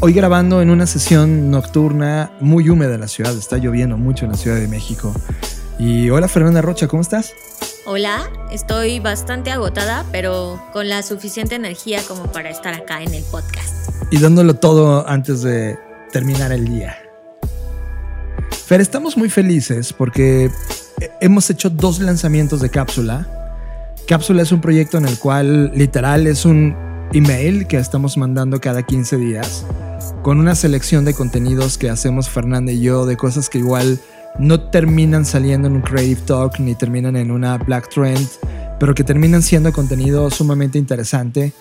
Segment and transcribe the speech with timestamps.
[0.00, 3.36] Hoy grabando en una sesión nocturna muy húmeda en la ciudad.
[3.36, 5.14] Está lloviendo mucho en la Ciudad de México.
[5.78, 7.32] Y hola Fernanda Rocha, ¿cómo estás?
[7.86, 13.22] Hola, estoy bastante agotada, pero con la suficiente energía como para estar acá en el
[13.24, 13.90] podcast.
[14.10, 15.78] Y dándolo todo antes de
[16.12, 16.96] terminar el día.
[18.66, 20.50] Fer, estamos muy felices porque
[21.20, 23.26] hemos hecho dos lanzamientos de Cápsula.
[24.06, 26.74] Cápsula es un proyecto en el cual literal es un
[27.14, 29.64] email que estamos mandando cada 15 días
[30.22, 34.00] con una selección de contenidos que hacemos Fernanda y yo de cosas que igual
[34.40, 38.28] no terminan saliendo en un Creative Talk ni terminan en una Black Trend,
[38.80, 41.52] pero que terminan siendo contenido sumamente interesante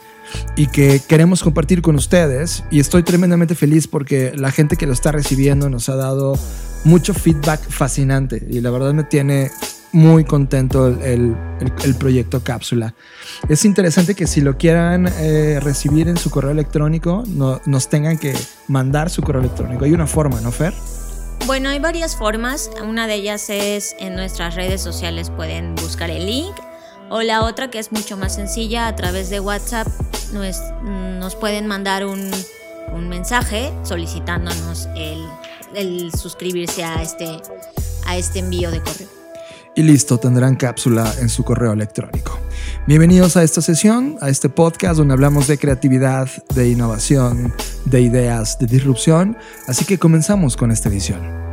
[0.55, 2.63] y que queremos compartir con ustedes.
[2.71, 6.37] Y estoy tremendamente feliz porque la gente que lo está recibiendo nos ha dado
[6.83, 9.51] mucho feedback fascinante y la verdad me tiene
[9.93, 11.35] muy contento el,
[11.99, 12.95] proyecto Cápsula.
[13.47, 18.17] Es interesante que si lo quieran eh, recibir en su correo electrónico, no, nos tengan
[18.17, 18.35] que
[18.67, 19.85] mandar su correo electrónico.
[19.85, 20.73] Hay una forma, ¿no, Fer?
[21.45, 22.71] Bueno, hay varias formas.
[22.83, 26.55] Una de ellas es en nuestras redes sociales pueden buscar el link.
[27.15, 29.87] O la otra que es mucho más sencilla, a través de WhatsApp
[30.33, 32.31] nos, pueden mandar un,
[32.91, 35.23] un mensaje solicitándonos el,
[35.75, 37.39] el suscribirse a este,
[38.07, 39.07] a este envío de correo
[39.75, 42.39] y listo, tendrán cápsula en su correo electrónico.
[42.87, 47.53] Bienvenidos a esta sesión, a este podcast donde hablamos de creatividad, de innovación,
[47.85, 51.52] de ideas, de disrupción, así que comenzamos con esta edición.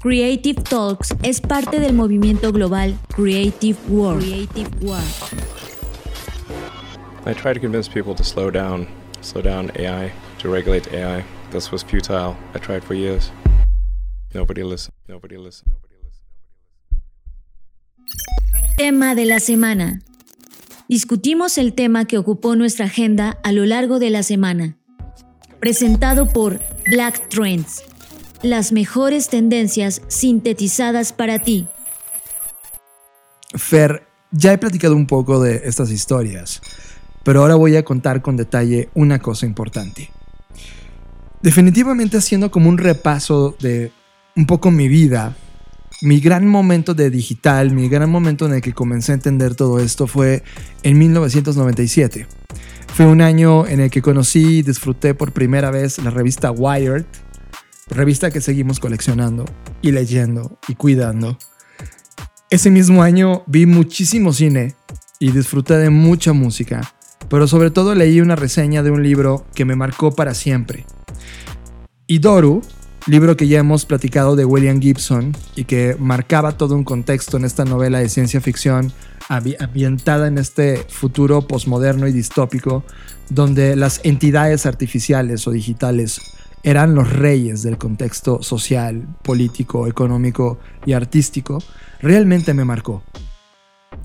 [0.00, 4.22] Creative Talks es parte del movimiento global Creative World.
[4.22, 5.06] Creative World.
[7.26, 8.86] I try to convince people to slow down,
[9.20, 11.24] slow down AI, to regulate AI.
[11.50, 12.36] This was futile.
[12.54, 13.32] I tried for years.
[14.32, 14.94] Nobody listened.
[15.08, 15.72] Nobody listened.
[15.72, 16.26] Nobody listened.
[18.76, 20.00] Tema de la semana.
[20.88, 24.76] Discutimos el tema que ocupó nuestra agenda a lo largo de la semana.
[25.58, 26.60] Presentado por
[26.92, 27.82] Black Trends.
[28.42, 31.68] Las mejores tendencias sintetizadas para ti.
[33.54, 36.60] Fer, ya he platicado un poco de estas historias,
[37.24, 40.10] pero ahora voy a contar con detalle una cosa importante
[41.46, 43.92] definitivamente haciendo como un repaso de
[44.34, 45.36] un poco mi vida,
[46.02, 49.78] mi gran momento de digital, mi gran momento en el que comencé a entender todo
[49.78, 50.42] esto fue
[50.82, 52.26] en 1997.
[52.92, 57.04] Fue un año en el que conocí y disfruté por primera vez la revista Wired,
[57.88, 59.44] revista que seguimos coleccionando
[59.82, 61.38] y leyendo y cuidando.
[62.50, 64.74] Ese mismo año vi muchísimo cine
[65.18, 66.92] y disfruté de mucha música,
[67.28, 70.86] pero sobre todo leí una reseña de un libro que me marcó para siempre
[72.08, 72.62] y Doru,
[73.06, 77.44] libro que ya hemos platicado de William Gibson y que marcaba todo un contexto en
[77.44, 78.92] esta novela de ciencia ficción
[79.28, 82.84] ambientada en este futuro posmoderno y distópico,
[83.28, 86.20] donde las entidades artificiales o digitales
[86.66, 91.62] eran los reyes del contexto social, político, económico y artístico,
[92.02, 93.04] realmente me marcó.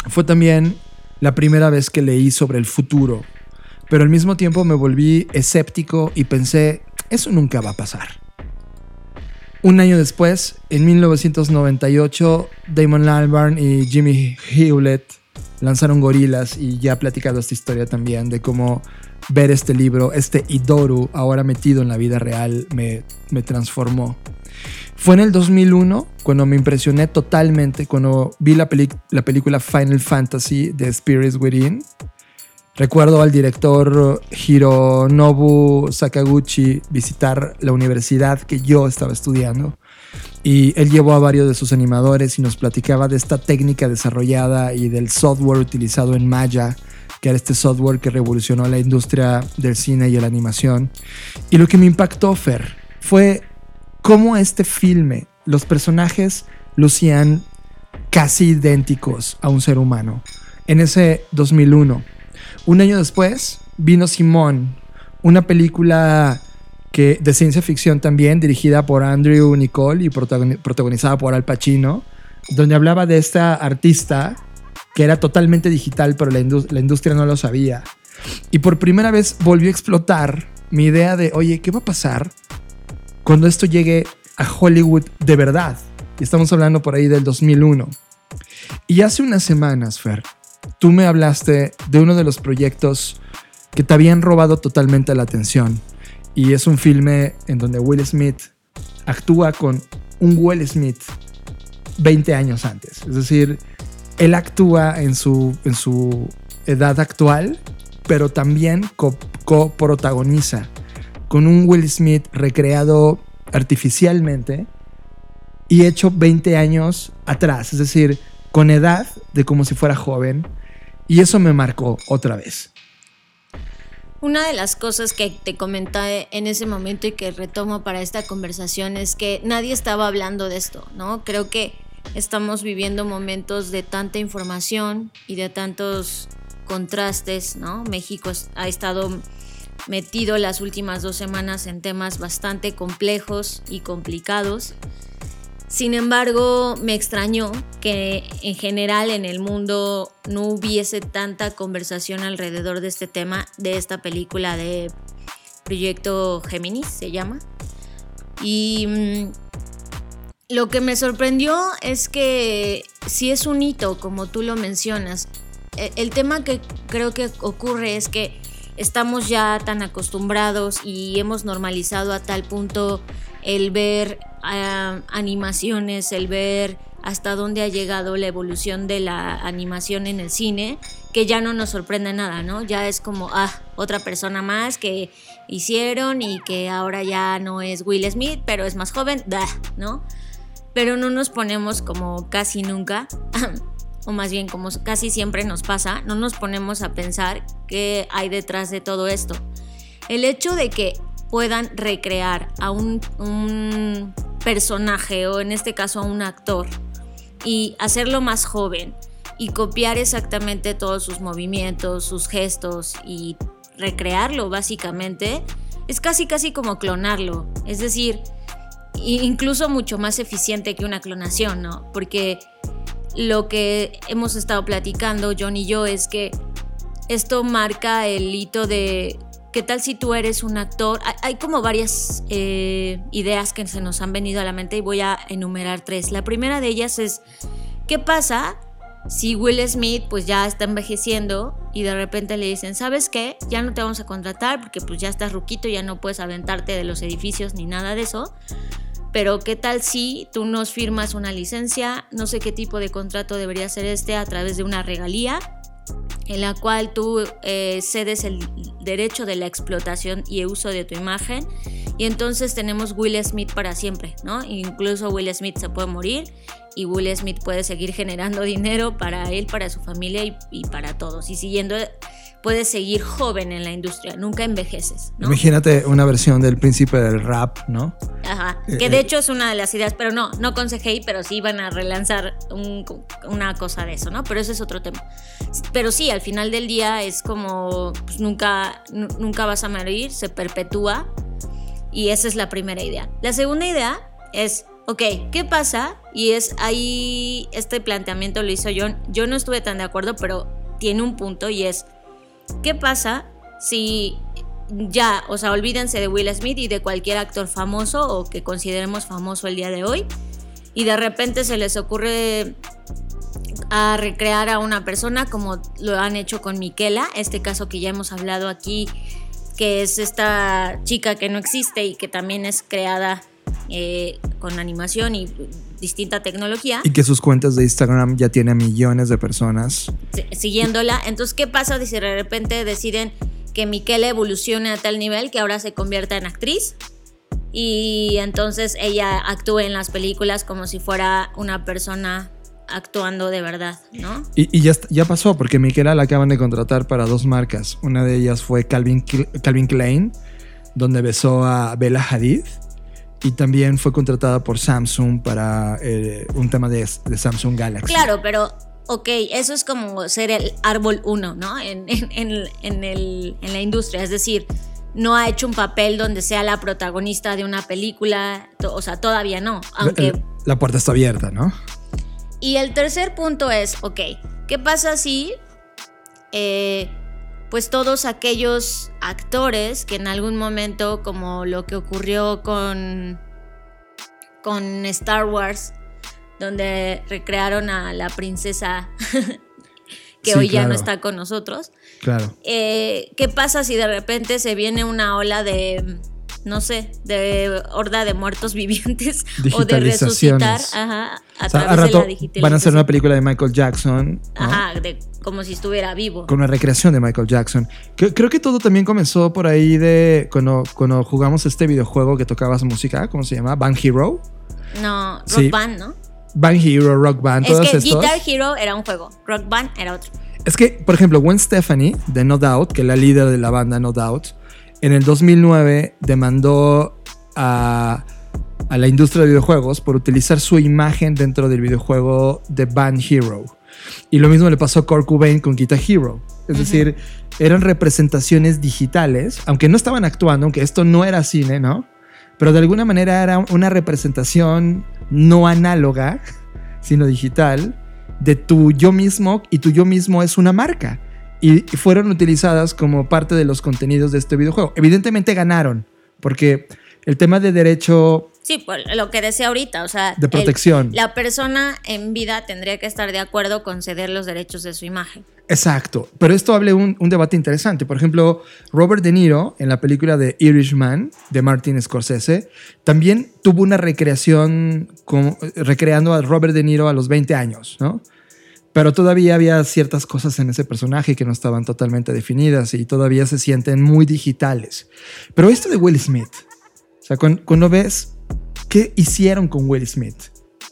[0.08, 0.76] Fue también
[1.22, 3.24] la primera vez que leí sobre el futuro,
[3.90, 8.10] pero al mismo tiempo me volví escéptico y pensé, eso nunca va a pasar.
[9.64, 15.21] Un año después, en 1998, Damon Albarn y Jimmy Hewlett
[15.62, 18.82] lanzaron Gorilas y ya he platicado esta historia también de cómo
[19.30, 24.18] ver este libro, este Idoru, ahora metido en la vida real, me, me transformó.
[24.96, 28.70] Fue en el 2001 cuando me impresioné totalmente, cuando vi la,
[29.12, 31.84] la película Final Fantasy de Spirits Within
[32.76, 39.78] Recuerdo al director Hironobu Sakaguchi visitar la universidad que yo estaba estudiando
[40.44, 44.74] Y él llevó a varios de sus animadores y nos platicaba de esta técnica desarrollada
[44.74, 46.76] y del software utilizado en Maya,
[47.22, 50.90] que era este software que revolucionó la industria del cine y la animación.
[51.52, 53.44] Y lo que me impactó, Fer, fue
[54.02, 56.46] cómo este filme, los personajes
[56.76, 57.44] lucían
[58.10, 60.24] casi idénticos a un ser humano.
[60.68, 62.04] En ese 2001.
[62.66, 64.76] Un año después vino Simón,
[65.24, 66.42] una película
[66.92, 72.04] que, de ciencia ficción también, dirigida por Andrew Nicole y protagonizada por Al Pacino,
[72.50, 74.36] donde hablaba de esta artista
[74.94, 77.84] que era totalmente digital, pero la, industria no lo sabía.
[78.52, 82.30] Y por primera vez volvió a explotar mi idea de, oye, ¿qué va a pasar
[83.24, 84.06] cuando esto llegue
[84.38, 85.78] a Hollywood de verdad?
[86.20, 87.90] Y estamos hablando por ahí del 2001.
[88.88, 90.24] Y hace unas semanas, Fer,
[90.80, 93.22] tú me hablaste de uno de los proyectos
[93.72, 95.80] que te habían robado totalmente la atención.
[96.36, 98.42] Y es un filme en donde Will Smith
[99.06, 99.82] actúa con
[100.20, 101.02] un Will Smith
[101.98, 103.02] 20 años antes.
[103.08, 103.58] Es decir,
[104.18, 106.30] él actúa en su, en su
[106.66, 107.60] edad actual,
[108.08, 108.90] pero también
[109.46, 110.70] coprotagoniza
[111.28, 113.20] con un Will Smith recreado
[113.52, 114.68] artificialmente
[115.68, 118.20] y hecho 20 años atrás, es decir,
[118.52, 120.46] con edad de como si fuera joven.
[121.08, 122.72] Y eso me marcó otra vez.
[124.22, 128.22] Una de las cosas que te comenté en ese momento y que retomo para esta
[128.22, 131.24] conversación es que nadie estaba hablando de esto, ¿no?
[131.24, 131.74] Creo que
[132.14, 136.30] estamos viviendo momentos de tanta información y de tantos
[136.66, 137.84] contrastes, ¿no?
[137.86, 139.10] México ha estado
[139.88, 144.76] metido las últimas dos semanas en temas bastante complejos y complicados.
[145.72, 152.82] Sin embargo, me extrañó que en general en el mundo no hubiese tanta conversación alrededor
[152.82, 154.92] de este tema, de esta película de
[155.64, 157.40] Proyecto Géminis, se llama.
[158.44, 159.32] Y mm,
[160.50, 165.30] lo que me sorprendió es que si es un hito, como tú lo mencionas,
[165.78, 168.38] e, el tema que creo que ocurre es que
[168.76, 173.02] estamos ya tan acostumbrados y hemos normalizado a tal punto
[173.42, 180.20] el ver animaciones, el ver hasta dónde ha llegado la evolución de la animación en
[180.20, 180.78] el cine,
[181.14, 182.62] que ya no nos sorprende nada, ¿no?
[182.62, 185.10] Ya es como, ah, otra persona más que
[185.48, 189.24] hicieron y que ahora ya no es Will Smith, pero es más joven,
[189.78, 190.04] ¿no?
[190.74, 193.08] pero no nos ponemos como casi nunca,
[194.06, 198.30] o más bien como casi siempre nos pasa, no nos ponemos a pensar qué hay
[198.30, 199.36] detrás de todo esto.
[200.10, 200.94] El hecho de que
[201.30, 203.02] puedan recrear a un,
[204.44, 206.68] personaje o en este caso a un actor
[207.44, 208.96] y hacerlo más joven
[209.38, 213.38] y copiar exactamente todos sus movimientos, sus gestos y
[213.78, 215.44] recrearlo básicamente,
[215.88, 217.48] es casi casi como clonarlo.
[217.66, 218.20] Es decir,
[218.96, 221.92] incluso mucho más eficiente que una clonación, ¿no?
[221.92, 222.40] Porque
[223.16, 226.32] lo que hemos estado platicando, John y yo, es que
[227.10, 229.20] esto marca el hito de
[229.52, 231.00] qué tal si tú eres un actor.
[231.22, 235.02] Hay como varias eh, ideas que se nos han venido a la mente y voy
[235.02, 236.12] a enumerar tres.
[236.12, 237.22] La primera de ellas es,
[237.88, 238.58] ¿qué pasa
[239.10, 243.38] si Will Smith pues ya está envejeciendo y de repente le dicen, ¿sabes qué?
[243.50, 246.74] Ya no te vamos a contratar porque pues ya estás ruquito, ya no puedes aventarte
[246.74, 248.34] de los edificios ni nada de eso.
[249.12, 252.06] Pero ¿qué tal si tú nos firmas una licencia?
[252.12, 255.40] No sé qué tipo de contrato debería ser este a través de una regalía
[256.28, 258.40] en la cual tú eh, cedes el
[258.82, 261.46] derecho de la explotación y uso de tu imagen
[261.98, 264.44] y entonces tenemos Will Smith para siempre, ¿no?
[264.44, 266.24] Incluso Will Smith se puede morir
[266.76, 271.30] y Will Smith puede seguir generando dinero para él, para su familia y para todos
[271.30, 271.76] y siguiendo
[272.42, 275.14] puedes seguir joven en la industria, nunca envejeces.
[275.20, 277.96] Imagínate una versión del príncipe del rap, ¿no?
[278.24, 280.70] Ajá, eh, que de eh, hecho es una de las ideas, pero no, no con
[280.70, 282.34] CGI, pero sí van a relanzar
[283.28, 284.24] una cosa de eso, ¿no?
[284.24, 285.04] Pero ese es otro tema.
[285.74, 290.30] Pero sí, al final del día es como, pues, nunca, nunca vas a morir, se
[290.30, 291.08] perpetúa
[291.92, 293.10] y esa es la primera idea.
[293.22, 294.00] La segunda idea
[294.34, 295.98] es, ok, ¿qué pasa?
[296.14, 300.48] Y es ahí, este planteamiento lo hizo John, yo no estuve tan de acuerdo, pero
[300.80, 301.86] tiene un punto y es
[302.64, 303.26] ¿Qué pasa
[303.60, 304.18] si
[304.70, 309.06] ya, o sea, olvídense de Will Smith y de cualquier actor famoso o que consideremos
[309.06, 310.06] famoso el día de hoy
[310.74, 312.56] y de repente se les ocurre
[313.70, 317.90] a recrear a una persona como lo han hecho con Miquela, este caso que ya
[317.90, 318.88] hemos hablado aquí,
[319.58, 323.24] que es esta chica que no existe y que también es creada
[323.70, 325.28] eh, con animación y
[325.82, 326.80] distinta tecnología.
[326.86, 329.92] Y que sus cuentas de Instagram ya tienen millones de personas.
[330.32, 331.02] Siguiéndola.
[331.06, 333.12] Entonces, ¿qué pasa si de repente deciden
[333.54, 336.76] que Miquela evolucione a tal nivel que ahora se convierta en actriz?
[337.52, 342.32] y entonces ella actúe en las películas como si fuera una persona
[342.70, 344.24] actuando de verdad, ¿no?
[344.36, 347.78] Y, ya, ya pasó, porque Miquela la acaban de contratar para dos marcas.
[347.82, 349.04] Una de ellas fue Calvin,
[349.44, 350.14] Calvin Klein,
[350.76, 352.46] donde besó a Bella Hadid.
[353.24, 357.94] Y también fue contratada por Samsung para eh, un tema de, Samsung Galaxy.
[357.94, 358.52] Claro, pero
[358.88, 361.60] ok, eso es como ser el árbol uno, ¿no?
[361.60, 364.02] En, en, en, la industria.
[364.02, 364.48] Es decir,
[364.96, 368.50] no ha hecho un papel donde sea la protagonista de una película.
[368.64, 369.62] O sea, todavía no.
[369.76, 370.14] Aunque.
[370.46, 371.54] La, puerta está abierta, ¿no?
[372.40, 374.00] Y el tercer punto es, ok,
[374.48, 375.34] ¿qué pasa si
[376.32, 376.90] eh,
[377.52, 383.20] pues todos aquellos actores que en algún momento, como lo que ocurrió con,
[384.42, 385.74] con Star Wars,
[386.40, 388.90] donde recrearon a la princesa
[390.24, 391.74] que hoy ya no está con nosotros.
[392.00, 392.34] Claro.
[392.46, 396.00] Eh, ¿Qué pasa si de repente se viene una ola de,
[396.46, 402.06] no sé, de horda de muertos vivientes o de resucitar ajá, a través de la
[402.06, 402.42] digitalización?
[402.42, 404.22] Van a hacer una película de Michael Jackson.
[404.36, 406.26] Ajá, de como si estuviera vivo.
[406.26, 407.68] Con una recreación de Michael Jackson.
[407.96, 412.64] Creo, que todo también comenzó por ahí de cuando, cuando jugamos este videojuego que tocabas
[412.64, 413.56] música, ¿cómo se llama?
[413.56, 414.22] Band Hero.
[414.82, 415.94] No, Rock Band, ¿no?
[416.34, 420.12] Band Hero, Rock Band, Es que Guitar Hero era un juego, Rock Band era otro.
[420.46, 423.52] Es que, por ejemplo, Gwen Stephanie de No Doubt, que es la líder de la
[423.52, 424.28] banda No Doubt,
[424.82, 427.02] en el 2009 demandó
[427.36, 428.06] a,
[428.70, 433.46] a la industria de videojuegos por utilizar su imagen dentro del videojuego de Band Hero.
[434.10, 436.22] Y lo mismo le pasó a Kurt Cobain con Guitar Hero.
[436.48, 436.96] Es decir,
[437.40, 441.86] eran representaciones digitales, aunque no estaban actuando, aunque esto no era cine, ¿no?
[442.38, 446.22] Pero de alguna manera era una representación no análoga,
[446.82, 447.78] sino digital,
[448.20, 451.00] de tu yo mismo y tu yo mismo es una marca.
[451.42, 454.74] Y fueron utilizadas como parte de los contenidos de este videojuego.
[454.76, 455.86] Evidentemente ganaron,
[456.20, 456.68] porque
[457.06, 460.90] el tema de derecho Sí, pues lo que decía ahorita, o sea, de protección.
[460.94, 464.86] la persona en vida tendría que estar de acuerdo con ceder los derechos de su
[464.86, 465.24] imagen.
[465.48, 467.86] Exacto, pero esto abre un, un, debate interesante.
[467.86, 472.50] Por ejemplo, Robert De Niro en la película de Irishman de Martin Scorsese
[472.84, 478.02] también tuvo una recreación con, recreando a Robert De Niro a los 20 años, ¿no?
[478.74, 483.26] Pero todavía había ciertas cosas en ese personaje que no estaban totalmente definidas y todavía
[483.26, 484.90] se sienten muy digitales.
[485.36, 486.32] Pero esto de Will Smith,
[487.02, 488.14] o sea, cuando ves
[488.72, 490.16] ¿Qué hicieron con Will Smith?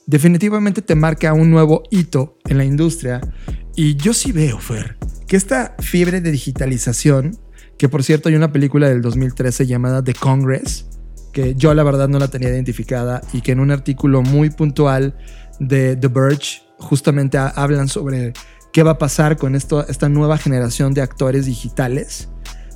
[0.05, 3.19] Definitivamente te marca un nuevo hito en la industria.
[3.75, 4.95] Y yo sí veo, Fer,
[5.27, 7.37] que esta fiebre de digitalización,
[7.77, 10.85] que por cierto hay una película del 2013 llamada The Congress,
[11.33, 15.17] que yo la verdad no la tenía identificada y que en un artículo muy puntual
[15.59, 18.33] de The Verge justamente hablan sobre
[18.71, 22.29] qué va a pasar con esta nueva generación de actores digitales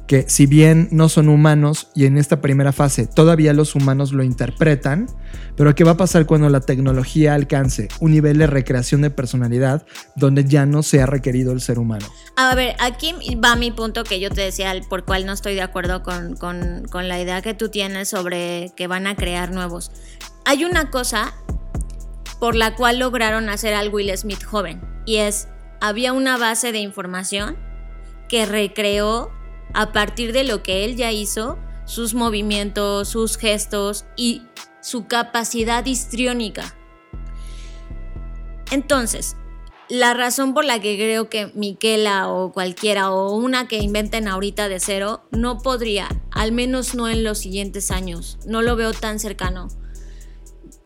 [0.07, 4.23] que si bien no son humanos y en esta primera fase todavía los humanos lo
[4.23, 5.07] interpretan,
[5.55, 9.85] pero ¿qué va a pasar cuando la tecnología alcance un nivel de recreación de personalidad
[10.15, 12.05] donde ya no sea requerido el ser humano?
[12.35, 15.61] A ver, aquí va mi punto que yo te decía, por cual no estoy de
[15.61, 19.91] acuerdo con, con la idea que tú tienes sobre que van a crear nuevos.
[20.45, 21.33] Hay una cosa
[22.43, 25.47] por la cual lograron hacer al Will Smith joven y es,
[25.79, 27.55] había una base de información
[28.27, 29.31] que recreó
[29.73, 34.41] a partir de lo que él ya hizo, sus movimientos, sus gestos y
[34.81, 36.75] su capacidad histriónica.
[38.71, 39.37] Entonces,
[39.87, 44.67] la razón por la que creo que Miquela o cualquiera o una que inventen ahorita
[44.67, 49.19] de cero no podría, al menos no en los siguientes años, no lo veo tan
[49.19, 49.69] cercano,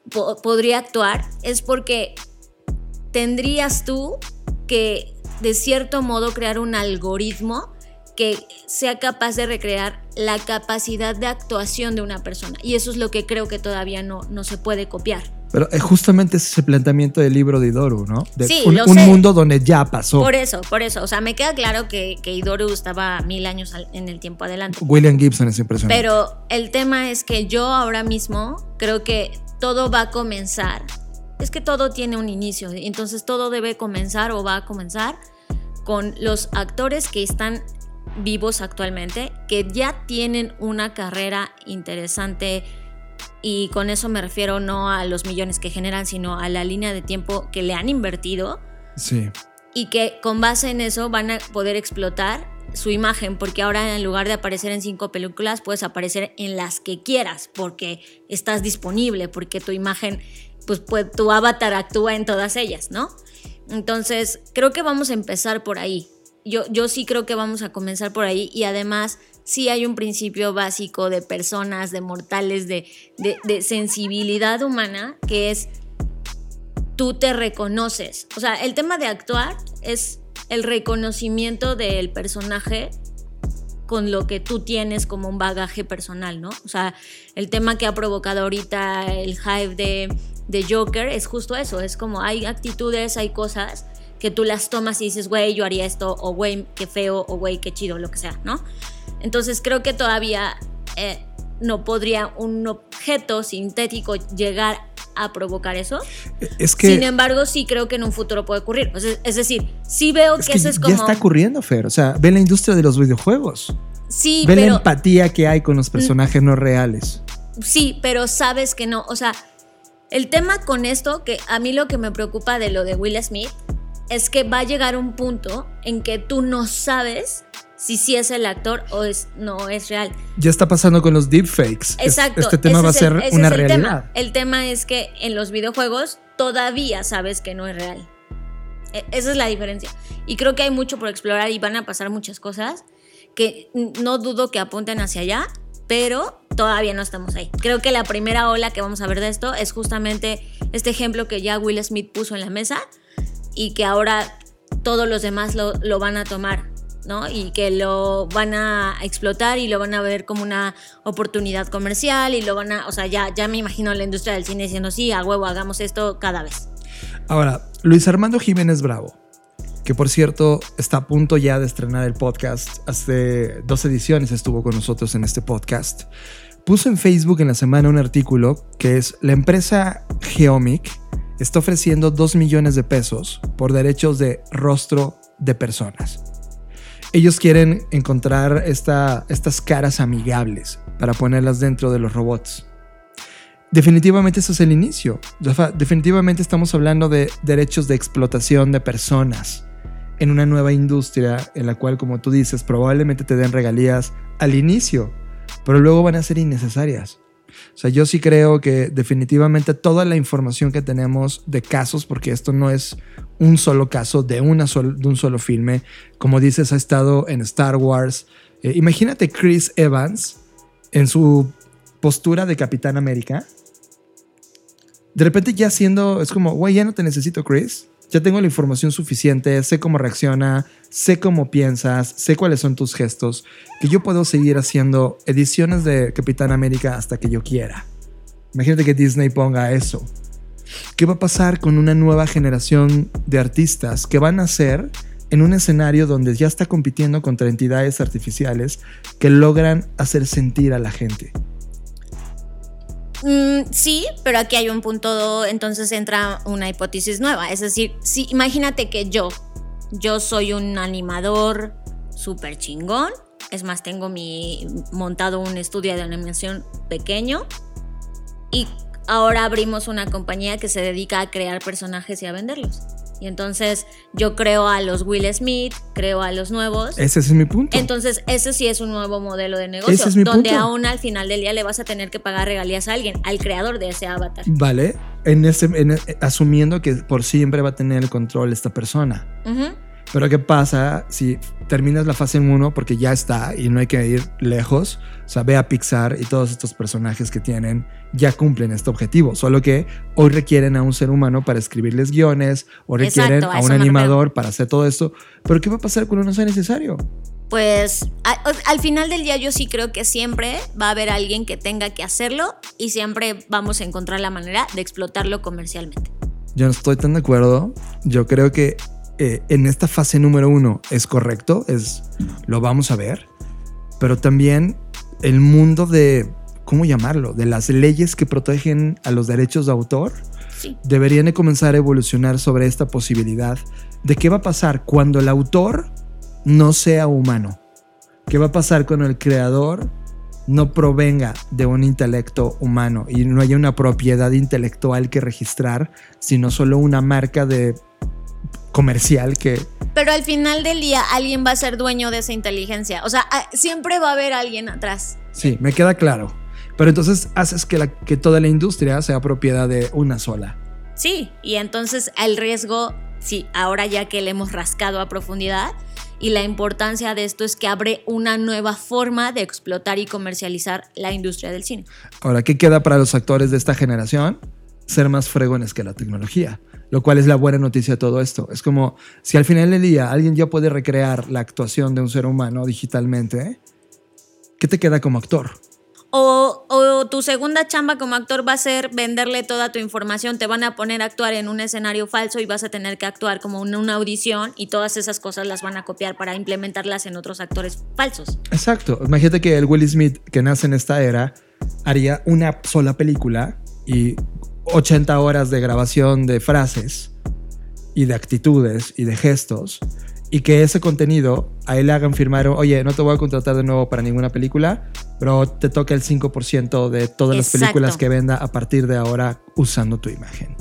[0.09, 2.15] podría actuar, es porque
[3.11, 4.17] tendrías tú
[4.67, 7.73] que de cierto modo crear un algoritmo
[8.15, 12.57] que sea capaz de recrear la capacidad de actuación de una persona.
[12.63, 15.23] Y eso es lo que creo que todavía no, no se puede copiar.
[15.51, 18.25] Pero es justamente ese planteamiento del libro de Idoru, ¿no?
[18.35, 20.19] De sí, un, un mundo donde ya pasó.
[20.19, 21.03] Por eso, por eso.
[21.03, 24.79] O sea, me queda claro que, que Idoru estaba mil años en el tiempo adelante.
[24.81, 26.01] William Gibson es impresionante.
[26.01, 30.85] Pero el tema es que yo ahora mismo creo que todo va a comenzar.
[31.39, 32.71] Es que todo tiene un inicio.
[32.71, 35.17] Entonces todo debe comenzar o va a comenzar
[35.83, 37.63] con los actores que están
[38.23, 42.63] vivos actualmente que ya tienen una carrera interesante
[43.41, 46.93] y con eso me refiero no a los millones que generan, sino a la línea
[46.93, 48.59] de tiempo que le han invertido.
[48.95, 49.29] Sí.
[49.73, 54.03] Y que con base en eso van a poder explotar su imagen, porque ahora en
[54.03, 59.27] lugar de aparecer en cinco películas, puedes aparecer en las que quieras, porque estás disponible,
[59.27, 60.21] porque tu imagen,
[60.65, 60.83] pues,
[61.15, 63.09] tu avatar actúa en todas ellas, ¿no?
[63.69, 66.07] Entonces, creo que vamos a empezar por ahí
[66.47, 69.95] yo, yo sí creo que vamos a comenzar por ahí y además sí hay un
[69.95, 75.67] principio básico de personas, de mortales, de, de, sensibilidad humana, que es
[76.95, 78.27] tú te reconoces.
[78.35, 82.89] O sea, el tema de actuar es el reconocimiento del personaje
[83.85, 86.49] con lo que tú tienes como un bagaje personal, ¿no?
[86.65, 86.93] O sea,
[87.35, 90.15] el tema que ha provocado ahorita el hype de,
[90.47, 93.85] de Joker es justo eso, es como hay actitudes, hay cosas
[94.19, 97.37] que tú las tomas y dices, güey, yo haría esto, o güey, qué feo, o
[97.37, 98.63] güey, qué chido, lo que sea, ¿no?
[99.21, 100.57] Entonces creo que todavía
[100.95, 101.23] eh,
[101.61, 105.99] no podría un objeto sintético llegar a provocar eso.
[106.59, 108.91] Es que, Sin embargo, sí creo que en un futuro puede ocurrir.
[109.23, 110.95] es decir, sí veo que, eso es como...
[110.95, 111.85] Ya está ocurriendo, Fer.
[111.85, 113.75] O sea, ve la industria de los videojuegos.
[114.09, 117.21] Sí, ve la empatía que hay con los personajes no reales.
[117.61, 119.05] Sí, pero sabes que no.
[119.09, 119.33] O sea,
[120.09, 123.21] el tema con esto, que a mí lo que me preocupa de lo de Will
[123.21, 123.49] Smith
[124.09, 127.43] es que va a llegar un punto en que tú no sabes
[127.77, 130.11] si sí es el actor o es, no es real.
[130.37, 131.95] Ya está pasando con los deepfakes.
[131.99, 132.41] Exacto.
[132.41, 133.75] Este tema va a ser una realidad.
[133.75, 134.11] Tema.
[134.15, 138.07] El tema es que en los videojuegos todavía sabes que no es real.
[138.93, 139.89] E, esa es la diferencia.
[140.25, 142.83] Y creo que hay mucho por explorar y van a pasar muchas cosas
[143.35, 145.47] que no dudo que apunten hacia allá,
[145.87, 147.51] pero todavía no estamos ahí.
[147.61, 150.41] Creo que la primera ola que vamos a ver de esto es justamente
[150.73, 152.79] este ejemplo que ya Will Smith puso en la mesa
[153.53, 154.39] y que ahora
[154.83, 156.69] todos los demás lo, van a tomar,
[157.31, 162.33] Y que lo van a explotar y lo van a ver como una oportunidad comercial
[162.33, 164.91] y lo van a, o sea, ya, ya me imagino la industria del cine diciendo,
[164.91, 166.69] sí, a huevo, hagamos esto cada vez.
[167.27, 169.15] Ahora, Luis Armando Jiménez Bravo,
[169.83, 174.63] que por cierto está a punto ya de estrenar el podcast, hace dos ediciones estuvo
[174.63, 176.03] con nosotros en este podcast,
[176.65, 180.91] puso en Facebook en la semana un artículo que es la empresa Geomic,
[181.39, 186.36] está ofreciendo 2 millones de pesos por derechos de rostro de personas.
[187.13, 192.65] Ellos quieren encontrar estas caras amigables para ponerlas dentro de los robots.
[193.71, 195.19] Definitivamente eso es el inicio.
[195.75, 199.65] Definitivamente estamos hablando de derechos de explotación de personas
[200.19, 204.55] en una nueva industria en la cual, como tú dices, probablemente te den regalías al
[204.55, 205.13] inicio,
[205.65, 207.19] pero luego van a ser innecesarias.
[207.77, 212.31] O sea, yo sí creo que definitivamente toda la información que tenemos de casos, porque
[212.31, 212.97] esto no es
[213.37, 215.83] un solo caso de, una de un solo filme,
[216.17, 218.25] como dices, ha estado en Star Wars.
[218.63, 220.37] Eh, imagínate Chris Evans
[220.91, 221.53] en su
[221.99, 223.45] postura de Capitán América.
[225.13, 228.47] De repente ya siendo, es como, güey, ya no te necesito, Chris ya tengo la
[228.47, 233.43] información suficiente, sé cómo reacciona, sé cómo piensas, sé cuáles son tus gestos,
[233.81, 237.85] que yo puedo seguir haciendo ediciones de Capitán América hasta que yo quiera.
[238.53, 240.05] Imagínate que Disney ponga eso.
[240.95, 244.89] ¿Qué va a pasar con una nueva generación de artistas que van a ser
[245.29, 248.79] en un escenario donde ya está compitiendo contra entidades artificiales
[249.19, 251.33] que logran hacer sentir a la gente?
[253.23, 257.51] Mm, sí, pero aquí hay un punto, entonces entra una hipótesis nueva.
[257.51, 259.29] Es decir, si, imagínate que yo,
[259.91, 261.73] yo soy un animador
[262.15, 263.11] súper chingón.
[263.51, 267.45] Es más, tengo mi montado un estudio de animación pequeño.
[268.51, 268.67] Y
[269.07, 272.81] ahora abrimos una compañía que se dedica a crear personajes y a venderlos.
[273.19, 276.97] Y entonces yo creo a los Will Smith, creo a los nuevos.
[276.97, 277.77] Ese es mi punto.
[277.77, 279.93] Entonces, ese sí es un nuevo modelo de negocio.
[279.93, 282.47] Ese es mi donde aún al final del día le vas a tener que pagar
[282.47, 284.45] regalías a alguien, al creador de ese avatar.
[284.47, 284.95] Vale.
[285.25, 285.69] En ese,
[286.21, 289.27] asumiendo que por siempre va a tener el control esta persona.
[290.13, 294.05] Pero ¿qué pasa si terminas la fase 1 porque ya está y no hay que
[294.07, 294.99] ir lejos?
[295.25, 299.35] O sea, ve a Pixar y todos estos personajes que tienen ya cumplen este objetivo,
[299.35, 303.71] solo que hoy requieren a un ser humano para escribirles guiones o requieren a, un
[303.71, 305.11] animador para hacer todo esto.
[305.43, 306.97] Pero ¿qué va a pasar cuando no sea necesario?
[307.49, 308.09] Pues
[308.65, 311.89] al final del día yo sí creo que siempre va a haber alguien que tenga
[311.91, 316.11] que hacerlo y siempre vamos a encontrar la manera de explotarlo comercialmente.
[316.55, 317.73] Yo no estoy tan de acuerdo.
[318.03, 318.77] Yo creo que
[319.19, 322.03] eh, en esta fase número uno es correcto, es
[322.45, 323.27] lo vamos a ver,
[323.99, 324.77] pero también
[325.21, 326.31] el mundo de,
[326.65, 327.33] ¿cómo llamarlo?
[327.33, 330.13] De las leyes que protegen a los derechos de autor
[330.83, 333.57] deberían de comenzar a evolucionar sobre esta posibilidad
[334.03, 335.91] de qué va a pasar cuando el autor
[336.45, 337.59] no sea humano.
[338.27, 339.89] ¿Qué va a pasar cuando el creador
[340.47, 346.51] no provenga de un intelecto humano y no haya una propiedad intelectual que registrar, sino
[346.51, 347.75] solo una marca de
[348.77, 349.59] comercial que...
[349.95, 353.01] Pero al final del día alguien va a ser dueño de esa inteligencia.
[353.03, 355.17] O sea, siempre va a haber alguien atrás.
[355.31, 356.31] Sí, me queda claro.
[356.77, 360.59] Pero entonces haces que, la, que toda la industria sea propiedad de una sola.
[360.95, 365.71] Sí, y entonces el riesgo, sí, ahora ya que le hemos rascado a profundidad,
[366.19, 370.83] y la importancia de esto es que abre una nueva forma de explotar y comercializar
[370.95, 371.85] la industria del cine.
[372.21, 374.39] Ahora, ¿qué queda para los actores de esta generación?
[374.85, 378.47] Ser más fregones que la tecnología, lo cual es la buena noticia de todo esto.
[378.51, 382.09] Es como si al final del día alguien ya puede recrear la actuación de un
[382.09, 383.59] ser humano digitalmente,
[384.59, 385.51] ¿qué te queda como actor?
[386.09, 390.63] O, tu segunda chamba como actor va a ser venderle toda tu información, te van
[390.63, 393.65] a poner a actuar en un escenario falso y vas a tener que actuar como
[393.65, 397.39] en una audición y todas esas cosas las van a copiar para implementarlas en otros
[397.39, 398.39] actores falsos.
[398.51, 398.99] Exacto.
[399.05, 401.33] Imagínate que el Will Smith que nace en esta era
[401.85, 404.15] haría una sola película y
[404.73, 407.11] 80 horas de grabación de frases
[407.95, 409.79] y de actitudes y de gestos
[410.29, 413.55] y que ese contenido a él le hagan firmar, oye, no te voy a contratar
[413.55, 418.09] de nuevo para ninguna película, pero te toca el 5% de todas las películas que
[418.09, 420.55] venda a partir de ahora usando tu imagen.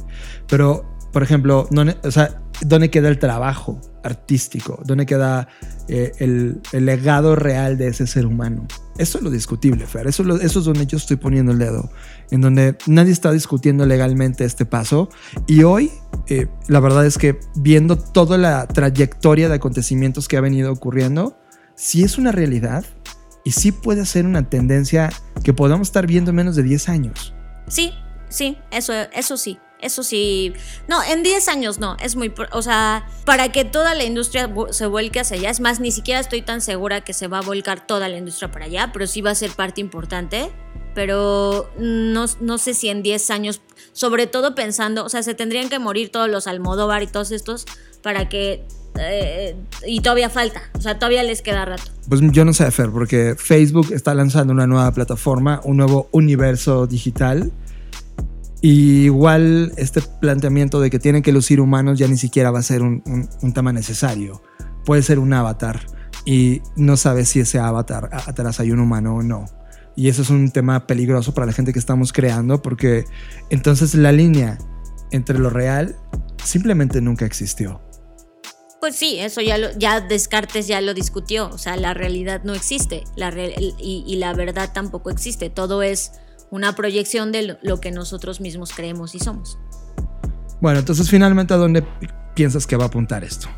[0.46, 4.83] Pero, por ejemplo, no, o sea, ¿dónde queda el trabajo artístico?
[4.85, 5.48] ¿Dónde queda
[5.88, 8.66] eh, el, legado real de ese ser humano?
[8.98, 10.09] Eso es lo discutible, Fer.
[10.09, 11.88] Eso, eso es donde yo estoy poniendo el dedo.
[12.31, 15.09] En donde nadie está discutiendo legalmente este paso.
[15.46, 15.90] Y hoy,
[16.29, 21.38] eh, la verdad es que viendo toda la trayectoria de acontecimientos que ha venido ocurriendo,
[21.76, 22.85] si es una realidad
[23.42, 25.11] y sí puede ser una tendencia
[25.42, 27.33] que podamos estar viendo en menos de 10 años.
[27.68, 27.94] Sí,
[28.29, 29.59] sí, eso, eso sí.
[29.80, 30.54] Eso sí,
[30.88, 34.86] no, en 10 años no, es muy, o sea, para que toda la industria se
[34.86, 37.86] vuelque hacia allá, es más, ni siquiera estoy tan segura que se va a volcar
[37.86, 40.50] toda la industria para allá, pero sí va a ser parte importante,
[40.94, 43.60] pero no, no sé si en 10 años,
[43.92, 47.66] sobre todo pensando, o sea, se tendrían que morir todos los Almodóvar y todos estos
[48.02, 48.64] para que
[48.98, 51.84] eh, y todavía falta, o sea, todavía les queda rato.
[52.08, 56.86] Pues yo no sé, Fer, porque Facebook está lanzando una nueva plataforma, un nuevo universo
[56.86, 57.52] digital.
[58.68, 62.83] Igual este planteamiento de que tienen que lucir humanos ya ni siquiera va a ser
[62.83, 64.42] un, tema necesario.
[64.85, 65.87] Puede ser un avatar
[66.24, 69.44] y no sabes si ese avatar atrás hay un humano o no.
[69.94, 73.05] Y eso es un tema peligroso para la gente que estamos creando porque
[73.50, 74.59] entonces la línea
[75.12, 75.94] entre lo real
[76.42, 77.81] simplemente nunca existió.
[78.81, 79.68] Pues sí, eso ya, lo,
[80.09, 83.05] Descartes ya lo discutió, o sea, la realidad no existe
[83.79, 86.14] y, la verdad tampoco existe, todo es
[86.50, 89.59] una proyección de lo, que nosotros mismos creemos y somos.
[90.61, 91.85] Bueno, entonces finalmente a dónde
[92.35, 93.48] piensas que va a apuntar esto?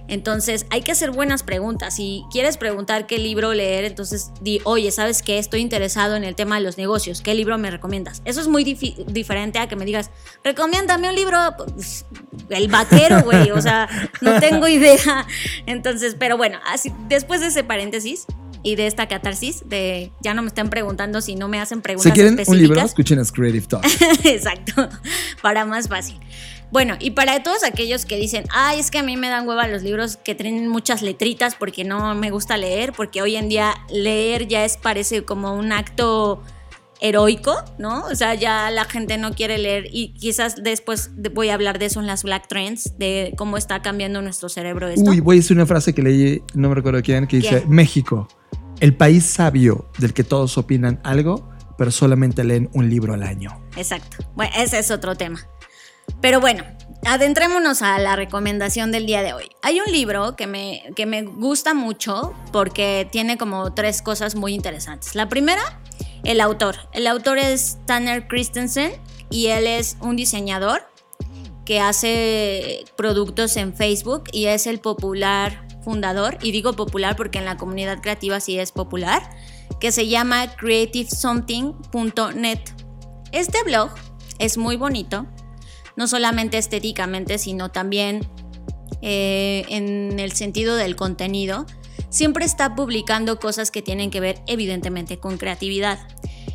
[0.07, 1.95] Entonces, hay que hacer buenas preguntas.
[1.95, 5.37] Si quieres preguntar qué libro leer, entonces di, oye, ¿sabes qué?
[5.37, 7.21] Estoy interesado en el tema de los negocios.
[7.21, 8.21] ¿Qué libro me recomiendas?
[8.25, 10.11] Eso es muy diferente a que me digas,
[10.43, 11.39] recomiéndame un libro.
[11.57, 12.05] Pues,
[12.49, 13.51] el vaquero, güey.
[13.51, 13.87] O sea,
[14.21, 15.27] no tengo idea.
[15.65, 18.25] Entonces, pero bueno, así, después de ese paréntesis,
[18.63, 22.11] y de esta catarsis de ya no me están preguntando si no me hacen preguntas
[22.11, 23.83] si quieren un libro escuchen Creative Talk.
[24.23, 24.87] Exacto
[25.41, 26.19] para más fácil.
[26.71, 29.67] Bueno, y para todos aquellos que dicen, ay, es que a mí me dan hueva
[29.67, 33.73] los libros que tienen muchas letritas porque no me gusta leer, porque hoy en día
[33.89, 36.41] leer ya es parece como un acto
[37.01, 38.05] heroico, ¿no?
[38.05, 41.87] O sea, ya la gente no quiere leer y quizás después voy a hablar de
[41.87, 45.09] eso en las Black Trends, de cómo está cambiando nuestro cerebro esto.
[45.09, 48.27] Uy, voy a decir una frase que leí, no me recuerdo quién, que dice, México,
[48.79, 53.63] el país sabio del que todos opinan algo, pero solamente leen un libro al año.
[53.75, 54.17] Exacto.
[54.35, 55.39] Bueno, ese es otro tema.
[56.21, 56.63] Pero bueno,
[57.05, 59.49] adentrémonos a la recomendación del día de hoy.
[59.63, 64.53] Hay un libro que me, que me gusta mucho porque tiene como tres cosas muy
[64.53, 65.15] interesantes.
[65.15, 65.79] La primera,
[66.23, 66.77] el autor.
[66.93, 68.93] El autor es Tanner Christensen
[69.29, 70.83] y él es un diseñador
[71.65, 77.45] que hace productos en Facebook y es el popular fundador, y digo popular porque en
[77.45, 79.23] la comunidad creativa sí es popular,
[79.79, 82.59] que se llama creativesomething.net.
[83.31, 83.89] Este blog
[84.37, 85.25] es muy bonito
[85.95, 88.27] no solamente estéticamente, sino también
[89.01, 91.65] eh, en el sentido del contenido,
[92.11, 95.97] siempre está publicando cosas que tienen que ver evidentemente con creatividad.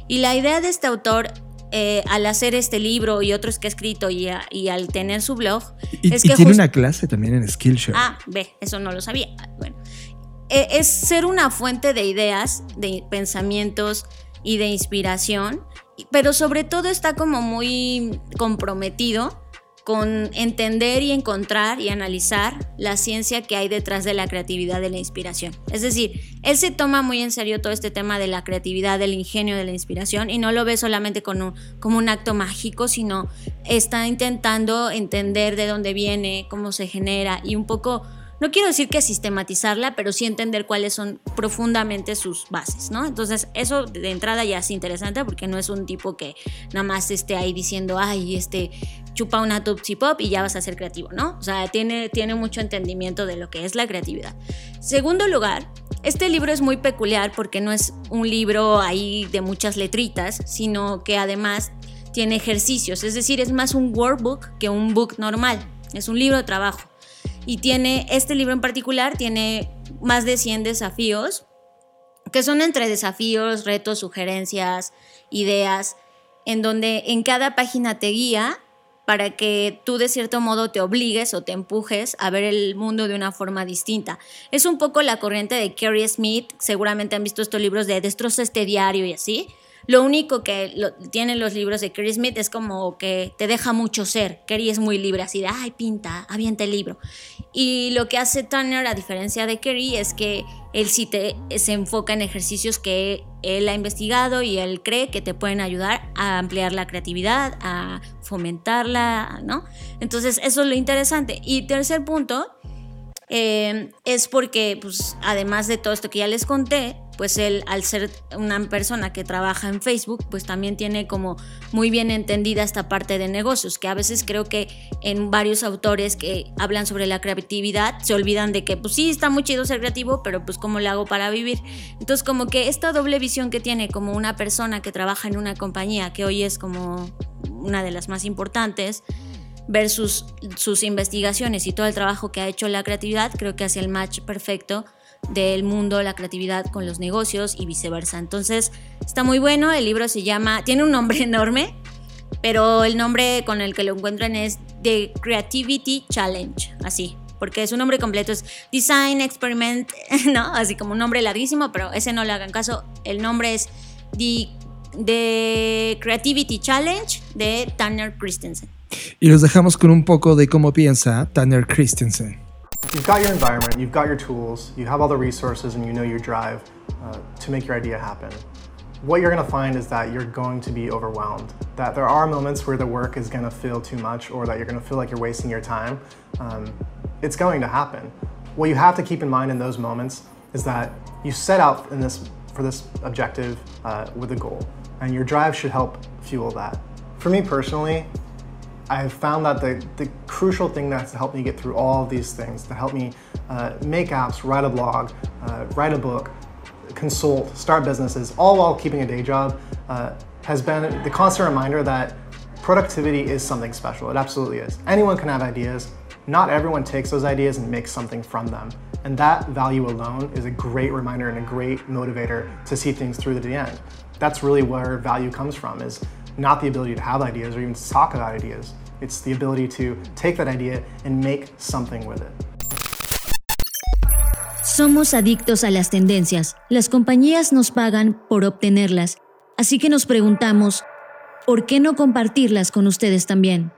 [0.06, 1.32] Y la idea de este autor
[1.72, 4.28] eh, al hacer este libro y otros que ha escrito y,
[4.68, 5.64] al tener su blog
[6.02, 7.98] es que tiene una clase también en Skillshare.
[7.98, 9.26] Ah, ve, eso no lo sabía.
[9.58, 9.76] Bueno,
[10.48, 14.06] eh, es ser una fuente de ideas, de pensamientos
[14.44, 15.62] y de inspiración
[16.10, 19.42] pero sobre todo está como muy comprometido
[19.87, 24.90] con entender y encontrar y analizar la ciencia que hay detrás de la creatividad de
[24.90, 25.55] la inspiración.
[25.70, 29.14] Es decir, él se toma muy en serio todo este tema de la creatividad, del
[29.14, 33.29] ingenio, de la inspiración y no lo ve solamente como un acto mágico, sino
[33.64, 38.03] está intentando entender de dónde viene, cómo se genera y un poco
[38.40, 43.07] no quiero decir que sistematizarla, pero sí entender cuáles son profundamente sus bases, ¿no?
[43.07, 46.35] Entonces, eso de entrada ya es interesante porque no es un tipo que
[46.72, 48.70] nada más esté ahí diciendo, ay, este,
[49.14, 51.37] chupa una Tupsi Pop y ya vas a ser creativo, ¿no?
[51.38, 54.37] O sea, tiene, tiene mucho entendimiento de lo que es la creatividad.
[54.81, 55.72] Segundo lugar,
[56.03, 61.03] este libro es muy peculiar porque no es un libro ahí de muchas letritas, sino
[61.05, 61.72] que además
[62.12, 65.59] tiene ejercicios, es decir, es más un workbook que un book normal,
[65.92, 66.81] es un libro de trabajo
[67.46, 69.70] y tiene, este libro en particular tiene
[70.02, 71.46] más de 100 desafíos,
[72.32, 74.92] que son entre desafíos, retos, sugerencias,
[75.30, 75.96] ideas,
[76.44, 78.59] en donde en cada página te guía
[79.06, 83.06] para que tú de cierto modo te obligues o te empujes a ver el mundo
[83.06, 84.18] de una forma distinta.
[84.50, 88.42] Es un poco la corriente de Carrie Smith, seguramente han visto estos libros de Destroza
[88.42, 89.48] este diario y así,
[89.87, 90.75] lo único que
[91.11, 94.40] tienen los libros de Kerry Smith es como que te deja mucho ser.
[94.46, 96.99] Kerry es muy libre, así de, ay, pinta, avienta el libro.
[97.53, 101.72] Y lo que hace Turner, a diferencia de Kerry, es que él sí te, se
[101.72, 106.38] enfoca en ejercicios que él ha investigado y él cree que te pueden ayudar a
[106.38, 109.64] ampliar la creatividad, a fomentarla, ¿no?
[110.01, 111.40] Entonces, eso es lo interesante.
[111.44, 112.49] Y tercer punto,
[113.29, 117.83] eh, es porque, pues, además de todo esto que ya les conté, pues él, al
[117.83, 121.37] ser una persona que trabaja en Facebook, pues también tiene como
[121.72, 124.68] muy bien entendida esta parte de negocios, que a veces creo que
[125.02, 129.31] en varios autores que hablan sobre la creatividad se olvidan de que, pues sí, está
[129.31, 131.61] muy chido ser creativo, pero pues cómo le hago para vivir.
[132.00, 135.55] Entonces, como que esta doble visión que tiene como una persona que trabaja en una
[135.55, 137.11] compañía, que hoy es como
[137.50, 139.02] una de las más importantes,
[139.68, 140.26] versus
[140.57, 143.88] sus investigaciones y todo el trabajo que ha hecho la creatividad, creo que hace el
[143.88, 144.85] match perfecto
[145.30, 148.18] del mundo, la creatividad con los negocios y viceversa.
[148.18, 148.72] Entonces,
[149.04, 151.74] está muy bueno, el libro se llama, tiene un nombre enorme,
[152.42, 157.76] pero el nombre con el que lo encuentran es The Creativity Challenge, así, porque su
[157.76, 159.90] nombre completo es Design Experiment,
[160.32, 160.54] ¿no?
[160.54, 163.68] Así como un nombre larguísimo, pero ese no le hagan caso, el nombre es
[164.16, 164.48] The,
[165.04, 168.68] The Creativity Challenge de Tanner Christensen.
[169.18, 172.45] Y los dejamos con un poco de cómo piensa Tanner Christensen.
[172.97, 175.93] You've got your environment, you've got your tools, you have all the resources, and you
[175.93, 176.62] know your drive
[177.03, 178.33] uh, to make your idea happen.
[179.03, 181.53] What you're gonna find is that you're going to be overwhelmed.
[181.77, 184.66] That there are moments where the work is gonna feel too much or that you're
[184.66, 186.01] gonna feel like you're wasting your time.
[186.41, 186.72] Um,
[187.22, 188.11] it's going to happen.
[188.57, 190.22] What you have to keep in mind in those moments
[190.55, 190.93] is that
[191.24, 194.66] you set out in this, for this objective uh, with a goal,
[195.01, 196.79] and your drive should help fuel that.
[197.18, 198.07] For me personally,
[198.89, 202.11] I have found that the, the crucial thing that's helped me get through all of
[202.11, 203.12] these things, to help me
[203.49, 205.11] uh, make apps, write a blog,
[205.43, 206.30] uh, write a book,
[206.95, 211.82] consult, start businesses, all while keeping a day job, uh, has been the constant reminder
[211.82, 212.14] that
[212.62, 214.09] productivity is something special.
[214.11, 214.78] It absolutely is.
[214.87, 215.91] Anyone can have ideas.
[216.28, 218.70] Not everyone takes those ideas and makes something from them.
[219.05, 223.16] And that value alone is a great reminder and a great motivator to see things
[223.16, 223.80] through to the end.
[224.18, 226.01] That's really where value comes from is
[226.39, 228.74] not the ability to have ideas or even to talk about ideas.
[229.01, 232.32] It's the ability to take that idea and make something with it.
[234.62, 236.57] Somos adictos a las tendencias.
[236.68, 239.16] Las compañías nos pagan por obtenerlas.
[239.57, 240.84] Así que nos preguntamos,
[241.47, 243.72] ¿por qué no compartirlas con ustedes también?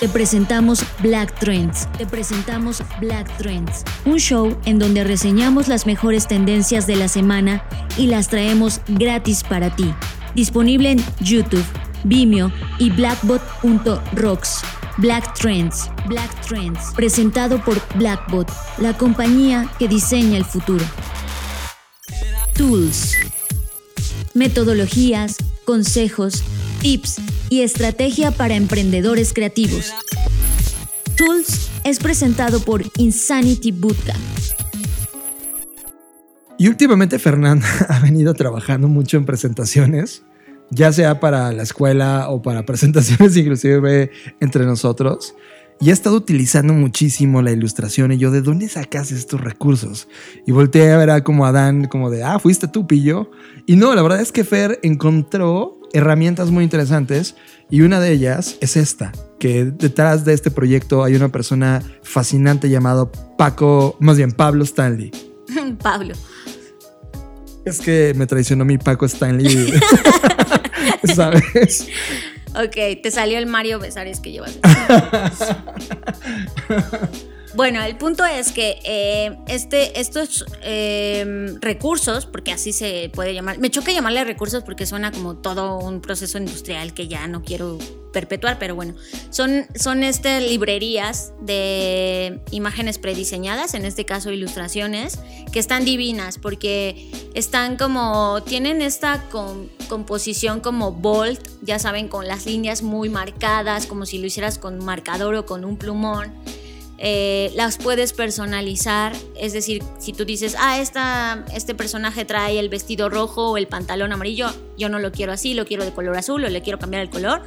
[0.00, 1.88] Te presentamos Black Trends.
[1.98, 7.64] Te presentamos Black Trends, un show en donde reseñamos las mejores tendencias de la semana
[7.96, 9.92] y las traemos gratis para ti.
[10.34, 11.64] Disponible en YouTube,
[12.04, 14.62] Vimeo y blackbot.rocks.
[14.98, 20.84] Black Trends, Black Trends, presentado por Blackbot, la compañía que diseña el futuro.
[22.56, 23.14] Tools.
[24.34, 26.42] Metodologías, consejos,
[26.80, 29.92] tips y estrategia para emprendedores creativos.
[31.16, 34.18] Tools es presentado por Insanity Bootcamp.
[36.58, 40.24] Y últimamente Fernanda ha venido trabajando mucho en presentaciones,
[40.70, 45.34] ya sea para la escuela o para presentaciones inclusive entre nosotros.
[45.80, 50.08] Y ha estado utilizando muchísimo la ilustración y yo, ¿de dónde sacas estos recursos?
[50.44, 53.30] Y volteé a ver a como Adán, como de, ah, fuiste tú, pillo.
[53.64, 57.36] Y no, la verdad es que Fer encontró herramientas muy interesantes
[57.70, 62.68] y una de ellas es esta, que detrás de este proyecto hay una persona fascinante
[62.68, 65.12] llamado Paco, más bien Pablo Stanley.
[65.82, 66.14] Pablo.
[67.68, 69.72] Es que me traicionó mi Paco Stanley,
[71.14, 71.86] ¿sabes?
[72.54, 74.58] Ok, te salió el Mario Besares que llevas.
[77.54, 83.58] Bueno, el punto es que eh, este, estos eh, recursos, porque así se puede llamar,
[83.58, 87.78] me choca llamarle recursos porque suena como todo un proceso industrial que ya no quiero
[88.12, 88.94] perpetuar, pero bueno,
[89.30, 95.18] son, son estas librerías de imágenes prediseñadas, en este caso ilustraciones,
[95.52, 99.24] que están divinas porque están como, tienen esta
[99.88, 104.74] composición como bold, ya saben, con las líneas muy marcadas, como si lo hicieras con
[104.74, 106.32] un marcador o con un plumón.
[107.00, 112.68] Eh, las puedes personalizar, es decir, si tú dices, ah, esta, este personaje trae el
[112.68, 116.16] vestido rojo o el pantalón amarillo, yo no lo quiero así, lo quiero de color
[116.16, 117.42] azul o le quiero cambiar el color,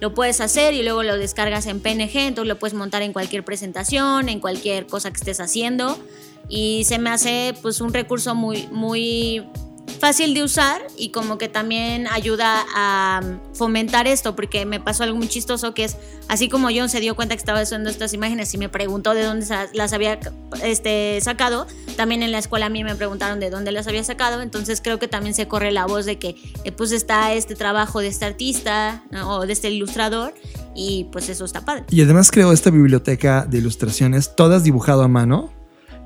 [0.00, 3.44] lo puedes hacer y luego lo descargas en PNG, entonces lo puedes montar en cualquier
[3.44, 5.98] presentación, en cualquier cosa que estés haciendo.
[6.48, 9.44] Y se me hace pues un recurso muy, muy
[9.98, 13.20] fácil de usar y como que también ayuda a
[13.54, 15.96] fomentar esto, porque me pasó algo muy chistoso que es,
[16.28, 19.24] así como John se dio cuenta que estaba haciendo estas imágenes y me preguntó de
[19.24, 20.18] dónde las había
[20.62, 21.66] este, sacado,
[21.96, 24.98] también en la escuela a mí me preguntaron de dónde las había sacado, entonces creo
[24.98, 28.24] que también se corre la voz de que eh, pues está este trabajo de este
[28.24, 30.34] artista o de este ilustrador
[30.74, 31.84] y pues eso está padre.
[31.90, 35.52] Y además creó esta biblioteca de ilustraciones, todas dibujado a mano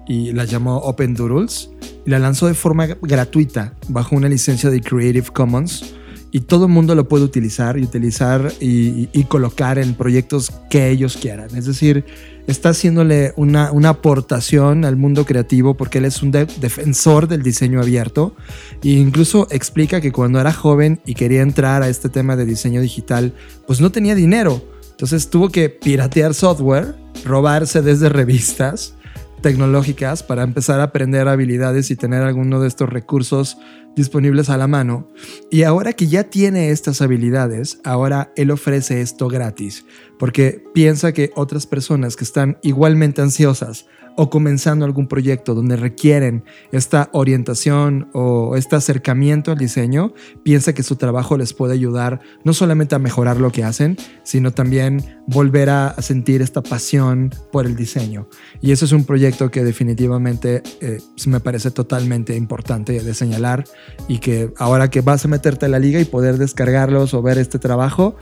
[0.06, 1.70] y la llamó Open Doodles
[2.04, 5.94] y la lanzó de forma gratuita bajo una licencia de Creative Commons
[6.32, 11.16] y todo el mundo lo puede utilizar y utilizar y, colocar en proyectos que ellos
[11.16, 11.54] quieran.
[11.56, 12.04] Es decir,
[12.46, 17.80] está haciéndole una, una aportación al mundo creativo porque él es un defensor del diseño
[17.80, 18.34] abierto
[18.82, 22.80] e incluso explica que cuando era joven y quería entrar a este tema de diseño
[22.80, 23.34] digital,
[23.66, 24.64] pues no tenía dinero.
[24.90, 26.94] Entonces tuvo que piratear software,
[27.24, 28.94] robarse desde revistas
[29.40, 33.58] tecnológicas para empezar a aprender habilidades y tener alguno de estos recursos
[33.96, 35.08] disponibles a la mano.
[35.50, 39.84] Y ahora que ya tiene estas habilidades, ahora él ofrece esto gratis,
[40.20, 46.44] porque piensa que otras personas que están igualmente ansiosas o comenzando algún proyecto donde requieren
[46.72, 50.12] esta orientación o este acercamiento al diseño,
[50.42, 54.50] piensa que su trabajo les puede ayudar no solamente a mejorar lo que hacen, sino
[54.50, 58.28] también volver a sentir esta pasión por el diseño.
[58.60, 63.64] Y eso es un proyecto que definitivamente eh, me parece totalmente importante de señalar
[64.06, 67.38] y que ahora que vas a meterte a la liga y poder descargarlos o ver
[67.38, 68.16] este trabajo,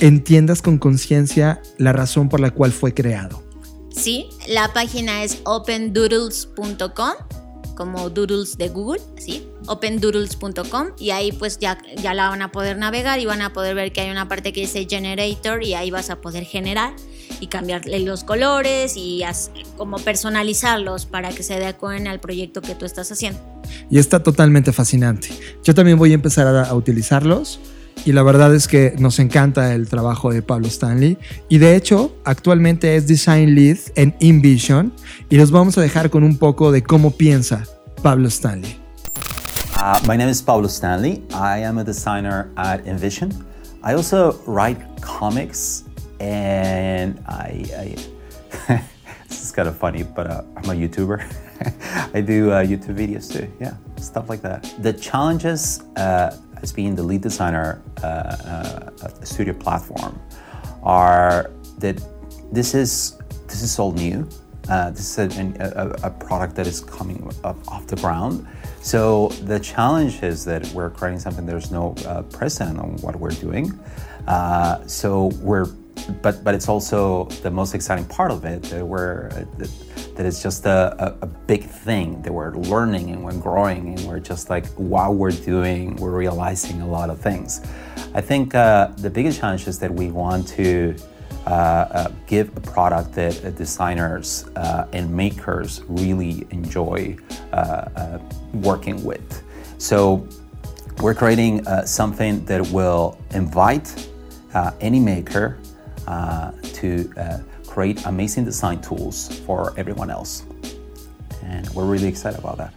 [0.00, 3.42] entiendas con conciencia la razón por la cual fue creado.
[3.94, 7.12] Sí, la página es opendoodles.com,
[7.76, 9.46] como doodles de Google, ¿sí?
[9.66, 13.74] opendoodles.com y ahí pues ya, ya la van a poder navegar y van a poder
[13.74, 16.94] ver que hay una parte que dice generator y ahí vas a poder generar.
[17.40, 19.22] y cambiarle los colores y
[19.76, 23.40] como personalizarlos para que se adecuen al proyecto que tú estás haciendo.
[23.90, 25.28] Y está totalmente fascinante.
[25.64, 27.58] Yo también voy a empezar a, utilizarlos
[28.04, 32.14] y la verdad es que nos encanta el trabajo de Pablo Stanley y de hecho
[32.24, 34.92] actualmente es Design Lead en InVision
[35.28, 37.64] y los vamos a dejar con un poco de cómo piensa
[38.02, 38.78] Pablo Stanley.
[39.76, 41.22] Uh, my name is Pablo Stanley.
[41.30, 43.32] I am a designer at InVision.
[43.82, 45.84] I also write comics
[46.20, 47.96] and I, I
[49.28, 51.22] this is kind of funny, but uh, I'm a YouTuber.
[52.14, 54.72] I do uh, YouTube videos too, yeah, stuff like that.
[54.80, 60.20] The challenges uh, as being the lead designer uh, uh, of the studio platform
[60.82, 62.00] are that
[62.52, 64.28] this is this is all new.
[64.68, 68.46] Uh, this is a, a, a, product that is coming up off the ground.
[68.80, 71.96] So the challenge is that we're creating something there's no
[72.30, 73.78] precedent on what we're doing.
[74.86, 75.66] so we're
[76.22, 79.70] but but it's also the most exciting part of it that we're that,
[80.16, 84.06] that it's just a, a, a, big thing that we're learning and we're growing and
[84.06, 87.60] we're just like while we're doing we're realizing a lot of things.
[88.14, 90.94] I think uh, the biggest challenge is that we want to
[91.46, 97.16] uh, uh, give a product that uh, designers uh, and makers really enjoy
[97.52, 98.18] uh,
[98.54, 99.42] working with.
[99.78, 100.28] So
[100.98, 104.08] we're creating something that will invite
[104.80, 105.58] any maker
[106.06, 110.44] to create amazing design tools for everyone else.
[111.44, 112.72] And we're really excited about that.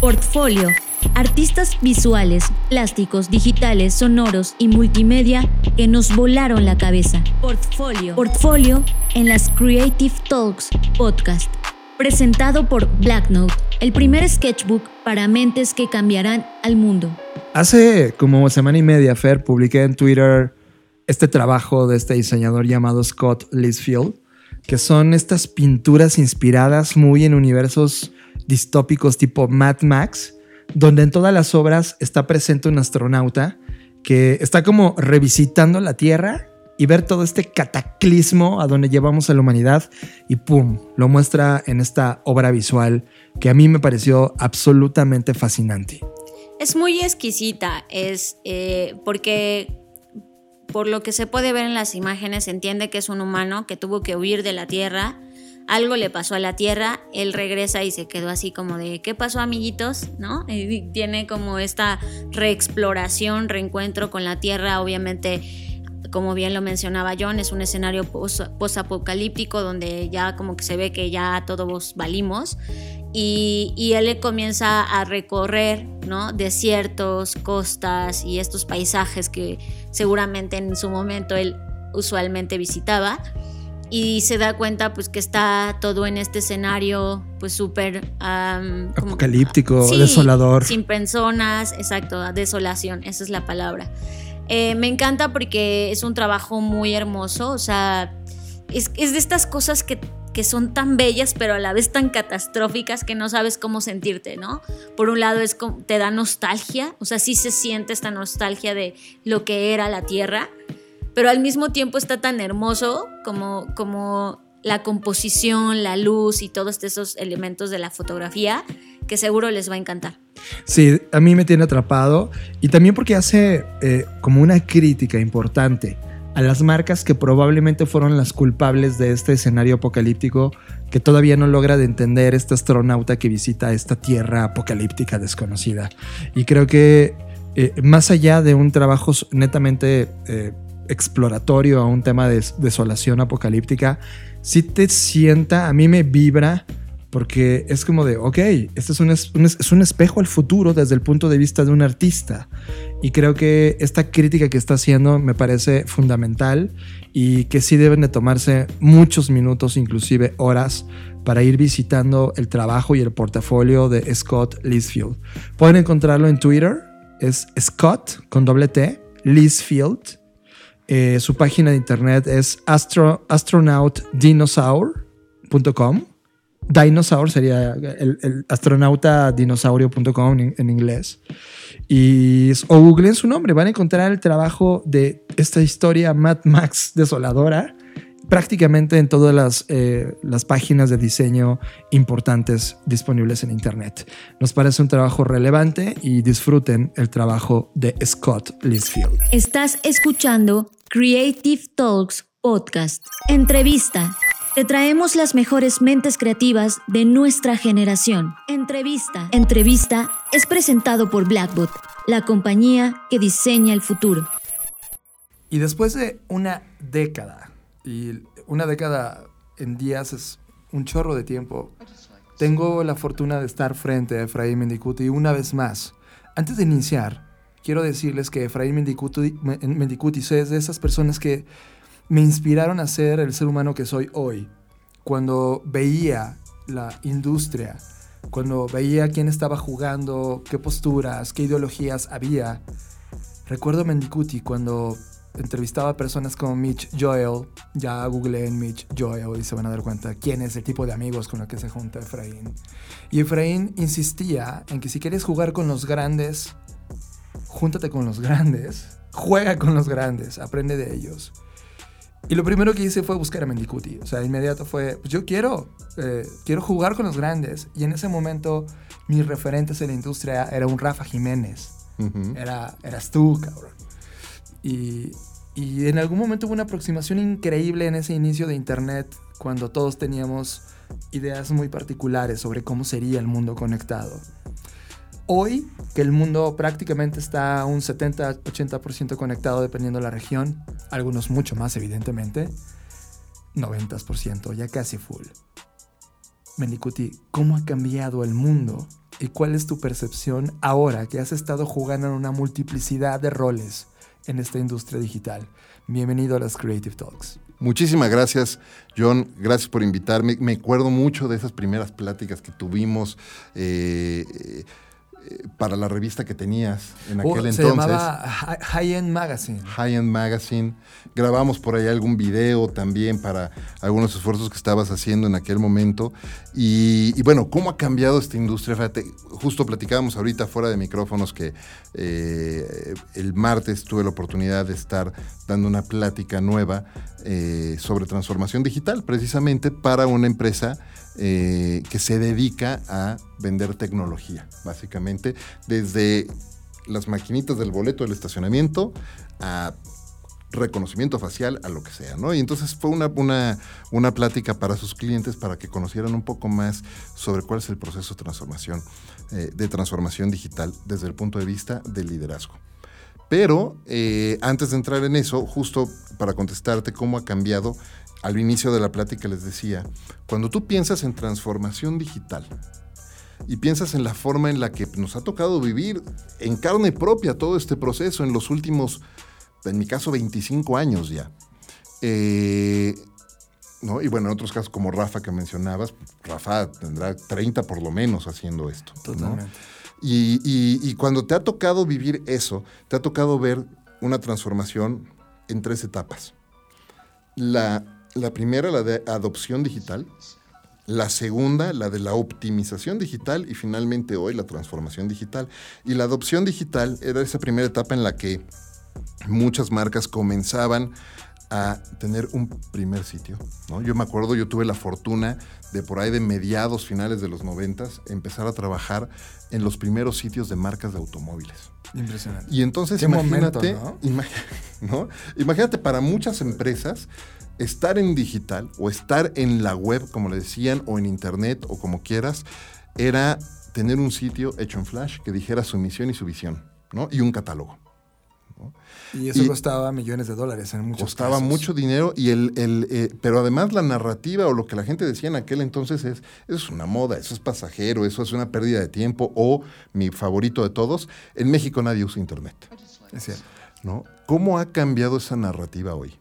[0.00, 0.68] Portfolio.
[1.14, 7.22] Artistas visuales, plásticos, digitales, sonoros y multimedia que nos volaron la cabeza.
[7.40, 8.14] Portfolio.
[8.14, 8.84] Portfolio
[9.14, 10.68] en las Creative Talks
[10.98, 11.50] Podcast.
[11.96, 17.10] Presentado por Blacknote, el primer sketchbook para mentes que cambiarán al mundo.
[17.54, 20.55] Hace como semana y media, Fer, publiqué en Twitter
[21.06, 24.14] este trabajo de este diseñador llamado Scott Lisfield,
[24.66, 28.12] que son estas pinturas inspiradas muy en universos
[28.46, 30.34] distópicos tipo Mad Max,
[30.74, 33.58] donde en todas las obras está presente un astronauta
[34.02, 36.48] que está como revisitando la Tierra
[36.78, 39.88] y ver todo este cataclismo a donde llevamos a la humanidad
[40.28, 40.78] y ¡pum!
[40.96, 43.04] Lo muestra en esta obra visual
[43.40, 46.00] que a mí me pareció absolutamente fascinante.
[46.60, 49.85] Es muy exquisita, es eh, porque
[50.72, 53.66] por lo que se puede ver en las imágenes, se entiende que es un humano
[53.66, 55.18] que tuvo que huir de la Tierra.
[55.68, 59.14] Algo le pasó a la Tierra, él regresa y se quedó así como de, ¿qué
[59.14, 60.10] pasó amiguitos?
[60.18, 60.44] ¿No?
[60.48, 61.98] Y tiene como esta
[62.30, 65.42] reexploración, reencuentro con la Tierra, obviamente
[66.10, 70.92] como bien lo mencionaba John, es un escenario post-apocalíptico donde ya como que se ve
[70.92, 72.58] que ya todos valimos
[73.12, 76.32] y, y, él comienza a recorrer ¿no?
[76.32, 79.58] desiertos, costas y estos paisajes que
[79.90, 81.56] seguramente en su momento él
[81.94, 83.22] usualmente visitaba
[83.88, 90.64] y se da cuenta pues que está todo en este escenario pues súper apocalíptico, desolador.
[90.64, 93.90] Sin personas, exacto, desolación, esa es la palabra.
[94.48, 98.14] Eh, me encanta porque es un trabajo muy hermoso, o sea,
[98.72, 99.98] es, es de estas cosas que
[100.36, 104.36] que son tan bellas pero a la vez tan catastróficas que no sabes cómo sentirte,
[104.36, 104.60] ¿no?
[104.94, 108.94] Por un lado es te da nostalgia, o sea, sí se siente esta nostalgia de
[109.24, 110.50] lo que era la Tierra,
[111.14, 116.82] pero al mismo tiempo está tan hermoso como, como la composición, la luz y todos
[116.82, 118.64] esos elementos de la fotografía
[119.06, 120.18] que seguro les va a encantar.
[120.64, 125.96] Sí, a mí me tiene atrapado y también porque hace eh, como una crítica importante
[126.34, 130.50] a las marcas que probablemente fueron las culpables de este escenario apocalíptico
[130.90, 135.90] que todavía no logra de entender este astronauta que visita esta tierra apocalíptica desconocida.
[136.34, 137.14] Y creo que
[137.54, 140.52] eh, más allá de un trabajo netamente eh,
[140.88, 143.98] exploratorio a un tema de desolación apocalíptica,
[144.46, 146.64] sí te sienta, a mí me vibra
[147.10, 148.38] porque es como de, ok,
[148.76, 151.82] este es un, es un, espejo al futuro desde el punto de vista de un
[151.82, 152.48] artista.
[153.02, 156.72] Y creo que esta crítica que está haciendo me parece fundamental
[157.12, 160.86] y que sí deben de tomarse muchos minutos, inclusive horas,
[161.24, 165.16] para ir visitando el trabajo y el portafolio de Scott Lisfield.
[165.56, 166.82] Pueden encontrarlo en Twitter,
[167.20, 170.25] es Scott con doble T, Lisfield.
[170.88, 176.04] Eh, su página de internet es astro, astronautdinosaur.com
[176.68, 181.20] Dinosaur sería el, astronauta dinosaurio.com en, inglés.
[181.88, 186.92] Y, o googleen su nombre, van a encontrar el trabajo de esta historia Mad Max
[186.94, 187.76] desoladora
[188.28, 191.58] prácticamente en todas las, eh, las páginas de diseño
[191.90, 194.10] importantes disponibles en Internet.
[194.40, 199.18] Nos parece un trabajo relevante y disfruten el trabajo de Scott Lisfield.
[199.32, 203.04] Estás escuchando Creative Talks Podcast.
[203.28, 204.16] Entrevista.
[204.54, 208.34] Te traemos las mejores mentes creativas de nuestra generación.
[208.48, 209.28] Entrevista.
[209.32, 211.70] Entrevista es presentado por Blackbot,
[212.06, 214.26] la compañía que diseña el futuro.
[215.50, 217.45] Y después de una década,
[217.86, 219.24] y una década
[219.56, 220.38] en días es
[220.72, 221.70] un chorro de tiempo,
[222.36, 225.94] tengo la fortuna de estar frente a Efraín Mendicuti una vez más.
[226.34, 227.26] Antes de iniciar,
[227.62, 231.46] quiero decirles que Efraín Mendicuti, Mendicuti es de esas personas que
[232.08, 234.48] me inspiraron a ser el ser humano que soy hoy.
[235.02, 237.78] Cuando veía la industria,
[238.30, 242.60] cuando veía quién estaba jugando, qué posturas, qué ideologías había.
[243.48, 244.96] Recuerdo Mendicuti cuando
[245.36, 249.70] entrevistaba a personas como Mitch Joel, ya googleé en Mitch Joel y se van a
[249.70, 252.54] dar cuenta quién es el tipo de amigos con los que se junta Efraín.
[253.10, 256.54] Y Efraín insistía en que si quieres jugar con los grandes,
[257.46, 261.32] júntate con los grandes, juega con los grandes, aprende de ellos.
[262.28, 264.00] Y lo primero que hice fue buscar a Mendicuti.
[264.02, 267.68] O sea, inmediato fue, pues yo quiero, eh, quiero jugar con los grandes.
[267.74, 268.66] Y en ese momento,
[269.06, 271.70] mis referentes en la industria era un Rafa Jiménez.
[272.34, 273.70] era, eras tú, cabrón.
[274.66, 279.06] Y, en algún momento hubo una aproximación increíble en ese inicio de Internet,
[279.38, 280.62] cuando todos teníamos
[281.12, 284.20] ideas muy particulares sobre cómo sería el mundo conectado.
[285.26, 291.54] Hoy, que el mundo prácticamente está un 70-80% conectado dependiendo de la región, algunos mucho
[291.54, 292.48] más evidentemente,
[293.54, 295.26] 90%, ya casi full.
[296.58, 298.88] Mendicuti, ¿cómo ha cambiado el mundo
[299.20, 303.86] y cuál es tu percepción ahora que has estado jugando en una multiplicidad de roles
[304.26, 305.46] en esta industria digital?
[305.86, 307.38] Bienvenido a las Creative Talks.
[307.58, 308.58] Muchísimas gracias,
[308.96, 309.28] John.
[309.38, 310.36] Gracias por invitarme.
[310.40, 313.16] Me acuerdo mucho de esas primeras pláticas que tuvimos.
[313.54, 314.64] Eh,
[315.56, 317.56] para la revista que tenías en aquel entonces.
[317.56, 318.28] Se llamaba
[318.60, 319.60] High End Magazine.
[319.60, 320.74] High End Magazine.
[321.14, 323.50] Grabamos por ahí algún video también para
[323.80, 326.12] algunos esfuerzos que estabas haciendo en aquel momento.
[326.54, 328.76] Y, bueno, ¿cómo ha cambiado esta industria?
[329.30, 331.52] justo platicábamos ahorita fuera de micrófonos que
[331.94, 335.12] eh, el martes tuve la oportunidad de estar
[335.46, 336.84] dando una plática nueva
[337.24, 340.78] eh, sobre transformación digital, precisamente para una empresa
[341.18, 345.34] eh, que se dedica a vender tecnología, básicamente,
[345.66, 346.26] desde
[346.86, 348.92] las maquinitas del boleto del estacionamiento
[349.40, 349.74] a
[350.50, 352.32] reconocimiento facial, a lo que sea, ¿no?
[352.34, 353.58] Y entonces fue una, una,
[353.90, 356.82] una plática para sus clientes para que conocieran un poco más
[357.14, 358.82] sobre cuál es el proceso de transformación,
[359.32, 362.54] eh, de transformación digital desde el punto de vista del liderazgo.
[363.28, 367.76] Pero eh, antes de entrar en eso, justo para contestarte cómo ha cambiado
[368.22, 369.84] al inicio de la plática les decía,
[370.26, 372.46] cuando tú piensas en transformación digital
[373.46, 376.02] y piensas en la forma en la que nos ha tocado vivir
[376.40, 379.00] en carne propia todo este proceso en los últimos,
[379.64, 381.30] en mi caso, 25 años ya.
[382.02, 382.94] Eh,
[383.82, 384.00] ¿no?
[384.00, 385.94] Y bueno, en otros casos como Rafa que mencionabas,
[386.24, 388.92] Rafa tendrá 30 por lo menos haciendo esto.
[389.04, 389.52] Totalmente.
[390.02, 393.64] Y, y cuando te ha tocado vivir eso, te ha tocado ver
[394.00, 395.08] una transformación
[395.48, 396.34] en tres etapas.
[397.34, 400.06] La la primera, la de adopción digital.
[400.86, 403.48] La segunda, la de la optimización digital.
[403.48, 405.48] Y finalmente hoy, la transformación digital.
[405.84, 408.44] Y la adopción digital era esa primera etapa en la que
[409.28, 410.92] muchas marcas comenzaban
[411.50, 413.38] a tener un primer sitio.
[413.68, 413.82] ¿no?
[413.82, 415.38] Yo me acuerdo, yo tuve la fortuna
[415.72, 419.08] de por ahí de mediados, finales de los noventas, empezar a trabajar
[419.50, 421.70] en los primeros sitios de marcas de automóviles.
[421.94, 422.52] Impresionante.
[422.52, 423.74] Y entonces imagínate,
[424.80, 425.08] ¿no?
[425.36, 427.08] imagínate para muchas empresas
[427.58, 431.78] estar en digital o estar en la web, como le decían, o en internet o
[431.78, 432.44] como quieras,
[432.96, 433.38] era
[433.72, 437.08] tener un sitio hecho en Flash que dijera su misión y su visión, ¿no?
[437.10, 437.78] Y un catálogo.
[439.12, 443.14] Y eso costaba millones de dólares en muchos Costaba mucho dinero, y el, el eh,
[443.20, 446.56] pero además la narrativa o lo que la gente decía en aquel entonces es, eso
[446.56, 450.62] es una moda, eso es pasajero, eso es una pérdida de tiempo, o mi favorito
[450.62, 452.56] de todos, en México nadie usa Internet.
[453.12, 453.44] Es cierto.
[453.82, 454.04] ¿no?
[454.26, 456.18] ¿Cómo ha cambiado esa narrativa hoy?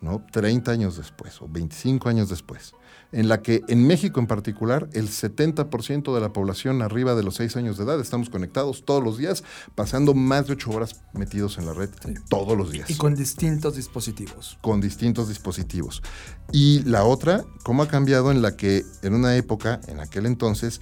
[0.00, 0.24] ¿No?
[0.32, 2.74] 30 años después o 25 años después,
[3.12, 7.36] en la que en México en particular el 70% de la población arriba de los
[7.36, 9.44] 6 años de edad estamos conectados todos los días,
[9.74, 11.90] pasando más de 8 horas metidos en la red
[12.28, 12.90] todos los días.
[12.90, 14.58] Y con distintos dispositivos.
[14.60, 16.02] Con distintos dispositivos.
[16.52, 20.80] Y la otra, cómo ha cambiado en la que en una época, en aquel entonces,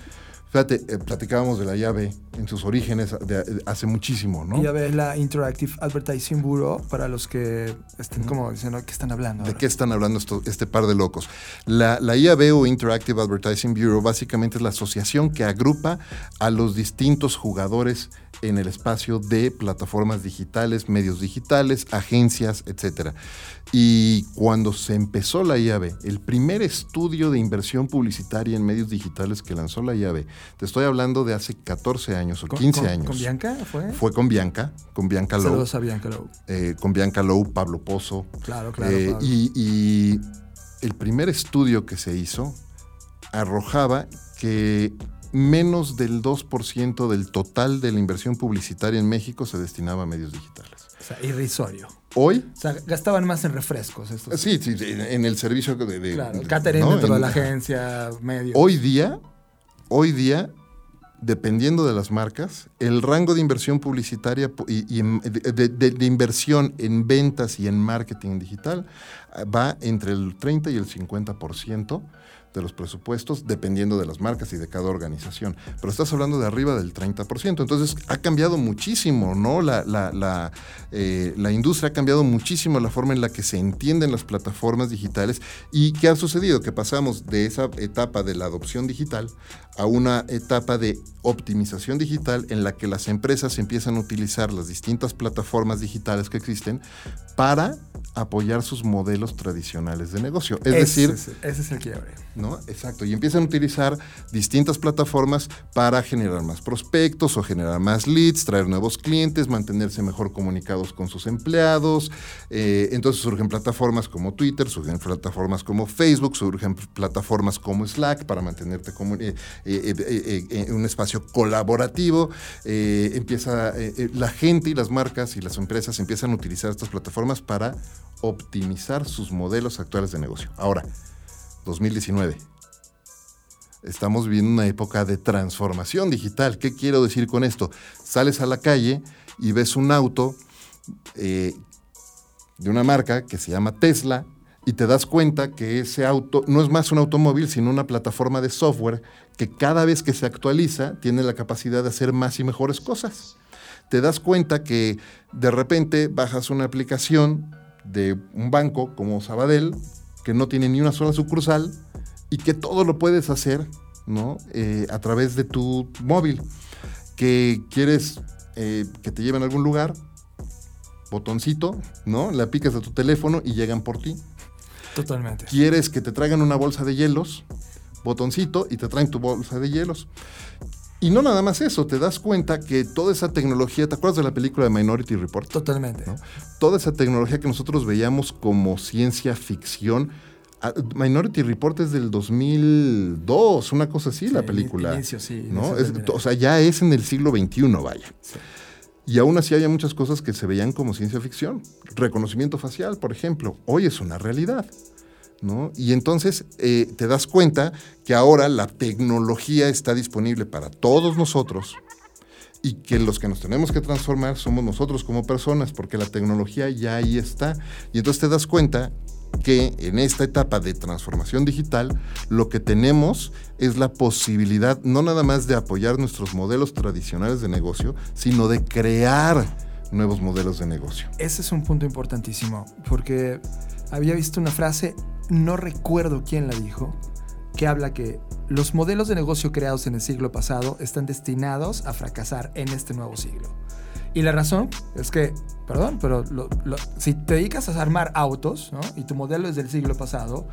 [1.05, 4.63] platicábamos de la llave en sus orígenes de, hace muchísimo, ¿no?
[4.63, 9.11] Y a ver la Interactive Advertising Bureau para los que estén como diciendo, ¿qué están
[9.11, 9.45] hablando?
[9.45, 11.29] ¿De qué están hablando esto, este par de locos?
[11.67, 15.99] La, la IAB o Interactive Advertising Bureau básicamente es la asociación que agrupa
[16.39, 18.11] a los distintos jugadores
[18.43, 23.15] en el espacio de plataformas digitales, medios digitales, agencias, etc.
[23.77, 29.43] Y cuando se empezó la IAB, el primer estudio de inversión publicitaria en medios digitales
[29.43, 33.09] que lanzó la IAB, te estoy hablando de hace 14 años o 15 años.
[33.09, 33.93] ¿Con Bianca fue?
[33.93, 35.49] Fue con Bianca, con Bianca Lowe.
[35.49, 36.31] Saludos a Bianca Lowe.
[36.47, 38.27] Eh, con Bianca Lowe, Pablo Pozo.
[38.43, 38.97] Claro, claro.
[38.97, 40.21] Eh, y, y
[40.81, 42.55] el primer estudio que se hizo
[43.33, 44.07] arrojaba
[44.39, 44.93] que
[45.33, 50.31] menos del 2% del total de la inversión publicitaria en México se destinaba a medios
[50.31, 50.87] digitales.
[51.01, 51.89] O sea, irrisorio.
[52.15, 52.45] Hoy.
[52.57, 54.41] O sea, gastaban más en refrescos estos.
[54.41, 55.99] Sí, sí, en el servicio de.
[55.99, 56.91] de claro, de- catering ¿no?
[56.93, 58.55] dentro de En- la agencia, medios.
[58.57, 59.19] Hoy día,
[59.89, 60.51] hoy día,
[61.21, 65.69] dependiendo de las marcas, el rango de inversión publicitaria pu- y, y en- de, de-
[65.69, 68.87] de- de inversión en ventas y en marketing digital
[69.33, 72.03] ah, va entre el 30 y el 50%
[72.55, 75.57] de los presupuestos, dependiendo de las marcas y de cada organización.
[75.81, 77.61] Pero estás hablando de arriba del 30%.
[77.61, 79.61] Entonces ha cambiado muchísimo, ¿no?
[79.61, 80.53] La, la-
[80.93, 84.89] eh, la industria ha cambiado muchísimo la forma en la que se entienden las plataformas
[84.91, 85.43] digitales.
[85.73, 86.61] ¿Y qué ha sucedido?
[86.61, 89.29] Que pasamos de esa etapa de la adopción digital
[89.77, 94.69] a una etapa de optimización digital en la que las empresas empiezan a utilizar las
[94.69, 96.81] distintas plataformas digitales que existen
[97.35, 97.75] para
[98.15, 100.59] apoyar sus modelos tradicionales de negocio.
[100.65, 102.13] Es Ese decir, es- ese es el quiebre.
[102.37, 102.59] ¿no?
[102.67, 103.05] Exacto.
[103.05, 103.97] Y empiezan a utilizar
[104.33, 110.33] distintas plataformas para generar más prospectos o generar más leads, traer nuevos clientes, mantenerse mejor
[110.33, 112.11] comunicados con sus empleados.
[112.51, 118.43] Eh, entonces surgen plataformas como Twitter, surgen plataformas como Facebook, surgen plataformas como Slack para
[118.43, 119.35] mantenerte como, eh,
[119.65, 122.31] eh, en un espacio colaborativo.
[122.65, 123.73] Empieza
[124.13, 127.77] la gente y las marcas y las empresas empiezan a utilizar estas plataformas para
[128.21, 130.51] optimizar sus modelos actuales de negocio.
[130.57, 130.85] Ahora,
[131.65, 132.37] 2019.
[133.83, 136.59] Estamos viviendo una época de transformación digital.
[136.59, 137.71] ¿Qué quiero decir con esto?
[138.03, 139.03] Sales a la calle
[139.39, 140.35] y ves un auto
[141.17, 141.55] eh,
[142.59, 144.25] de una marca que se llama Tesla
[144.67, 148.41] y te das cuenta que ese auto no es más un automóvil, sino una plataforma
[148.41, 149.03] de software
[149.37, 153.37] que cada vez que se actualiza tiene la capacidad de hacer más y mejores cosas.
[153.91, 154.99] Te das cuenta que
[155.33, 157.55] de repente bajas una aplicación
[157.85, 159.75] de un banco como Sabadell,
[160.25, 161.73] que no tiene ni una sola sucursal
[162.31, 163.69] y que todo lo puedes hacer
[164.07, 164.39] ¿no?
[164.53, 166.43] Eh, a través de tu móvil.
[167.17, 168.21] Que quieres
[168.57, 169.95] eh, que te lleven a algún lugar,
[171.11, 172.31] botoncito, ¿no?
[172.33, 174.17] La picas a tu teléfono y llegan por ti.
[174.95, 175.45] Totalmente.
[175.47, 177.45] Quieres que te traigan una bolsa de hielos,
[178.05, 180.09] botoncito y te traen tu bolsa de hielos.
[181.05, 184.23] Y no nada más eso, te das cuenta que toda esa tecnología, ¿te acuerdas de
[184.23, 185.49] la película de Minority Report?
[185.51, 186.05] Totalmente.
[186.07, 186.17] ¿no?
[186.59, 190.11] Toda esa tecnología que nosotros veíamos como ciencia ficción.
[190.63, 194.95] ah, Minority Report es del 2002, una cosa así, la película.
[194.95, 195.77] inicio, sí, ¿no?
[195.77, 198.07] Es- o sea, ya es en el siglo XXI, vaya.
[199.07, 201.61] Y aún así había muchas cosas que se veían como ciencia ficción.
[201.95, 204.65] Reconocimiento facial, por ejemplo, hoy es una realidad.
[205.77, 207.73] Y entonces eh, te das cuenta
[208.05, 211.77] que ahora la tecnología está disponible para todos nosotros
[212.63, 216.71] y que los que nos tenemos que transformar somos nosotros como personas, porque la tecnología
[216.71, 217.59] ya ahí está.
[217.93, 218.91] Y entonces te das cuenta
[219.43, 225.23] que en esta etapa de transformación digital, lo que tenemos es la posibilidad no nada
[225.23, 229.45] más de apoyar nuestros modelos tradicionales de negocio, sino de crear
[229.93, 231.07] nuevos modelos de negocio.
[231.19, 233.41] Ese es un punto importantísimo, porque
[233.91, 234.95] había visto una frase,
[235.29, 236.95] no recuerdo quién la dijo,
[237.57, 241.93] que habla que los modelos de negocio creados en el siglo pasado están destinados a
[241.93, 243.49] fracasar en este nuevo siglo.
[244.15, 245.35] Y la razón es que,
[245.67, 248.81] perdón, pero lo- lo- si te dedicas a armar autos ¿no?
[248.97, 250.47] y tu modelo es del siglo pasado,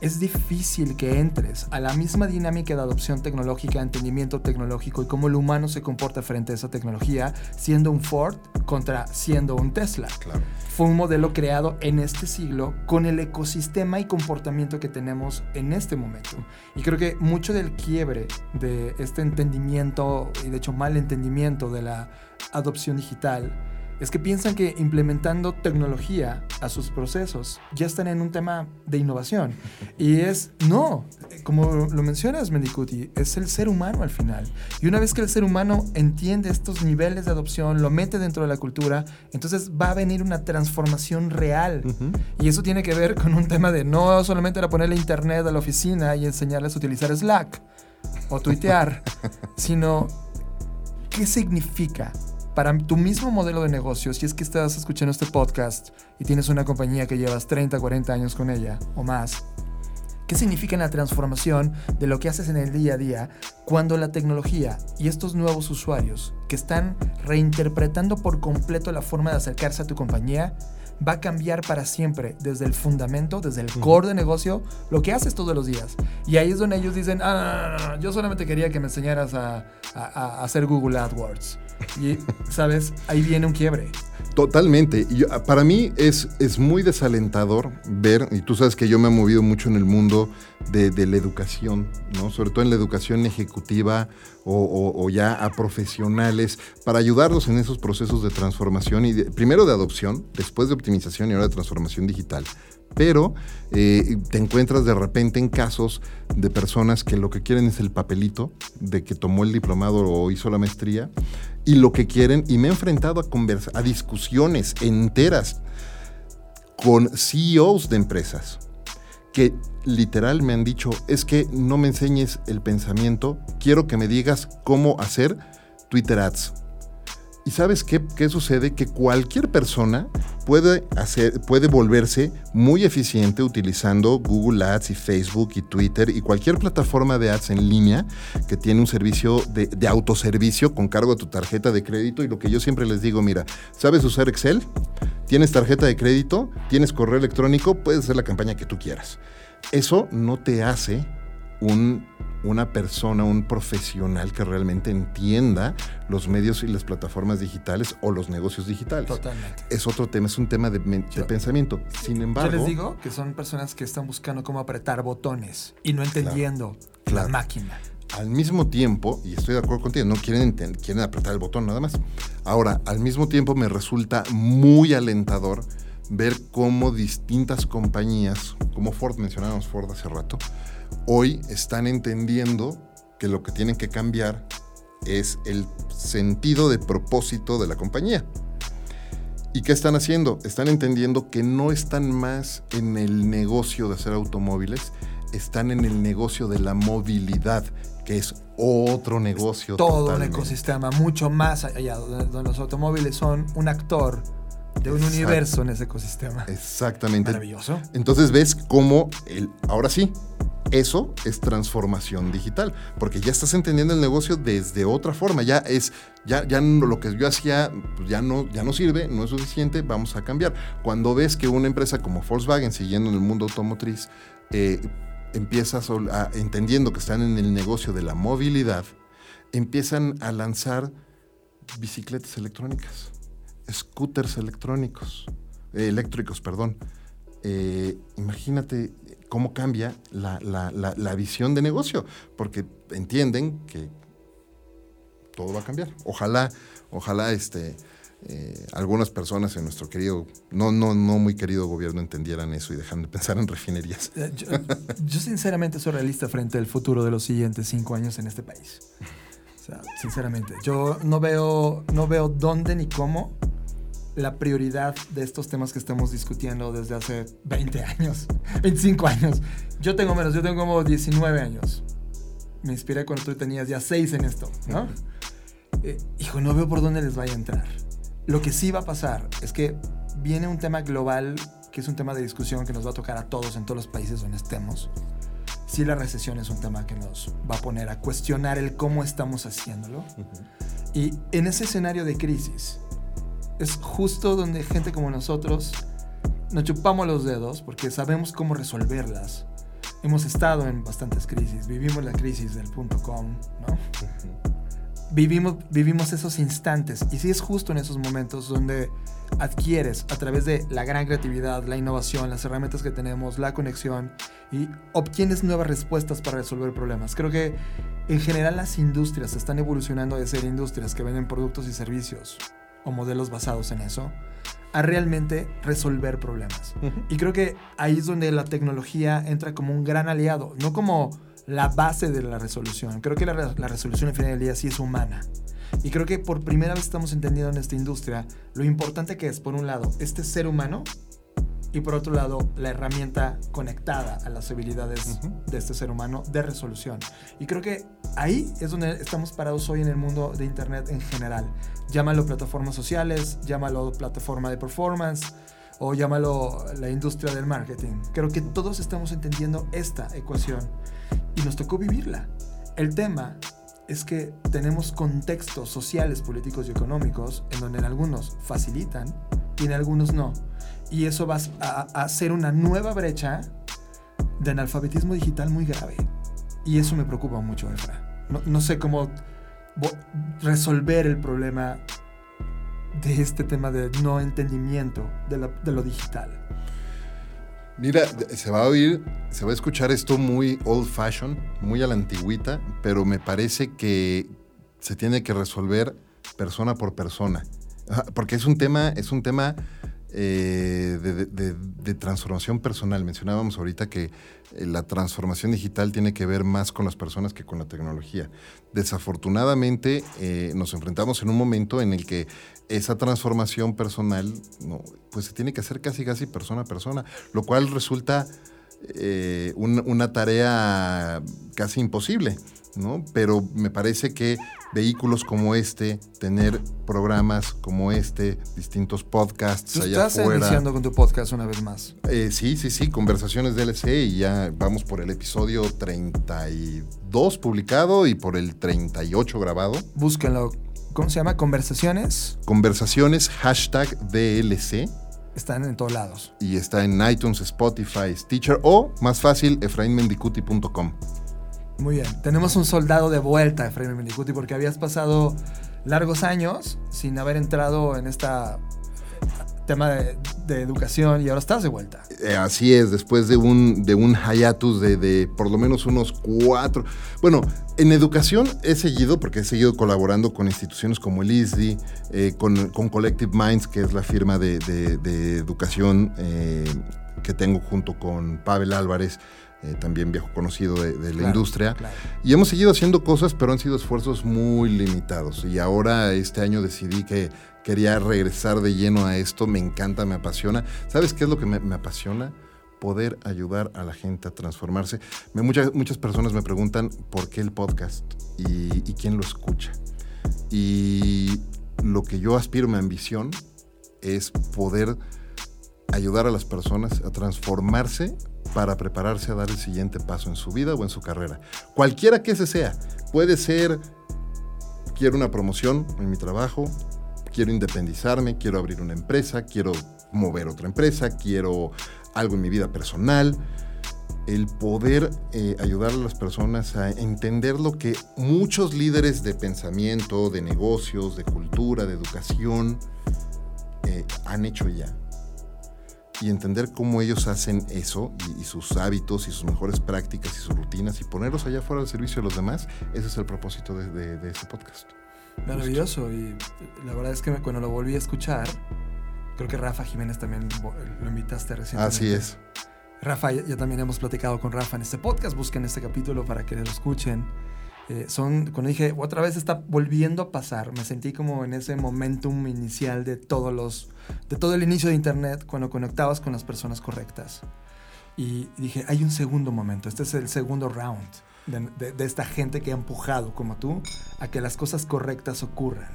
[0.00, 5.26] es difícil que entres a la misma dinámica de adopción tecnológica, entendimiento tecnológico y cómo
[5.28, 10.08] el humano se comporta frente a esa tecnología, siendo un Ford contra siendo un Tesla.
[10.20, 10.40] Claro.
[10.68, 15.72] Fue un modelo creado en este siglo con el ecosistema y comportamiento que tenemos en
[15.72, 16.30] este momento.
[16.76, 21.82] Y creo que mucho del quiebre de este entendimiento, y de hecho mal entendimiento de
[21.82, 22.10] la
[22.52, 23.52] adopción digital,
[24.00, 28.98] es que piensan que implementando tecnología a sus procesos ya están en un tema de
[28.98, 29.52] innovación.
[29.98, 31.04] Y es, no,
[31.44, 34.50] como lo mencionas, Mendicuti, es el ser humano al final.
[34.80, 38.42] Y una vez que el ser humano entiende estos niveles de adopción, lo mete dentro
[38.42, 41.82] de la cultura, entonces va a venir una transformación real.
[42.40, 45.52] Y eso tiene que ver con un tema de no solamente era ponerle internet a
[45.52, 47.62] la oficina y enseñarles a utilizar Slack
[48.30, 49.02] o tuitear,
[49.56, 50.08] sino
[51.10, 52.12] ¿qué significa
[52.62, 56.50] para tu mismo modelo de negocio, si es que estás escuchando este podcast y tienes
[56.50, 59.42] una compañía que llevas 30, 40 años con ella o más,
[60.26, 63.30] ¿qué significa la transformación de lo que haces en el día a día
[63.64, 69.38] cuando la tecnología y estos nuevos usuarios que están reinterpretando por completo la forma de
[69.38, 70.52] acercarse a tu compañía
[71.08, 75.14] va a cambiar para siempre desde el fundamento, desde el core de negocio, lo que
[75.14, 75.96] haces todos los días.
[76.26, 78.88] Y ahí es donde ellos dicen, ah, no, no, no, yo solamente quería que me
[78.88, 81.58] enseñaras a, a- a hacer Google AdWords.
[82.00, 82.18] Y,
[82.48, 82.92] ¿sabes?
[83.06, 83.90] Ahí viene un quiebre.
[84.34, 85.06] Totalmente.
[85.46, 89.42] Para mí es, es muy desalentador ver, y tú sabes que yo me he movido
[89.42, 90.30] mucho en el mundo
[90.70, 92.30] de, de la educación, ¿no?
[92.30, 94.08] Sobre todo en la educación ejecutiva
[94.44, 100.24] o, ya a profesionales, para ayudarlos en esos procesos de transformación, y primero de adopción,
[100.34, 102.44] después de optimización y ahora de transformación digital.
[102.94, 103.34] Pero
[103.72, 106.02] eh, te encuentras de repente en casos
[106.34, 110.30] de personas que lo que quieren es el papelito de que tomó el diplomado o
[110.30, 111.10] hizo la maestría
[111.64, 115.60] y lo que quieren, y me he enfrentado a, conversa- a discusiones enteras
[116.82, 118.58] con CEOs de empresas
[119.32, 124.08] que literal me han dicho, es que no me enseñes el pensamiento, quiero que me
[124.08, 125.38] digas cómo hacer
[125.88, 126.54] Twitter Ads.
[127.44, 128.74] ¿Y sabes qué, qué sucede?
[128.74, 130.08] Que cualquier persona
[130.44, 136.58] puede, hacer, puede volverse muy eficiente utilizando Google Ads y Facebook y Twitter y cualquier
[136.58, 138.06] plataforma de ads en línea
[138.48, 142.22] que tiene un servicio de, de autoservicio con cargo a tu tarjeta de crédito.
[142.22, 144.62] Y lo que yo siempre les digo, mira, ¿sabes usar Excel?
[145.26, 146.50] ¿Tienes tarjeta de crédito?
[146.68, 147.74] ¿Tienes correo electrónico?
[147.74, 149.18] Puedes hacer la campaña que tú quieras.
[149.72, 151.06] Eso no te hace
[151.60, 152.06] un,
[152.44, 155.74] una persona, un profesional que realmente entienda
[156.08, 159.06] los medios y las plataformas digitales o los negocios digitales.
[159.06, 159.64] Totalmente.
[159.70, 161.80] Es otro tema, es un tema de, men- de Yo- pensamiento.
[162.02, 165.92] Sin embargo, Yo les digo que son personas que están buscando cómo apretar botones y
[165.92, 167.26] no entendiendo Claro.
[167.28, 167.78] la máquina.
[168.18, 171.78] al mismo tiempo, y estoy de acuerdo contigo, no quieren, quieren apretar el botón nada
[171.78, 171.92] más.
[172.44, 175.64] Ahora, al mismo tiempo me resulta muy alentador
[176.08, 180.38] ver cómo distintas compañías, como Ford, mencionábamos Ford hace rato,
[181.06, 182.78] hoy están entendiendo
[183.18, 184.46] que lo que tienen que cambiar
[185.06, 188.24] es el sentido de propósito de la compañía.
[189.52, 190.38] ¿Y qué están haciendo?
[190.44, 194.92] Están entendiendo que no están más en el negocio de hacer automóviles,
[195.32, 197.64] están en el negocio de la movilidad,
[198.04, 199.76] que es otro negocio.
[199.76, 200.36] Todo un totalmente.
[200.36, 204.22] ecosistema mucho más allá, donde, donde los automóviles son un actor
[204.82, 205.16] de un Exacto.
[205.16, 206.44] universo en ese ecosistema.
[206.48, 207.32] Exactamente.
[207.32, 207.80] Maravilloso.
[207.92, 210.12] Entonces ves cómo el, ahora sí,
[210.70, 215.92] eso es transformación digital, porque ya estás entendiendo el negocio desde otra forma, ya es,
[216.26, 219.30] ya, ya no- lo que yo hacía pues ya, no, ya no sirve, no es
[219.30, 220.54] suficiente, vamos a cambiar.
[220.82, 224.08] Cuando ves que una empresa como Volkswagen, siguiendo en el mundo automotriz,
[224.52, 224.80] eh,
[225.34, 225.80] empieza
[226.12, 228.84] a, entendiendo que están en el negocio de la movilidad,
[229.52, 230.92] empiezan a lanzar
[231.78, 233.10] bicicletas electrónicas,
[233.70, 235.26] scooters electrónicos,
[235.72, 236.76] eh, eléctricos, perdón.
[237.42, 238.92] Eh, imagínate
[239.30, 242.04] cómo cambia la, la- la- visión de negocio,
[242.36, 243.88] porque entienden que
[245.34, 245.88] todo va a cambiar.
[246.04, 246.50] Ojalá,
[246.90, 247.76] ojalá este,
[248.26, 252.76] eh, algunas personas en nuestro querido, no, no, no muy querido gobierno entendieran eso y
[252.76, 254.10] dejan de pensar en refinerías.
[254.16, 254.48] Eh, Yo,
[255.06, 258.80] yo sinceramente soy realista frente al futuro de los siguientes cinco años en este país.
[259.58, 263.32] O sea, sinceramente, yo no veo, no veo dónde ni cómo
[264.16, 268.26] la prioridad de estos temas que estamos discutiendo desde hace 20 años,
[268.62, 269.42] 25 años.
[269.80, 271.84] Yo tengo menos, yo tengo como 19 años.
[272.62, 274.88] Me inspiré cuando tú tenías ya 6 en esto, ¿no?
[275.82, 277.64] Eh, hijo, no veo por dónde les vaya a entrar.
[278.26, 279.76] Lo que sí va a pasar es que
[280.18, 281.36] viene un tema global
[281.70, 283.76] que es un tema de discusión que nos va a tocar a todos en todos
[283.76, 284.90] los países donde estemos.
[285.66, 289.04] Sí, la recesión es un tema que nos va a poner a cuestionar el cómo
[289.04, 290.04] estamos haciéndolo.
[290.94, 292.80] Y en ese escenario de crisis,
[293.60, 295.72] es justo donde gente como nosotros
[296.50, 299.44] nos chupamos los dedos porque sabemos cómo resolverlas.
[300.02, 303.78] Hemos estado en bastantes crisis, vivimos la crisis del punto com, ¿no?
[305.12, 308.88] Vivimos, vivimos esos instantes y sí es justo en esos momentos donde
[309.38, 314.12] adquieres a través de la gran creatividad, la innovación, las herramientas que tenemos, la conexión
[314.52, 317.14] y obtienes nuevas respuestas para resolver problemas.
[317.14, 317.56] Creo que
[318.08, 322.38] en general las industrias están evolucionando de ser industrias que venden productos y servicios
[322.84, 324.10] o modelos basados en eso
[324.72, 326.74] a realmente resolver problemas.
[327.08, 331.10] Y creo que ahí es donde la tecnología entra como un gran aliado, no como
[331.46, 333.00] la base de la resolución.
[333.00, 335.22] Creo que la, la resolución al final del día sí es humana.
[335.82, 339.40] Y creo que por primera vez estamos entendiendo en esta industria lo importante que es,
[339.40, 340.84] por un lado, este ser humano
[341.72, 346.42] y por otro lado la herramienta conectada a las habilidades de este ser humano de
[346.42, 346.98] resolución.
[347.38, 351.00] Y creo que ahí es donde estamos parados hoy en el mundo de Internet en
[351.00, 351.52] general.
[351.90, 355.34] Llámalo plataformas sociales, llámalo plataforma de performance
[355.78, 358.02] o llámalo la industria del marketing.
[358.12, 360.60] Creo que todos estamos entendiendo esta ecuación
[361.36, 362.28] y nos tocó vivirla.
[362.76, 363.36] El tema
[363.88, 369.12] es que tenemos contextos sociales, políticos y económicos en donde en algunos facilitan
[369.60, 370.32] y en algunos no.
[370.90, 373.40] Y eso va a, hacer una nueva brecha
[374.40, 375.96] de analfabetismo digital muy grave.
[376.64, 378.26] Y eso me preocupa mucho, Efra.
[378.46, 379.10] No, sé cómo
[380.40, 381.78] resolver el problema
[383.02, 386.30] de este tema de no entendimiento de, lo digital.
[387.78, 391.86] Mira, se va a oír, se va a escuchar esto muy old fashion, muy a
[391.86, 394.28] la antigüita, pero me parece que
[394.80, 395.96] se tiene que resolver
[396.36, 397.42] persona por persona.
[398.14, 399.56] Porque es un tema, es un tema
[400.12, 400.98] eh,
[401.30, 403.04] de, transformación personal.
[403.04, 404.10] Mencionábamos ahorita que eh,
[404.66, 408.30] la transformación digital tiene que ver más con las personas que con la tecnología.
[408.72, 412.26] Desafortunadamente eh, nos enfrentamos en un momento en el que
[412.68, 414.32] esa transformación personal
[415.10, 418.26] pues se tiene que hacer casi casi persona a persona, lo cual resulta
[419.56, 421.22] una tarea
[421.54, 422.36] casi imposible.
[422.76, 423.04] ¿No?
[423.12, 424.38] Pero me parece que
[424.72, 430.92] vehículos como este, tener programas como este, distintos podcasts ¿Tú allá estás iniciando con tu
[430.92, 431.96] podcast una vez más.
[432.08, 438.14] Eh, sí, sí, sí, Conversaciones DLC y ya vamos por el episodio 32 publicado y
[438.14, 439.72] por el 38 grabado.
[439.94, 440.50] Búsquenlo.
[440.92, 441.36] ¿Cómo se llama?
[441.36, 442.38] Conversaciones.
[442.44, 444.88] Conversaciones, hashtag DLC.
[445.36, 446.34] Están en todos lados.
[446.40, 450.92] Y está en iTunes, Spotify, Stitcher o, más fácil, efrainmendicuti.com.
[451.80, 452.22] Muy bien.
[452.22, 455.34] Tenemos un soldado de vuelta, Efraín Mendicuti, porque habías pasado
[455.84, 458.58] largos años sin haber entrado en esta
[459.66, 460.16] tema de,
[460.62, 462.02] educación y ahora estás de vuelta.
[462.24, 466.84] Eh, así es, después de un, de un hiatus de, por lo menos unos cuatro.
[467.22, 467.40] Bueno,
[467.76, 471.78] en educación he seguido, porque he seguido colaborando con instituciones como el ISDI,
[472.10, 474.56] eh, con, Collective Minds, que es la firma de,
[475.38, 476.64] educación eh,
[477.22, 479.20] que tengo junto con Pavel Álvarez
[479.62, 481.76] eh, también viejo conocido de, la industria.
[482.24, 485.44] Y hemos seguido haciendo cosas, pero han sido esfuerzos muy limitados.
[485.44, 487.28] Y ahora este año decidí que
[487.62, 489.46] quería regresar de lleno a esto.
[489.46, 490.64] Me encanta, me apasiona.
[490.88, 492.32] ¿Sabes qué es lo que me, apasiona?
[492.80, 494.98] Poder ayudar a la gente a transformarse.
[495.34, 498.04] Me, muchas, muchas personas me preguntan por qué el podcast
[498.38, 499.72] y, y quién lo escucha.
[500.50, 501.38] Y
[501.84, 503.30] lo que yo aspiro, mi ambición,
[504.00, 504.96] es poder
[505.92, 508.16] ayudar a las personas a transformarse
[508.54, 511.40] para prepararse a dar el siguiente paso en su vida o en su carrera.
[511.74, 512.74] Cualquiera que ese sea.
[513.12, 513.78] Puede ser,
[514.96, 516.64] quiero una promoción en mi trabajo,
[517.32, 519.72] quiero independizarme, quiero abrir una empresa, quiero
[520.12, 521.72] mover otra empresa, quiero
[522.14, 523.36] algo en mi vida personal.
[524.26, 530.30] El poder eh, ayudar a las personas a entender lo que muchos líderes de pensamiento,
[530.30, 532.78] de negocios, de cultura, de educación,
[533.86, 534.94] eh, han hecho ya
[536.20, 540.56] y entender cómo ellos hacen eso y, sus hábitos y sus mejores prácticas y sus
[540.56, 544.18] rutinas y ponerlos allá fuera al servicio de los demás, ese es el propósito de,
[544.18, 544.88] de, este podcast.
[545.46, 546.36] Maravilloso y
[546.84, 548.46] la verdad es que cuando lo volví a escuchar,
[549.36, 550.48] creo que Rafa Jiménez también
[551.00, 551.96] lo invitaste recientemente.
[551.96, 552.36] Así es.
[553.02, 556.54] Rafa, ya, también hemos platicado con Rafa en este podcast, busquen este capítulo para que
[556.54, 557.24] lo escuchen.
[557.90, 561.74] Eh, son, cuando dije, otra vez está volviendo a pasar, me sentí como en ese
[561.74, 563.88] momentum inicial de todos los,
[564.28, 567.40] de todo el inicio de Internet, cuando conectabas con las personas correctas.
[568.16, 571.08] Y dije, hay un segundo momento, este es el segundo round
[571.46, 573.82] de, esta gente que ha empujado, como tú,
[574.20, 575.90] a que las cosas correctas ocurran.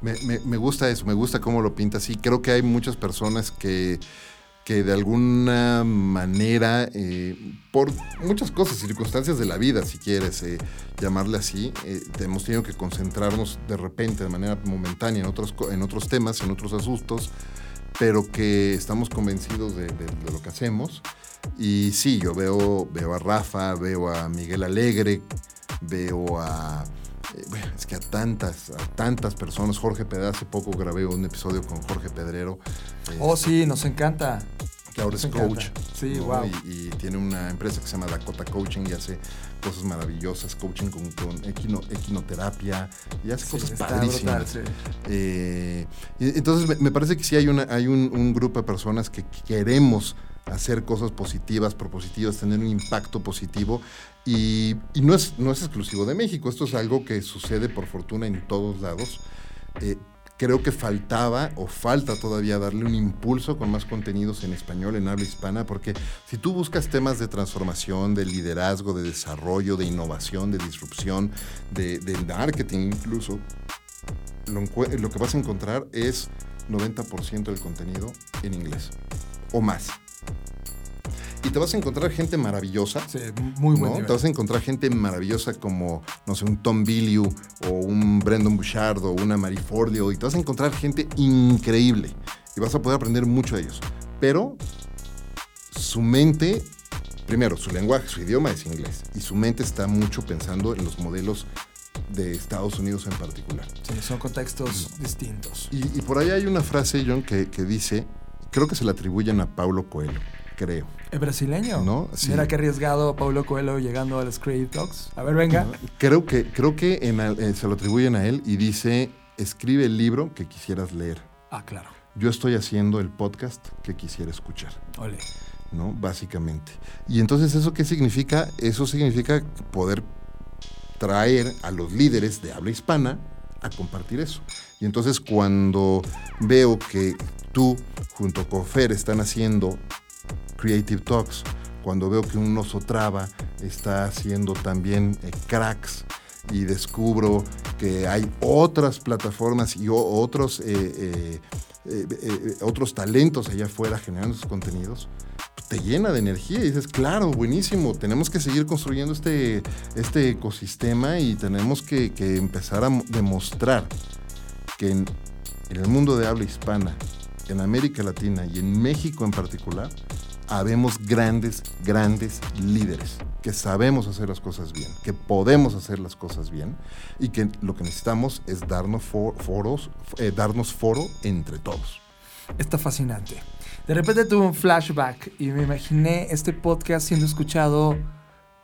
[0.00, 2.08] Me, me, me gusta eso, me gusta cómo lo pintas.
[2.08, 3.98] Y creo que hay muchas personas que
[4.70, 7.90] que de alguna manera, eh, por
[8.20, 10.58] muchas cosas, circunstancias de la vida, si quieres eh,
[11.00, 15.82] llamarle así, eh, hemos tenido que concentrarnos de repente, de manera momentánea, en otros, en
[15.82, 17.32] otros temas, en otros asuntos,
[17.98, 19.88] pero que estamos convencidos de,
[20.30, 21.02] lo que hacemos.
[21.58, 25.20] Y sí, yo veo, veo a Rafa, veo a Miguel Alegre,
[25.80, 26.84] veo a
[27.76, 29.78] es que a tantas, a tantas personas.
[29.78, 32.58] Jorge Pedro, hace poco grabé un episodio con Jorge Pedrero.
[33.18, 34.40] oh, sí, nos encanta.
[34.94, 35.66] Que ahora es coach.
[35.94, 36.44] Sí, wow.
[36.64, 39.18] Y, tiene una empresa que se llama Dakota Coaching y hace
[39.62, 41.04] cosas maravillosas, coaching con,
[41.44, 42.90] equinoterapia
[43.24, 44.58] y hace cosas padrísimas.
[45.06, 45.86] Eh,
[46.18, 50.16] entonces me, parece que sí hay, una, hay un grupo de personas que queremos
[50.46, 53.80] hacer cosas positivas, propositivas, tener un impacto positivo.
[54.24, 58.26] Y, no, es, no es exclusivo de México, esto es algo que sucede por fortuna
[58.26, 59.20] en todos lados.
[59.80, 59.96] Eh,
[60.36, 65.06] creo que faltaba o falta todavía darle un impulso con más contenidos en español, en
[65.08, 65.92] habla hispana, porque
[66.26, 71.30] si tú buscas temas de transformación, de liderazgo, de desarrollo, de innovación, de disrupción,
[71.72, 73.38] de, de marketing incluso,
[74.46, 76.28] lo, lo que vas a encontrar es
[76.70, 78.12] 90% del contenido
[78.42, 78.90] en inglés
[79.52, 79.90] o más.
[81.42, 83.00] Y te vas a encontrar gente maravillosa.
[83.08, 83.18] Sí,
[83.58, 83.96] muy buen ¿no?
[83.96, 84.06] nivel.
[84.06, 87.26] Te vas a encontrar gente maravillosa como, no sé, un Tom Billieu
[87.66, 90.12] o un Brendan Bouchard o una Marie Forleo.
[90.12, 92.14] Y te vas a encontrar gente increíble.
[92.56, 93.80] Y vas a poder aprender mucho de ellos.
[94.20, 94.56] Pero
[95.70, 96.62] su mente,
[97.26, 99.02] primero, su lenguaje, su idioma es inglés.
[99.14, 101.46] Y su mente está mucho pensando en los modelos
[102.10, 103.66] de Estados Unidos en particular.
[103.82, 105.68] Sí, son contextos distintos.
[105.72, 108.06] Y, y por ahí hay una frase, John, que, que dice,
[108.50, 110.20] creo que se la atribuyen a Paulo Coelho,
[110.56, 110.86] creo.
[111.10, 111.82] ¿Es brasileño?
[111.82, 112.30] No, sí.
[112.30, 115.10] Mira qué arriesgado Paulo Coelho llegando a los Creative Talks.
[115.16, 115.66] A ver, venga.
[115.98, 119.96] Creo que, creo que en eh, se lo atribuyen a él y dice, escribe el
[119.96, 121.20] libro que quisieras leer.
[121.50, 121.90] Ah, claro.
[122.14, 125.18] Yo estoy haciendo el podcast que quisiera escuchar, Ole.
[125.72, 125.92] ¿no?
[125.92, 126.72] Básicamente.
[127.08, 128.48] Y entonces, ¿eso qué significa?
[128.58, 130.02] Eso significa poder
[130.98, 133.18] traer a los líderes de habla hispana
[133.62, 134.42] a compartir eso.
[134.80, 136.02] Y entonces cuando
[136.40, 137.14] veo que
[137.52, 137.76] tú
[138.14, 139.78] junto con Fer están haciendo
[140.56, 141.44] Creative Talks,
[141.82, 143.28] cuando veo que un oso traba
[143.62, 146.04] está haciendo también eh, cracks
[146.50, 147.44] y descubro
[147.78, 151.40] que hay otras plataformas y otros, eh,
[151.86, 155.08] eh, otros talentos allá afuera generando sus contenidos,
[155.68, 159.62] te llena de energía y dices, claro, buenísimo, tenemos que seguir construyendo este,
[159.94, 163.86] este ecosistema y tenemos que, empezar a mo- demostrar
[164.80, 165.04] que en,
[165.68, 166.96] en el mundo de habla hispana,
[167.48, 169.90] en América Latina y en México en particular,
[170.48, 176.50] habemos grandes, grandes líderes que sabemos hacer las cosas bien, que podemos hacer las cosas
[176.50, 176.76] bien
[177.18, 182.00] y que lo que necesitamos es darnos fo- foros, eh, darnos foro entre todos.
[182.56, 183.36] Está fascinante.
[183.86, 187.98] De repente tuve un flashback y me imaginé este podcast siendo escuchado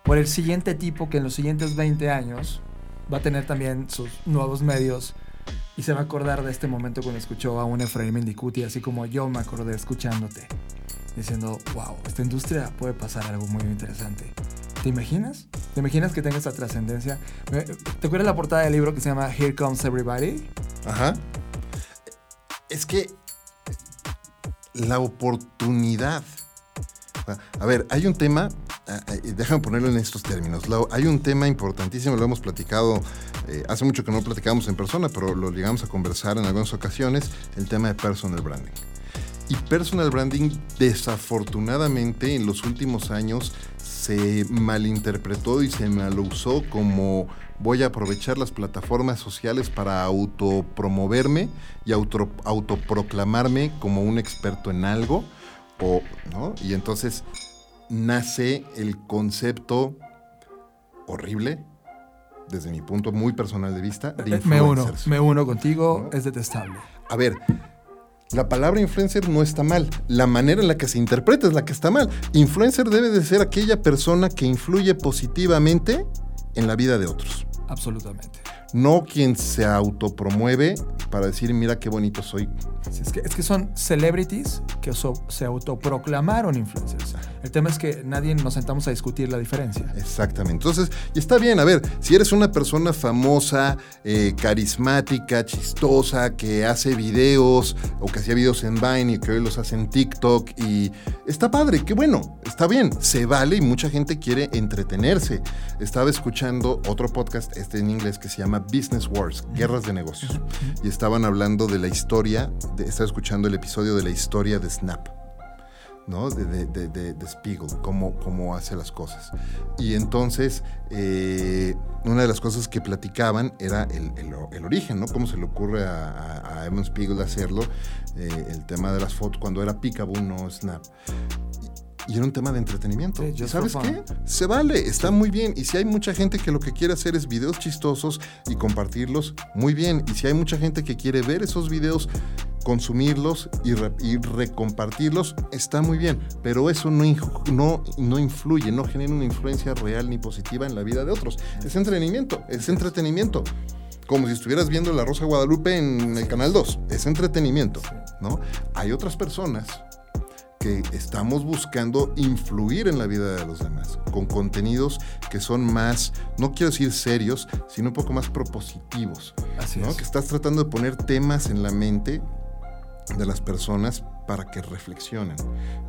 [0.03, 2.59] por el siguiente tipo que en los siguientes 20 años
[3.13, 5.13] va a tener también sus nuevos medios
[5.75, 8.81] y se va a acordar de este momento cuando escuchó a un Efraín Mendicuti, así
[8.81, 10.47] como yo me acordé escuchándote,
[11.15, 14.33] diciendo, wow, esta industria puede pasar algo muy interesante.
[14.83, 15.47] ¿Te imaginas?
[15.73, 17.19] ¿Te imaginas que tenga esa trascendencia?
[17.51, 20.47] ¿Te acuerdas la portada del libro que se llama Here Comes Everybody?
[20.85, 21.13] Ajá.
[22.69, 23.09] Es que
[24.73, 26.23] la oportunidad.
[27.59, 28.49] A ver, hay un tema,
[29.23, 30.63] déjame ponerlo en estos términos.
[30.91, 33.01] Hay un tema importantísimo, lo hemos platicado,
[33.47, 36.45] eh, hace mucho que no lo platicamos en persona, pero lo llegamos a conversar en
[36.45, 38.71] algunas ocasiones, el tema de personal branding.
[39.49, 47.27] Y personal branding, desafortunadamente, en los últimos años se malinterpretó y se malusó como
[47.59, 51.49] voy a aprovechar las plataformas sociales para autopromoverme
[51.85, 55.23] y auto, autoproclamarme como un experto en algo.
[55.79, 56.55] O, ¿no?
[56.63, 57.23] Y entonces
[57.89, 59.95] nace el concepto
[61.07, 61.63] horrible,
[62.49, 65.07] desde mi punto muy personal de vista, de Eh, Me uno, influencers.
[65.07, 66.17] me uno contigo, ¿No?
[66.17, 66.75] es detestable.
[67.09, 67.33] A ver,
[68.31, 69.89] la palabra influencer no está mal.
[70.07, 72.09] La manera en la que se interpreta es la que está mal.
[72.33, 76.05] Influencer debe de ser aquella persona que influye positivamente
[76.55, 77.47] en la vida de otros.
[77.69, 78.39] Absolutamente.
[78.73, 80.75] No quien se autopromueve
[81.09, 82.49] para decir, mira qué bonito soy.
[82.89, 87.15] Es que, es que son celebrities que so- se autoproclamaron influencers.
[87.43, 89.85] El tema es que nadie nos sentamos a discutir la diferencia.
[89.95, 90.53] Exactamente.
[90.67, 96.65] Entonces, y está bien, a ver, si eres una persona famosa, eh, carismática, chistosa, que
[96.65, 100.49] hace videos o que hacía videos en Vine y que hoy los hace en TikTok
[100.57, 100.91] y
[101.25, 105.41] está padre, qué bueno, está bien, se vale y mucha gente quiere entretenerse.
[105.79, 110.39] Estaba escuchando otro podcast, este en inglés, que se llama Business Wars, Guerras de Negocios.
[110.83, 112.51] Y estaban hablando de la historia,
[112.85, 115.09] estaba escuchando el episodio de la historia de Snap.
[116.07, 116.29] ¿no?
[116.29, 119.29] De, de, de, de- Spiegel, cómo, cómo hace las cosas.
[119.77, 121.75] Y entonces, eh,
[122.05, 125.07] una de las cosas que platicaban era el, el- el origen, ¿no?
[125.07, 127.61] Cómo se le ocurre a, a, Evan Spiegel hacerlo,
[128.15, 130.81] eh, el tema de las fotos, cuando era Picaboo, no Snap.
[132.07, 133.21] Y era un tema de entretenimiento.
[133.21, 134.01] Sí, ¿Y sabes qué?
[134.23, 135.53] Se vale, está muy bien.
[135.57, 139.33] Y si hay mucha gente que lo que quiere hacer es videos chistosos y compartirlos,
[139.55, 140.05] muy bien.
[140.07, 142.07] Y si hay mucha gente que quiere ver esos videos,
[142.67, 146.19] consumirlos y, re- y recompartirlos, está muy bien.
[146.43, 147.05] Pero eso no,
[147.49, 151.37] no, no influye, no genera una influencia real ni positiva en la vida de otros.
[151.63, 153.45] Es entretenimiento, es entretenimiento.
[154.05, 156.79] Como si estuvieras viendo La Rosa de Guadalupe en el Canal 2.
[156.89, 157.79] Es entretenimiento,
[158.19, 158.41] ¿no?
[158.73, 159.65] Hay otras personas
[160.59, 164.97] que que estamos buscando influir en la vida de los demás, con contenidos
[165.29, 169.35] que son más, no quiero decir serios, sino un poco más propositivos.
[169.59, 169.89] Así ¿no?
[169.89, 169.95] es.
[169.97, 172.23] Que estás tratando de poner temas en la mente
[173.15, 175.37] de las personas para que reflexionen,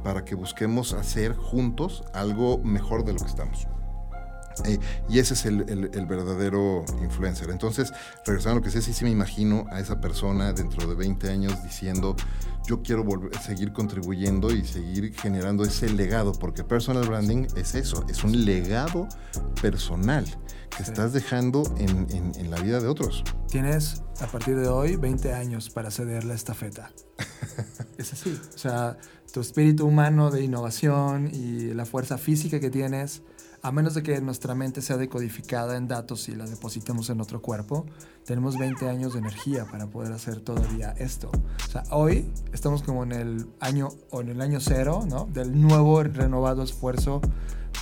[0.05, 3.67] para que busquemos hacer juntos algo mejor de lo que estamos.
[4.65, 4.79] Eh,
[5.09, 7.51] y ese es el, el- el verdadero influencer.
[7.51, 7.93] Entonces,
[8.27, 11.29] regresando a lo que sé, sí, sí me imagino a esa persona dentro de 20
[11.31, 12.17] años diciendo,
[12.67, 18.05] yo quiero volver, seguir contribuyendo y seguir generando ese legado, porque personal branding es eso,
[18.09, 19.09] es un legado
[19.63, 20.25] personal
[20.77, 23.25] que estás dejando en, en- en la vida de otros.
[23.49, 26.91] Tienes a partir de hoy 20 años para ceder la estafeta.
[27.99, 28.39] es así.
[28.55, 28.99] O sea,
[29.33, 33.23] tu espíritu humano de innovación y la fuerza física que tienes,
[33.63, 37.43] a menos de que nuestra mente sea decodificada en datos y la depositemos en otro
[37.43, 37.87] cuerpo,
[38.25, 41.31] tenemos 20 años de energía para poder hacer todavía esto.
[41.67, 45.27] O sea, hoy estamos como en el año o en el año cero, ¿no?
[45.27, 47.21] Del nuevo renovado esfuerzo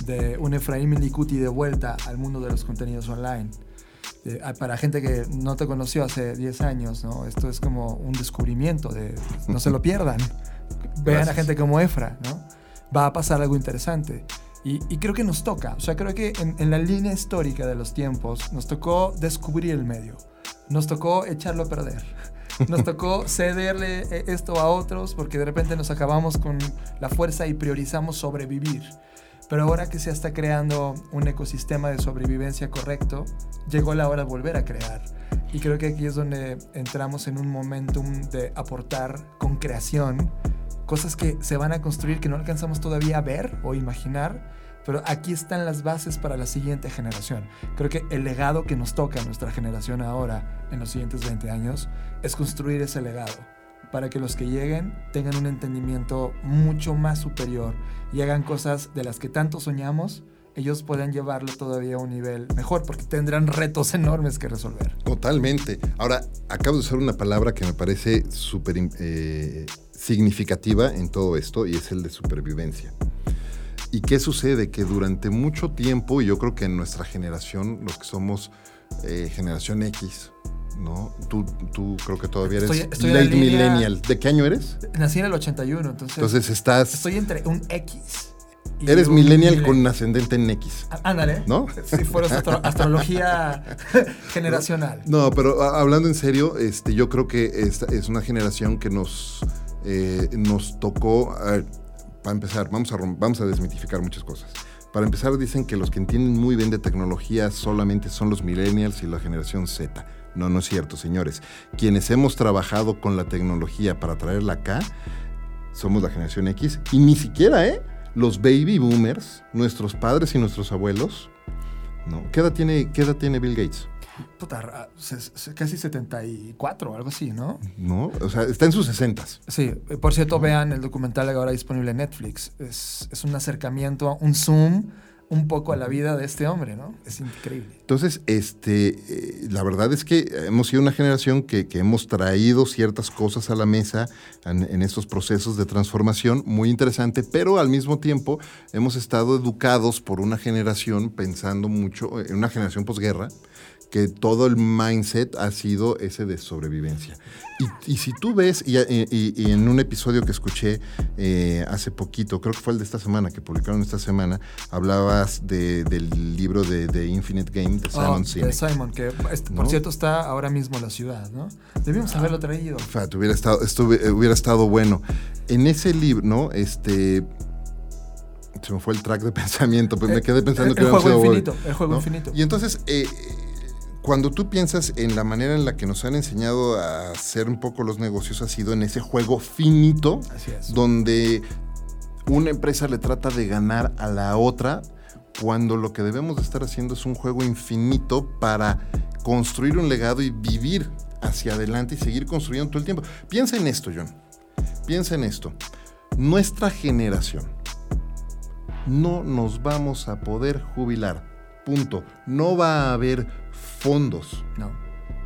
[0.05, 3.49] de un Efraín Milikuti de vuelta al mundo de los contenidos online.
[4.25, 7.25] Eh, para gente que no te conoció hace 10 años, ¿no?
[7.25, 9.15] Esto es como un descubrimiento de
[9.47, 10.17] no se lo pierdan.
[11.03, 11.35] Vean a Gracias.
[11.35, 12.43] gente como Efra, ¿no?
[12.95, 14.25] Va a pasar algo interesante.
[14.67, 17.65] Y, y creo que nos toca, o sea, creo que en, en la línea histórica
[17.65, 20.17] de los tiempos nos tocó descubrir el medio,
[20.67, 22.03] nos tocó echarlo a perder,
[22.67, 26.57] nos tocó cederle eh, esto a otros porque de repente nos acabamos con
[26.99, 28.83] la fuerza y priorizamos sobrevivir.
[29.49, 33.23] Pero ahora que se está creando un ecosistema de sobrevivencia correcto,
[33.69, 35.01] llegó la hora de volver a crear.
[35.53, 40.29] Y creo que aquí es donde entramos en un momentum de aportar con creación
[40.85, 44.56] cosas que se van a construir que no alcanzamos todavía a ver o imaginar,
[44.87, 47.43] pero aquí están las bases para la siguiente generación.
[47.75, 51.51] Creo que el legado que nos toca a nuestra generación ahora, en los siguientes 20
[51.51, 51.89] años,
[52.23, 53.33] es construir ese legado
[53.91, 57.75] para que los que lleguen tengan un entendimiento mucho más superior
[58.13, 60.23] y hagan cosas de las que tanto soñamos,
[60.55, 64.97] ellos puedan llevarlo todavía a un nivel mejor porque tendrán retos enormes que resolver.
[65.03, 65.79] Totalmente.
[65.97, 71.67] Ahora, acabo de usar una palabra que me parece súper eh, significativa en todo esto
[71.67, 72.93] y es el de supervivencia.
[73.91, 74.69] ¿Y qué sucede?
[74.69, 78.51] Que durante mucho tiempo, y yo creo que en nuestra generación, los que somos
[79.03, 80.31] eh, generación X,
[80.79, 81.15] ¿no?
[81.29, 84.01] Tú, tú creo que todavía eres Estoy- estoy late línea- millennial.
[84.01, 84.77] ¿De qué año eres?
[84.97, 86.93] Nací en el 81, entonces, Entonces estás...
[86.93, 88.29] estoy entre un X.
[88.79, 90.85] y Eres millennial con ascendente en X.
[90.91, 91.43] Á- Ándale.
[91.47, 91.65] ¿No?
[91.85, 93.63] Si fueras astro- astrología
[94.33, 95.01] generacional.
[95.05, 98.89] No, pero a- hablando en serio, este, yo creo que esta es una generación que
[98.89, 99.39] nos,
[99.85, 101.33] eh, nos tocó.
[101.35, 101.65] a ver,
[102.27, 104.51] para empezar, vamos a, vamos a desmitificar muchas cosas.
[104.91, 109.01] Para empezar, dicen que los que entienden muy bien de tecnología solamente son los millennials
[109.01, 110.05] y la generación Z.
[110.35, 111.41] No, no es cierto, señores.
[111.77, 114.79] Quienes hemos trabajado con la tecnología para traerla acá,
[115.71, 116.81] somos la generación X.
[116.91, 117.81] Y ni siquiera, ¿eh?
[118.13, 121.29] Los baby boomers, nuestros padres y nuestros abuelos.
[122.07, 122.29] ¿no?
[122.33, 123.87] ¿Qué edad tiene, qué edad tiene Bill Gates?
[124.39, 124.89] Puta,
[125.55, 127.59] casi 74 o algo así, ¿no?
[127.77, 128.11] ¿no?
[128.21, 129.41] O sea, está en sus sesentas.
[129.47, 132.51] Sí, eh, por cierto, vean el documental ahora disponible en Netflix.
[132.59, 134.85] Es, es un acercamiento, un zoom
[135.29, 136.95] un poco a la vida de este hombre, ¿no?
[137.05, 137.75] Es increíble.
[137.81, 142.65] Entonces, este, eh, la verdad es que hemos sido una generación que, que hemos traído
[142.65, 144.07] ciertas cosas a la mesa
[144.45, 148.39] en, en estos procesos de transformación muy interesante, pero al mismo tiempo
[148.71, 153.27] hemos estado educados por una generación pensando mucho, en una generación posguerra,
[153.89, 157.17] que todo el mindset ha sido ese de sobrevivencia.
[157.87, 160.79] Y, y si tú ves, y, y- y en un episodio que escuché
[161.17, 164.39] eh, hace poquito, creo que fue el de esta semana, que publicaron esta semana,
[164.69, 168.47] hablabas de- del libro de, de Infinite Game de Simon Oh, Sinek.
[168.47, 169.69] de Simon, que este, por ¿No?
[169.69, 171.47] cierto está ahora mismo en la ciudad, ¿no?
[171.83, 172.77] Debimos haberlo traído.
[172.77, 175.01] Fat, hubiera estado, estuve- eh, hubiera estado bueno.
[175.47, 176.51] En ese libro, ¿no?
[176.51, 177.25] Este.
[178.61, 180.89] Se me fue el track de pensamiento, pero me Eh, quedé pensando el, que el
[180.91, 181.97] juego infinito, el juego ¿no?
[181.99, 182.31] infinito.
[182.35, 183.07] Y entonces, eh,
[184.07, 187.59] cuando tú piensas en la manera en la que nos han enseñado a hacer un
[187.59, 190.73] poco los negocios, ha sido en ese juego finito, Así es.
[190.73, 191.41] donde
[192.25, 194.81] una empresa le trata de ganar a la otra,
[195.41, 198.89] cuando lo que debemos de estar haciendo es un juego infinito para
[199.23, 200.89] construir un legado y vivir
[201.21, 203.03] hacia adelante y seguir construyendo todo el tiempo.
[203.27, 204.15] Piensa en esto, John.
[204.85, 205.51] Piensa en esto.
[206.15, 207.43] Nuestra generación
[208.85, 211.27] no nos vamos a poder jubilar.
[211.65, 212.05] Punto.
[212.25, 213.27] No va a haber
[213.79, 214.43] fondos.
[214.57, 214.71] No.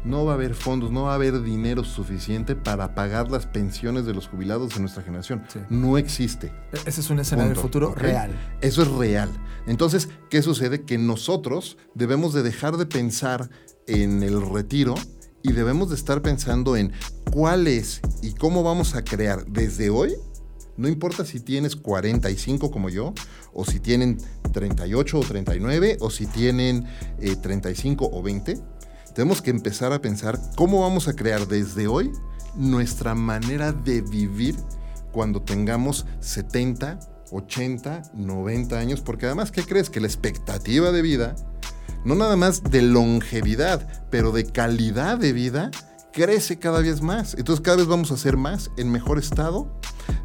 [0.03, 4.03] No va a haber fondos, no va a haber dinero suficiente para pagar las pensiones
[4.05, 5.43] de los jubilados de nuestra generación.
[5.47, 5.59] Sí.
[5.69, 6.47] No existe.
[6.73, 7.61] E- Ese es un escenario Punto.
[7.61, 8.31] futuro real.
[8.61, 9.29] Eso es real.
[9.67, 10.81] Entonces, ¿qué sucede?
[10.85, 13.49] Que nosotros debemos de dejar de pensar
[13.85, 14.95] en el retiro
[15.43, 16.91] y debemos de estar pensando en
[17.31, 20.13] cuál es y cómo vamos a crear desde hoy
[20.77, 23.13] No importa si tienes 45 como yo,
[23.53, 24.17] o si tienen
[24.51, 26.87] 38 o 39, o si tienen
[27.41, 28.57] 35 eh, o 20.
[29.13, 32.11] Tenemos que empezar a pensar cómo vamos a crear desde hoy
[32.55, 34.55] nuestra manera de vivir
[35.11, 36.99] cuando tengamos 70,
[37.31, 39.89] 80, 90 años, porque además, ¿qué crees?
[39.89, 41.35] Que la expectativa de vida,
[42.05, 45.71] no nada más de longevidad, pero de calidad de vida,
[46.11, 47.33] crece cada vez más.
[47.35, 49.71] Entonces cada vez vamos a ser más en mejor estado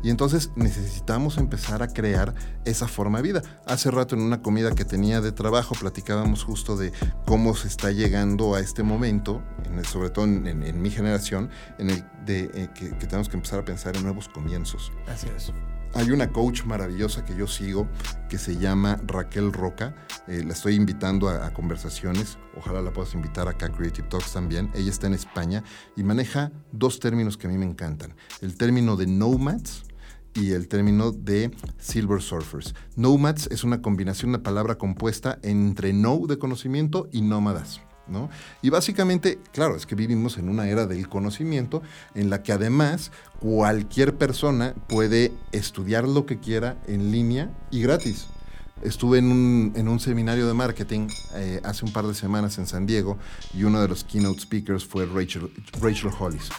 [0.02, 2.34] y entonces necesitamos empezar a crear
[2.64, 3.42] esa forma de vida.
[3.66, 6.92] Hace rato en una comida que tenía de trabajo platicábamos justo de
[7.26, 9.42] cómo se está llegando a este momento,
[9.90, 13.64] sobre todo en, mi generación, en el de eh, que, que tenemos que empezar a
[13.64, 14.92] pensar en nuevos comienzos.
[15.06, 15.52] Así es.
[15.94, 17.88] Hay una coach maravillosa que yo sigo
[18.28, 19.94] que se llama Raquel Roca.
[20.26, 22.38] Eh, la estoy invitando a, conversaciones.
[22.56, 24.70] Ojalá la puedas invitar acá a Creative Talks también.
[24.74, 25.64] Ella está en España
[25.96, 28.14] y maneja dos términos que a mí me encantan.
[28.40, 29.84] El término de nomads
[30.34, 32.74] y el término de silver surfers.
[32.94, 37.80] Nomads es una combinación, de palabra compuesta entre no de conocimiento y nómadas.
[38.62, 41.82] Y básicamente, claro, es que vivimos en una era del conocimiento
[42.14, 43.10] en la que además
[43.40, 48.26] cualquier persona puede estudiar lo que quiera en línea y gratis.
[48.82, 53.16] Estuve en un, seminario de marketing eh, hace un par de semanas en San Diego
[53.54, 55.50] y uno de los keynote speakers fue Rachel,
[55.80, 56.50] Rachel Hollis,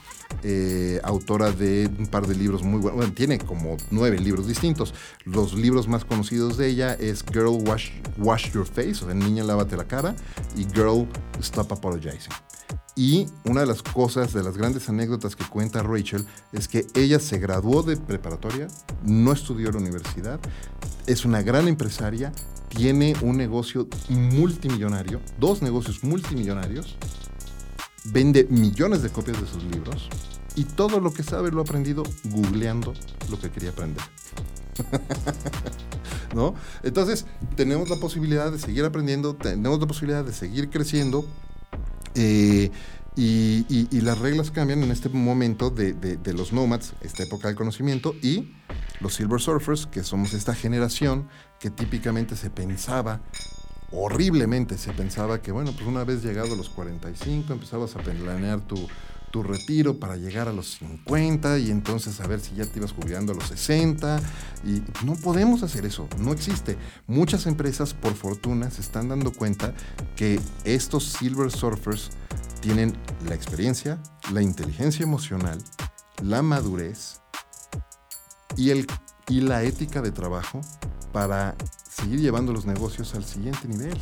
[0.43, 2.97] eh, autora de un par de libros muy buenos.
[2.97, 4.93] Bueno, tiene como nueve libros distintos.
[5.25, 9.43] Los libros más conocidos de ella es Girl Wash, Wash Your Face, o sea, Niña
[9.43, 10.15] Lávate la Cara,
[10.55, 11.07] y Girl
[11.39, 12.33] Stop Apologizing.
[12.95, 17.19] Y una de las cosas, de las grandes anécdotas que cuenta Rachel, es que ella
[17.19, 18.67] se graduó de preparatoria,
[19.03, 20.39] no estudió en la universidad,
[21.05, 22.33] es una gran empresaria,
[22.69, 26.97] tiene un negocio multimillonario, dos negocios multimillonarios,
[28.05, 30.09] vende millones de copias de sus libros
[30.55, 32.93] y todo lo que sabe lo ha aprendido googleando
[33.29, 34.03] lo que quería aprender.
[36.35, 36.55] ¿No?
[36.83, 37.25] Entonces,
[37.55, 41.25] tenemos la posibilidad de seguir aprendiendo, tenemos la posibilidad de seguir creciendo
[42.15, 42.71] eh,
[43.15, 48.53] y, las reglas cambian en este momento de, los nomads, esta época del conocimiento, y
[48.99, 51.27] los silver surfers, que somos esta generación
[51.59, 53.21] que típicamente se pensaba,
[53.91, 58.61] horriblemente se pensaba que, bueno, pues una vez llegado a los 45 empezabas a planear
[58.61, 58.87] tu,
[59.31, 62.91] tu retiro para llegar a los 50 y entonces a ver si ya te ibas
[62.91, 64.19] jubilando a los 60.
[64.65, 66.77] Y no podemos hacer eso, no existe.
[67.07, 69.73] Muchas empresas, por fortuna, se están dando cuenta
[70.15, 72.11] que estos Silver Surfers
[72.61, 72.93] tienen
[73.27, 74.01] la experiencia,
[74.31, 75.59] la inteligencia emocional,
[76.21, 77.21] la madurez
[78.55, 78.87] y, el,
[79.27, 80.61] y la ética de trabajo
[81.11, 81.55] para
[81.99, 83.97] seguir llevando los negocios al siguiente nivel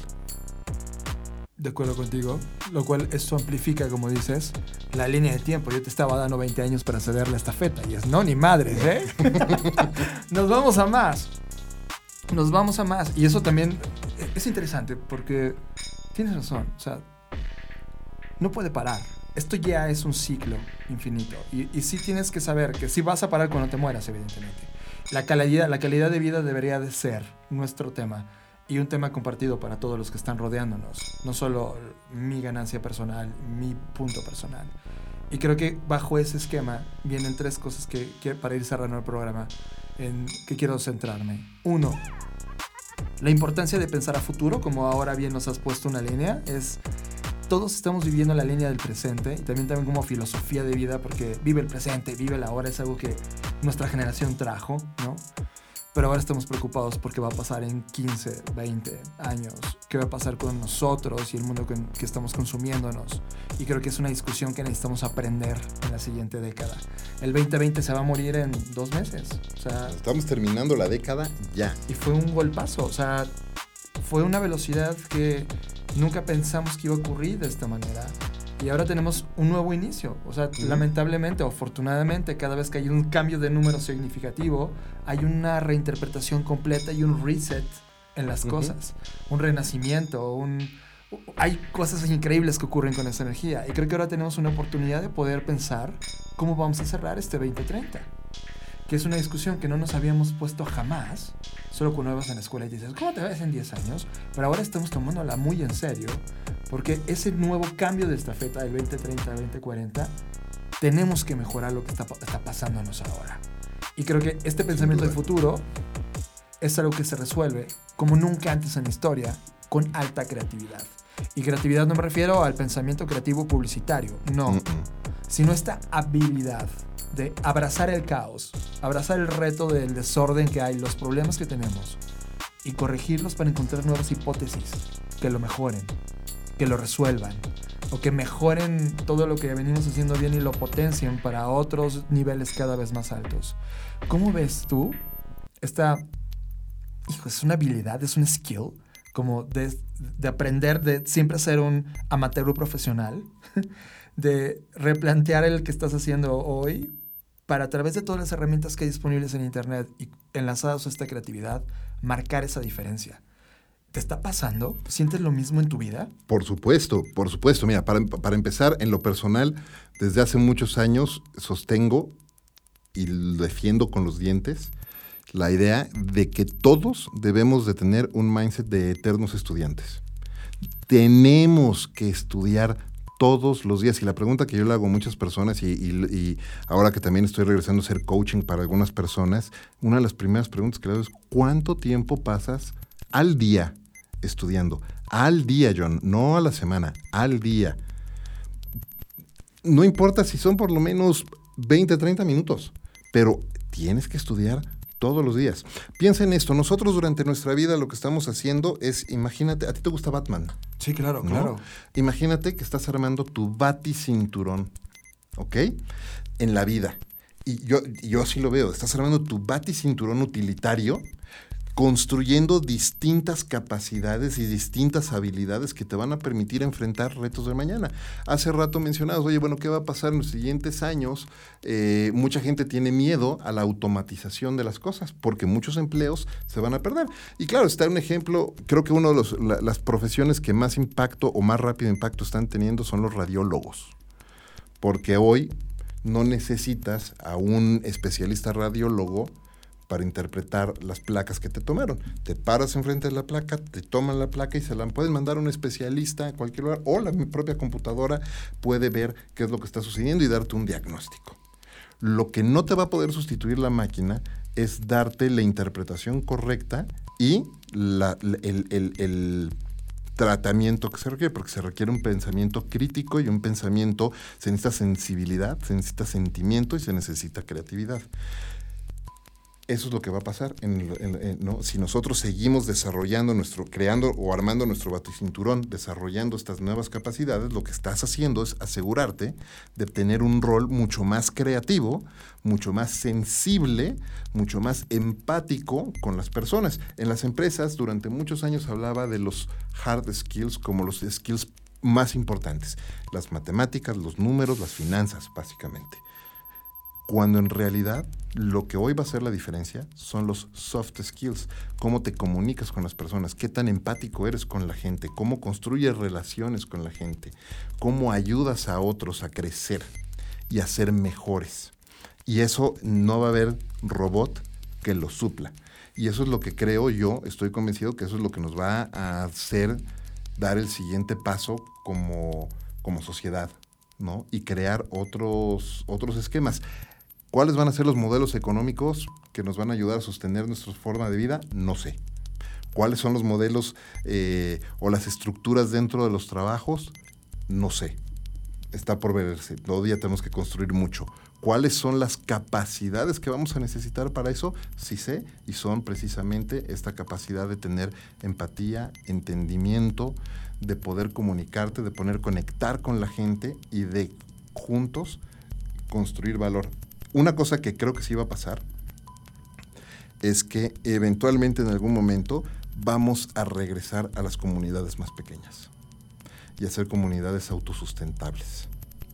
[1.57, 2.39] de acuerdo contigo,
[2.73, 4.51] lo cual esto amplifica, como dices,
[4.93, 5.71] la línea de tiempo.
[5.71, 8.77] Yo te estaba dando 20 años para ceder la estafeta y es no, ni madres,
[8.83, 9.05] ¿eh?
[10.31, 11.29] Nos vamos a más.
[12.33, 13.17] Nos vamos a más.
[13.17, 13.77] Y eso también
[14.35, 15.55] es interesante porque
[16.13, 16.99] tienes razón, o sea,
[18.39, 18.99] no puede parar.
[19.35, 20.57] Esto ya es un ciclo
[20.89, 21.35] infinito.
[21.51, 24.74] Y, y sí tienes que saber que sí vas a parar cuando te mueras, evidentemente.
[25.11, 28.25] La calidad, la calidad de vida debería de ser nuestro tema
[28.67, 31.77] y un tema compartido para todos los que están rodeándonos, no solo
[32.11, 34.65] mi ganancia personal, mi punto personal.
[35.29, 39.47] Y creo que bajo ese esquema vienen tres cosas que, para ir cerrando el programa
[39.99, 41.45] en que quiero centrarme.
[41.63, 41.93] Uno,
[43.21, 46.79] la importancia de pensar a futuro, como ahora bien nos has puesto una línea, es
[47.47, 51.37] todos estamos viviendo la línea del presente y también también como filosofía de vida porque
[51.43, 53.15] vive el presente, vive la hora, es algo que
[53.61, 55.15] nuestra generación trajo, ¿no?
[55.95, 59.53] pero ahora estamos preocupados porque va a pasar en 15, 20 años,
[59.87, 63.21] qué va a pasar con nosotros y el mundo que, que, estamos consumiéndonos.
[63.59, 65.55] Y creo que es una discusión que necesitamos aprender
[65.85, 66.75] en la siguiente década.
[67.21, 69.39] El 2020 se va a morir en dos meses.
[69.57, 71.73] O sea, estamos terminando la década ya.
[71.87, 73.25] Y fue un golpazo, o sea,
[74.09, 75.45] fue una velocidad que
[75.95, 78.05] nunca pensamos que iba a ocurrir de esta manera.
[78.63, 80.17] Y ahora tenemos un nuevo inicio.
[80.25, 84.71] O sea, lamentablemente o afortunadamente, cada vez que hay un cambio de número significativo,
[85.05, 87.65] hay una reinterpretación completa y un reset
[88.15, 88.93] en las cosas.
[89.29, 90.69] Un renacimiento, un...
[91.35, 93.65] Hay cosas increíbles que ocurren con esa energía.
[93.67, 95.93] Y creo que ahora tenemos una oportunidad de poder pensar
[96.35, 98.01] cómo vamos a cerrar este 2030
[98.87, 101.33] que es una discusión que no nos habíamos puesto jamás,
[101.75, 104.07] solo cuando vas en la escuela y dices, ¿cómo te ves en 10 años?
[104.33, 106.07] Pero ahora estamos tomándola muy en serio,
[106.69, 110.07] porque ese nuevo cambio de estafeta del 2030 al 2040,
[110.79, 113.41] tenemos que mejorar lo que está, está pasándonos ahora.
[113.97, 115.55] Y creo que este pensamiento del futuro
[116.61, 119.35] es algo que se resuelve como nunca antes en la historia,
[119.67, 120.81] con alta creatividad.
[121.35, 124.61] Y creatividad no me refiero al pensamiento creativo publicitario, no,
[125.27, 126.69] sino esta habilidad
[127.15, 128.51] de abrazar el caos,
[128.81, 131.97] abrazar el reto del desorden que hay, los problemas que tenemos
[132.63, 134.71] y corregirlos para encontrar nuevas hipótesis
[135.21, 135.85] que lo mejoren,
[136.57, 137.33] que lo resuelvan
[137.91, 142.53] o que mejoren todo lo que venimos haciendo bien y lo potencien para otros niveles
[142.53, 143.55] cada vez más altos.
[144.07, 144.91] ¿Cómo ves tú
[145.61, 145.97] esta,
[147.09, 148.71] hijo, es una habilidad, es un skill,
[149.13, 149.77] como de,
[150.17, 153.23] de aprender, de siempre ser un amateur profesional,
[154.15, 156.93] de replantear el que estás haciendo hoy
[157.45, 160.89] para a través de todas las herramientas que hay disponibles en Internet y enlazadas a
[160.89, 161.63] esta creatividad,
[162.01, 163.21] marcar esa diferencia.
[163.91, 164.77] ¿Te está pasando?
[164.89, 166.09] ¿Sientes lo mismo en tu vida?
[166.27, 167.65] Por supuesto, por supuesto.
[167.65, 169.55] Mira, para, para empezar, en lo personal,
[169.99, 172.09] desde hace muchos años sostengo
[172.93, 173.05] y
[173.37, 174.71] defiendo con los dientes
[175.31, 180.01] la idea de que todos debemos de tener un mindset de eternos estudiantes.
[180.87, 182.77] Tenemos que estudiar
[183.17, 184.01] todos los días.
[184.01, 186.37] Y la pregunta que yo le hago a muchas personas, y,
[186.67, 189.51] ahora que también estoy regresando a hacer coaching para algunas personas,
[189.81, 192.73] una de las primeras preguntas que le hago es, ¿cuánto tiempo pasas
[193.11, 193.73] al día
[194.21, 194.81] estudiando?
[195.09, 197.77] Al día, John, no a la semana, al día.
[199.63, 201.25] No importa si son por lo menos
[201.57, 202.71] 20, 30 minutos,
[203.11, 203.39] pero
[203.69, 204.61] tienes que estudiar
[204.99, 205.65] todos los días.
[205.97, 209.81] Piensa en esto, nosotros durante nuestra vida lo que estamos haciendo es, imagínate, ¿a ti
[209.81, 210.51] te gusta Batman?
[210.79, 211.57] Sí, claro, claro.
[211.95, 214.69] Imagínate que estás armando tu baticinturón,
[215.37, 215.57] ¿ok?
[216.39, 216.97] En la vida.
[217.43, 221.01] Y yo, yo así lo veo, estás armando tu baticinturón utilitario
[221.75, 227.91] construyendo distintas capacidades y distintas habilidades que te van a permitir enfrentar retos de mañana.
[228.25, 231.27] Hace rato mencionabas, oye, bueno, ¿qué va a pasar en los siguientes años?
[231.63, 236.61] Eh, mucha gente tiene miedo a la automatización de las cosas porque muchos empleos se
[236.61, 237.07] van a perder.
[237.37, 241.41] Y claro, está un ejemplo, creo que una de las profesiones que más impacto o
[241.41, 243.89] más rápido impacto están teniendo son los radiólogos.
[244.79, 245.51] Porque hoy
[246.05, 249.29] no necesitas a un especialista radiólogo
[249.87, 251.99] para interpretar las placas que te tomaron.
[252.23, 255.37] Te paras enfrente de la placa, te toman la placa y se la pueden mandar
[255.37, 258.21] a un especialista a cualquier lugar o la mi propia computadora
[258.61, 261.35] puede ver qué es lo que está sucediendo y darte un diagnóstico.
[261.99, 264.21] Lo que no te va a poder sustituir la máquina
[264.55, 266.87] es darte la interpretación correcta
[267.19, 267.43] y
[267.73, 269.49] el,
[270.15, 274.71] tratamiento que se requiere, porque se requiere un pensamiento crítico y un pensamiento, se necesita
[274.71, 278.01] sensibilidad, se necesita sentimiento y se necesita creatividad.
[279.67, 280.53] Eso es lo que va a pasar
[281.61, 287.63] si nosotros seguimos desarrollando nuestro, creando o armando nuestro baticinturón, desarrollando estas nuevas capacidades, lo
[287.63, 289.33] que estás haciendo es asegurarte
[289.75, 292.05] de tener un rol mucho más creativo,
[292.43, 293.95] mucho más sensible,
[294.33, 296.79] mucho más empático con las personas.
[296.97, 299.49] En las empresas durante muchos años hablaba de los
[299.83, 301.47] hard skills como los skills
[301.81, 302.77] más importantes,
[303.11, 306.04] las matemáticas, los números, las finanzas, básicamente
[307.07, 311.47] cuando en realidad lo que hoy va a hacer la diferencia son los soft skills,
[311.79, 315.97] cómo te comunicas con las personas, qué tan empático eres con la gente, cómo construyes
[315.97, 317.31] relaciones con la gente,
[317.79, 319.81] cómo ayudas a otros a crecer
[320.49, 321.73] y a ser mejores.
[322.25, 324.41] Y eso no va a haber robot
[324.81, 325.53] que lo supla.
[325.95, 328.57] Y eso es lo que creo yo, estoy convencido que eso es lo que nos
[328.57, 329.77] va a hacer
[330.37, 331.55] dar el siguiente paso
[331.85, 332.49] como,
[332.81, 333.49] como sociedad,
[333.97, 334.25] ¿no?
[334.29, 336.61] Y crear otros, otros esquemas.
[337.35, 340.71] ¿Cuáles van a ser los modelos económicos que nos van a ayudar a sostener nuestra
[340.71, 341.41] forma de vida?
[341.53, 341.99] No sé.
[342.73, 343.75] ¿Cuáles son los modelos
[344.05, 346.93] eh, o las estructuras dentro de los trabajos?
[347.49, 347.97] No sé.
[348.71, 349.57] Está por verse.
[349.57, 351.07] Todavía tenemos que construir mucho.
[351.41, 354.53] ¿Cuáles son las capacidades que vamos a necesitar para eso?
[354.77, 357.93] Sí sé, y son precisamente esta capacidad de tener
[358.23, 360.15] empatía, entendimiento,
[360.61, 364.09] de poder comunicarte, de poder conectar con la gente y de
[364.53, 365.19] juntos
[365.89, 366.69] construir valor
[367.15, 368.61] una cosa que creo que sí va a pasar
[370.21, 372.43] es que eventualmente en algún momento
[372.75, 375.69] vamos a regresar a las comunidades más pequeñas
[376.59, 378.67] y a ser comunidades autosustentables.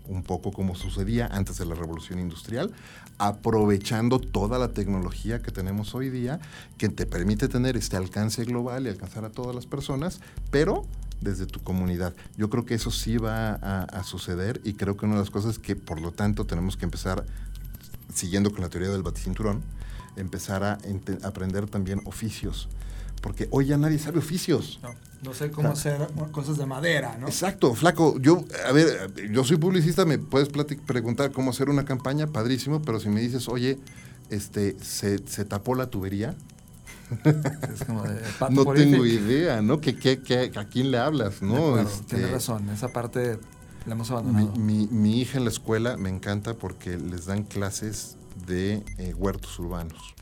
[0.08, 2.74] Un poco como sucedía antes de la revolución industrial,
[3.20, 6.40] aprovechando toda la tecnología que tenemos hoy día,
[6.80, 10.88] que te permite tener este alcance global y alcanzar a todas las personas, pero
[11.22, 12.16] desde tu comunidad.
[12.36, 15.30] Yo creo que eso sí va a, a suceder y creo que una de las
[15.30, 17.26] cosas que por lo tanto tenemos que empezar
[18.14, 19.62] siguiendo con la teoría del baticinturón,
[20.16, 20.80] empezar a
[21.24, 22.70] aprender también oficios.
[23.22, 24.80] Porque hoy ya nadie sabe oficios.
[24.82, 27.28] No, no sé cómo hacer cosas de madera, ¿no?
[27.28, 28.18] Exacto, flaco.
[28.20, 33.00] Yo, a ver, yo soy publicista, me puedes preguntar cómo hacer una campaña, padrísimo, pero
[33.00, 33.78] si me dices, oye,
[34.32, 36.36] este, se, tapó la tubería,
[37.74, 39.80] es como de no tengo idea, ¿no?
[39.80, 41.44] ¿Qué, qué, qué, a quién le hablas?
[41.44, 41.80] ¿no?
[41.80, 43.38] Este, tienes razón, esa parte
[43.86, 44.54] La hemos abandonado.
[44.58, 49.58] Mi, mi, hija en la escuela me encanta porque les dan clases de eh, huertos
[49.58, 50.14] urbanos.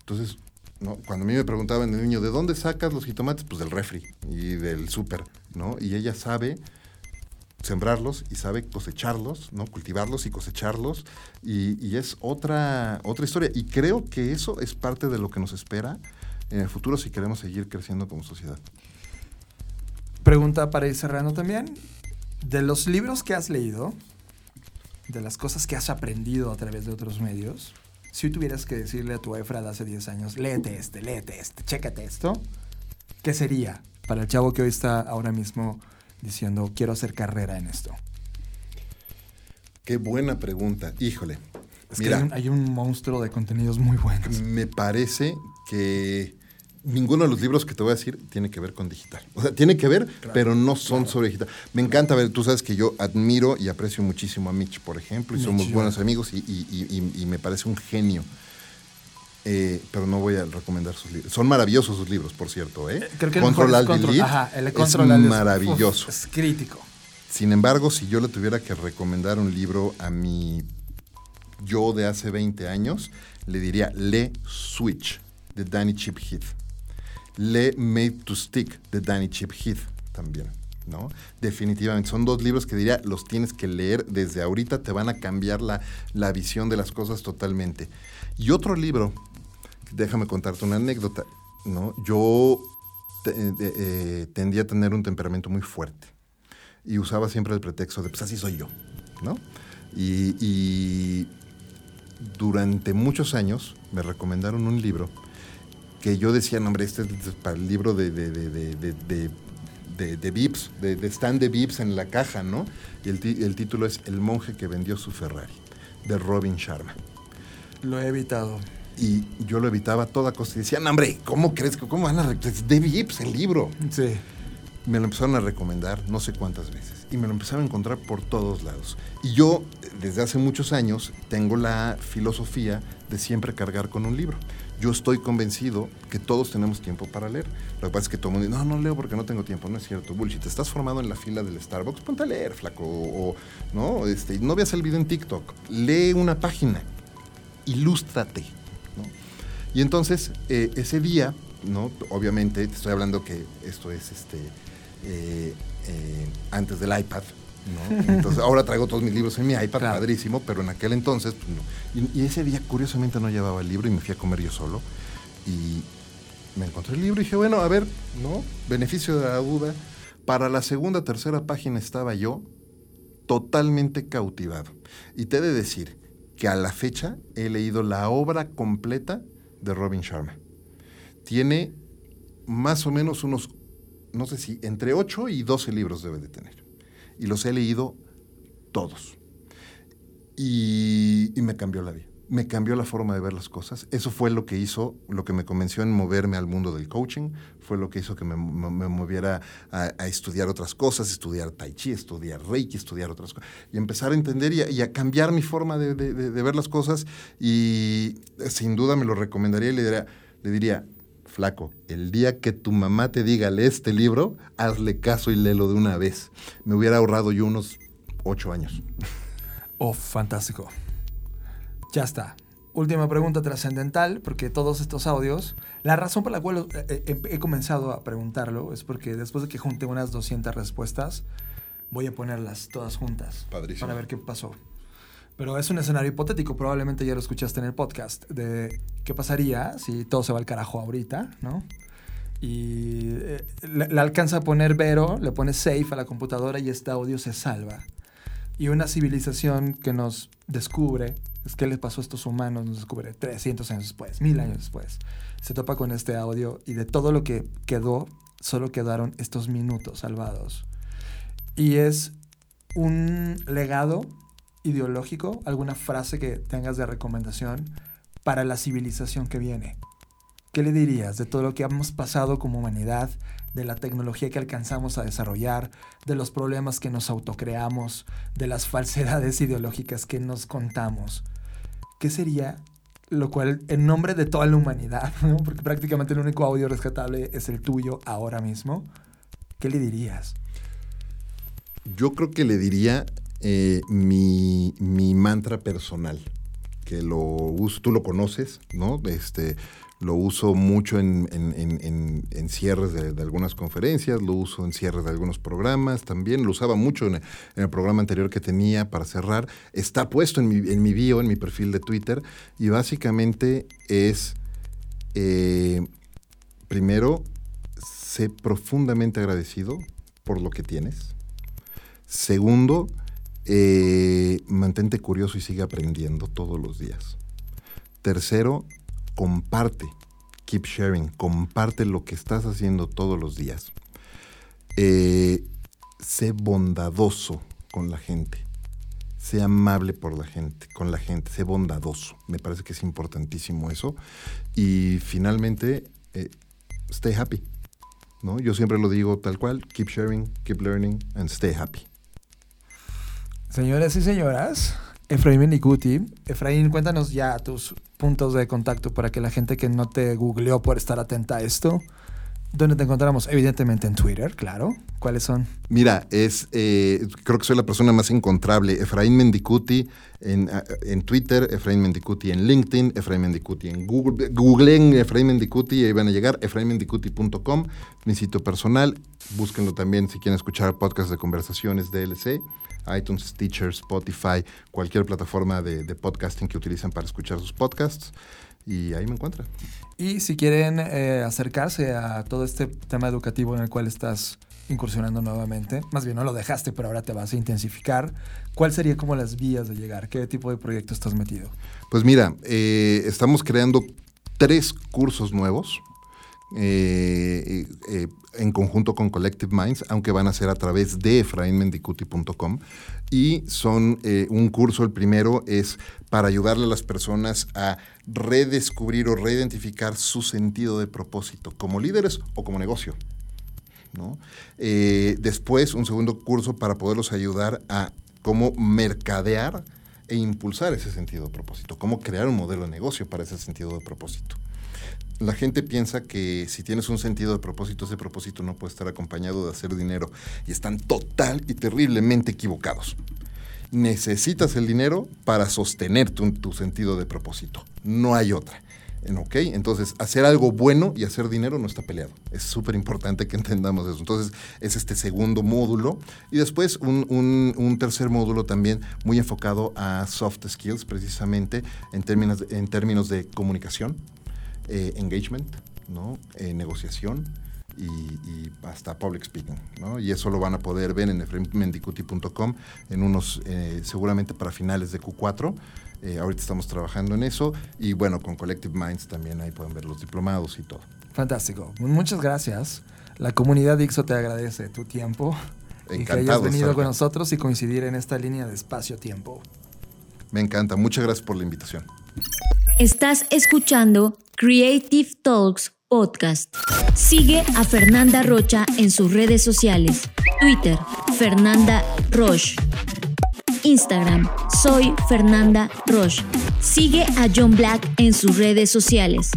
[0.00, 0.38] Entonces,
[0.80, 0.96] ¿no?
[1.06, 3.44] cuando a mí me preguntaban el niño, ¿de dónde sacas los jitomates?
[3.44, 5.22] Pues del refri y del súper,
[5.54, 5.76] ¿no?
[5.80, 6.58] Y ella sabe
[7.62, 9.66] sembrarlos y sabe cosecharlos, ¿no?
[9.66, 11.04] Cultivarlos y cosecharlos.
[11.42, 13.50] Y, y, es otra, otra historia.
[13.54, 15.98] Y creo que eso es parte de lo que nos espera
[16.50, 18.58] en el futuro si queremos seguir creciendo como sociedad.
[20.24, 21.74] Pregunta para ir cerrando también.
[22.46, 23.92] De los libros que has leído,
[25.08, 27.74] de las cosas que has aprendido a través de otros medios,
[28.12, 31.64] si tuvieras que decirle a tu Efra de hace 10 años, léete este, léete este,
[31.64, 32.32] chécate esto,
[33.22, 35.80] ¿qué sería para el chavo que hoy está ahora mismo
[36.22, 37.94] diciendo, quiero hacer carrera en esto?
[39.84, 40.92] Qué buena pregunta.
[40.98, 41.38] Híjole.
[41.90, 44.40] Es Mira, que hay un, hay un monstruo de contenidos muy buenos.
[44.42, 45.34] Me parece
[45.70, 46.37] que
[46.88, 49.22] ninguno de los libros que te voy a decir tiene que ver con digital.
[49.34, 51.12] O sea, tiene que ver, claro, pero no son claro.
[51.12, 51.48] sobre digital.
[51.72, 55.36] Me encanta ver, tú sabes que yo admiro y aprecio muchísimo a Mitch, por ejemplo,
[55.36, 58.24] y Mitch, somos buenos amigos y, y, y, y, me parece un genio.
[59.44, 61.32] Eh, pero no voy a recomendar sus libros.
[61.32, 62.90] Son maravillosos sus libros, por cierto.
[62.90, 63.08] ¿eh?
[63.18, 66.08] Creo que Control Alt Delete es maravilloso.
[66.08, 66.78] Uf, es crítico.
[67.30, 70.62] Sin embargo, si yo le tuviera que recomendar un libro a mi
[71.64, 73.10] yo de hace 20 años,
[73.46, 75.20] le diría Le Switch,
[75.54, 76.44] de Danny Chip Heath.
[77.38, 79.78] Le Made to Stick de Danny Chip Heath
[80.12, 80.50] también.
[80.86, 81.08] ¿no?
[81.40, 85.14] Definitivamente, son dos libros que diría, los tienes que leer desde ahorita, te van a
[85.14, 85.80] cambiar la,
[86.14, 87.88] la visión de las cosas totalmente.
[88.36, 89.12] Y otro libro,
[89.92, 91.24] déjame contarte una anécdota,
[91.64, 91.94] ¿no?
[92.06, 92.60] Yo
[93.26, 96.08] eh, eh, tendía a tener un temperamento muy fuerte
[96.84, 98.68] y usaba siempre el pretexto de, pues así soy yo,
[99.22, 99.38] ¿no?
[99.94, 101.28] Y, y
[102.38, 105.10] durante muchos años me recomendaron un libro
[106.00, 109.30] que yo decía, no, hombre, este es para el libro de, de, de, de, de,
[109.96, 112.66] de, de Vips, de, de stand de Vips en la caja, ¿no?
[113.04, 115.52] Y el, el, título es El monje que vendió su Ferrari,
[116.06, 116.94] de Robin Sharma.
[117.82, 118.58] Lo he evitado.
[118.96, 120.56] Y yo lo evitaba a toda costa.
[120.56, 123.70] Y decía, no, hombre, ¿cómo crees que cómo van a Es de Vips el libro.
[123.90, 124.14] Sí.
[124.86, 127.06] Me lo empezaron a recomendar no sé cuántas veces.
[127.10, 128.96] Y me lo empezaron a encontrar por todos lados.
[129.22, 129.62] Y yo,
[130.00, 134.36] desde hace muchos años, tengo la filosofía de siempre cargar con un libro
[134.80, 137.46] yo estoy convencido que todos tenemos tiempo para leer.
[137.80, 139.44] Lo que pasa es que todo el mundo dice, no, no leo porque no tengo
[139.44, 139.68] tiempo.
[139.68, 140.44] No es cierto, bullshit.
[140.46, 142.84] Estás formado en la fila del Starbucks, ponte a leer, flaco.
[142.84, 143.36] O,
[143.72, 145.52] no, este, no veas el video en TikTok.
[145.68, 146.82] Lee una página.
[147.66, 148.44] Ilústrate.
[149.74, 151.34] Y entonces, eh, ese día,
[151.64, 151.90] ¿no?
[152.10, 154.38] Obviamente, te estoy hablando que esto es este,
[155.04, 155.54] eh,
[155.88, 157.22] eh, antes del iPad,
[157.68, 158.14] ¿no?
[158.14, 159.98] Entonces, ahora traigo todos mis libros en mi iPad, claro.
[160.00, 161.62] padrísimo, pero en aquel entonces, pues, no.
[162.14, 164.50] y, y, ese día, curiosamente, no llevaba el libro y me fui a comer yo
[164.50, 164.80] solo.
[165.46, 165.82] Y
[166.58, 167.86] me encontré el libro y dije, bueno, a ver,
[168.22, 168.42] ¿no?
[168.68, 169.74] Beneficio de la duda.
[170.24, 172.42] Para la segunda, tercera página estaba yo
[173.26, 174.70] totalmente cautivado.
[175.16, 175.96] Y te he de decir
[176.36, 179.22] que a la fecha he leído la obra completa
[179.60, 180.36] de Robin Sharma.
[181.24, 181.72] Tiene
[182.46, 183.50] más o menos unos,
[184.12, 186.67] no sé si, entre 8 y 12 libros debe de tener
[187.18, 187.94] y los he leído
[188.72, 189.18] todos.
[190.36, 192.06] Y, y, me cambió la vida.
[192.28, 193.88] Me cambió la forma de ver las cosas.
[193.90, 197.30] Eso fue lo que hizo, lo que me convenció en moverme al mundo del coaching,
[197.58, 199.40] fue lo que hizo que me, me, moviera
[199.70, 204.14] a, estudiar otras cosas, estudiar tai chi, estudiar reiki, estudiar otras cosas, y empezar a
[204.14, 207.06] entender y a, cambiar mi forma de, de, ver las cosas.
[207.40, 208.16] Y
[208.48, 210.06] sin duda me lo recomendaría y le diría,
[210.42, 210.86] le diría
[211.38, 215.68] flaco, el día que tu mamá te diga lee este libro, hazle caso y léelo
[215.68, 216.32] de una vez.
[216.64, 217.78] Me hubiera ahorrado yo unos
[218.24, 218.82] ocho años.
[219.78, 220.66] Oh, fantástico.
[221.92, 222.34] Ya está.
[222.72, 225.54] Última pregunta trascendental, porque todos estos audios,
[225.84, 229.58] la razón por la cual he, he, comenzado a preguntarlo es porque después de que
[229.58, 231.22] junte unas 200 respuestas,
[231.92, 233.46] voy a ponerlas todas juntas.
[233.48, 233.86] Padrísimo.
[233.86, 234.56] Para ver qué pasó.
[235.38, 239.78] Pero es un escenario hipotético, probablemente ya lo escuchaste en el podcast, de qué pasaría
[239.78, 241.62] si todo se va al carajo ahorita, ¿no?
[242.40, 246.90] Y eh, le, alcanza a poner Vero, le pone safe a la computadora y este
[246.90, 247.78] audio se salva.
[248.58, 253.14] Y una civilización que nos descubre, es que les pasó a estos humanos, nos descubre
[253.14, 254.98] 300 años después, mil años después,
[255.40, 258.08] se topa con este audio y de todo lo que quedó,
[258.40, 260.66] solo quedaron estos minutos salvados.
[261.54, 262.10] Y es
[262.74, 264.00] un legado
[264.62, 267.64] ideológico, alguna frase que tengas de recomendación
[268.24, 269.76] para la civilización que viene.
[270.52, 273.10] ¿Qué le dirías de todo lo que hemos pasado como humanidad,
[273.54, 275.70] de la tecnología que alcanzamos a desarrollar,
[276.06, 281.24] de los problemas que nos autocreamos, de las falsedades ideológicas que nos contamos?
[281.98, 282.56] ¿Qué sería
[283.10, 285.12] lo cual en nombre de toda la humanidad,
[285.44, 288.84] porque prácticamente el único audio rescatable es el tuyo ahora mismo,
[289.58, 290.34] ¿qué le dirías?
[291.96, 293.06] Yo creo que le diría
[293.40, 296.18] eh, mi, mi mantra personal,
[296.84, 299.00] que lo uso, tú lo conoces, ¿no?
[299.04, 299.56] Este,
[300.00, 301.28] lo uso mucho en,
[302.48, 307.06] cierres de, algunas conferencias, lo uso en cierres de algunos programas también, lo usaba mucho
[307.06, 307.20] en,
[307.56, 311.26] el programa anterior que tenía para cerrar, está puesto en mi, en mi bio, en
[311.26, 312.22] mi perfil de Twitter,
[312.58, 314.34] y básicamente es,
[315.14, 315.84] eh,
[316.68, 317.24] primero,
[317.84, 319.78] sé profundamente agradecido
[320.22, 321.14] por lo que tienes.
[322.06, 322.88] Segundo,
[323.48, 327.16] eh, mantente curioso y sigue aprendiendo todos los días.
[328.02, 328.66] Tercero,
[329.14, 329.86] comparte,
[330.44, 333.72] keep sharing, comparte lo que estás haciendo todos los días.
[334.76, 335.44] Eh,
[335.98, 337.40] sé bondadoso
[337.72, 338.44] con la gente.
[339.16, 342.16] Sé amable por la gente, con la gente, sé bondadoso.
[342.28, 343.96] Me parece que es importantísimo eso.
[344.54, 346.30] Y finalmente, eh,
[346.90, 347.42] stay happy.
[348.22, 348.38] ¿no?
[348.40, 351.87] Yo siempre lo digo tal cual, keep sharing, keep learning and stay happy.
[353.50, 354.74] Señores y señoras,
[355.08, 356.02] Efraín Mendicuti.
[356.26, 360.60] Efraín, cuéntanos ya tus puntos de contacto para que la gente que no te googleó
[360.60, 361.80] pueda estar atenta a esto.
[362.52, 363.26] ¿Dónde te encontramos?
[363.30, 364.74] Evidentemente en Twitter, claro.
[364.98, 365.46] ¿Cuáles son?
[365.70, 368.74] Mira, es eh, creo que soy la persona más encontrable.
[368.74, 369.88] Efraín Mendicuti
[370.20, 370.50] en,
[370.82, 374.28] en, Twitter, Efraín Mendicuti en LinkedIn, Efraín Mendicuti en Google.
[374.28, 376.38] Googleen Efraín Mendicuti y ahí van a llegar.
[376.42, 377.66] EfraínMendicuti.com,
[378.04, 378.98] mi sitio personal.
[379.36, 382.40] Búsquenlo también si quieren escuchar podcasts de conversaciones DLC
[382.96, 388.12] iTunes, Stitcher, Spotify, cualquier plataforma de, podcasting que utilicen para escuchar sus podcasts.
[388.66, 389.46] Y ahí me encuentran.
[389.96, 394.38] Y si quieren eh, acercarse a todo este tema educativo en el cual estás
[394.68, 398.12] incursionando nuevamente, más bien no lo dejaste, pero ahora te vas a intensificar,
[398.54, 400.08] ¿cuál sería como las vías de llegar?
[400.08, 401.48] ¿Qué tipo de proyecto estás metido?
[401.90, 403.82] Pues mira, eh, estamos creando
[404.36, 405.80] tres cursos nuevos
[406.56, 412.60] eh, eh, en conjunto con Collective Minds, aunque van a ser a través de efrainmendicuti.com.
[413.10, 417.76] Y son eh, un curso, el primero es para ayudarle a las personas a
[418.06, 422.94] redescubrir o reidentificar su sentido de propósito, como líderes o como negocio.
[424.56, 427.92] después, un segundo curso para poderlos ayudar a
[428.22, 429.64] cómo mercadear
[430.06, 433.72] e impulsar ese sentido de propósito, cómo crear un modelo de negocio para ese sentido
[433.72, 434.36] de propósito
[435.20, 438.86] la gente piensa que si tienes un sentido de propósito, ese propósito no puede estar
[438.86, 440.10] acompañado de hacer dinero.
[440.46, 442.96] Y están total y terriblemente equivocados.
[443.70, 447.64] Necesitas el dinero para sostener tu, sentido de propósito.
[447.82, 448.62] No hay otra.
[449.16, 449.36] ¿Ok?
[449.36, 452.10] Entonces, hacer algo bueno y hacer dinero no está peleado.
[452.30, 453.98] Es súper importante que entendamos eso.
[453.98, 455.98] Entonces, es este segundo módulo.
[456.30, 461.62] Y después un, tercer módulo también muy enfocado a soft skills, precisamente
[461.92, 462.02] en
[462.68, 463.96] términos de comunicación,
[464.68, 465.46] eh, engagement,
[465.88, 466.18] ¿no?
[466.36, 467.24] Eh, negociación
[467.76, 469.56] y, hasta public speaking.
[469.80, 469.98] ¿no?
[469.98, 472.54] Y eso lo van a poder ver en efrainmendicuti.com
[472.90, 475.54] en unos, eh, seguramente para finales de Q4.
[476.20, 480.00] ahorita estamos trabajando en eso y bueno, con Collective Minds también ahí pueden ver los
[480.00, 480.80] diplomados y todo.
[481.12, 481.72] Fantástico.
[481.80, 482.82] Muchas gracias.
[483.16, 485.36] La comunidad Dixo te agradece tu tiempo
[485.90, 489.40] y que hayas venido con nosotros y coincidir en esta línea de espacio-tiempo.
[490.30, 490.76] Me encanta.
[490.76, 491.84] Muchas gracias por la invitación.
[492.78, 496.54] Estás escuchando Creative Talks Podcast.
[496.94, 500.08] Sigue a Fernanda Rocha en sus redes sociales.
[500.40, 500.78] Twitter,
[501.18, 501.82] Fernanda
[502.12, 502.54] Roche.
[503.64, 504.30] Instagram,
[504.62, 506.22] soy Fernanda Roche.
[506.60, 509.32] Sigue a John Black en sus redes sociales.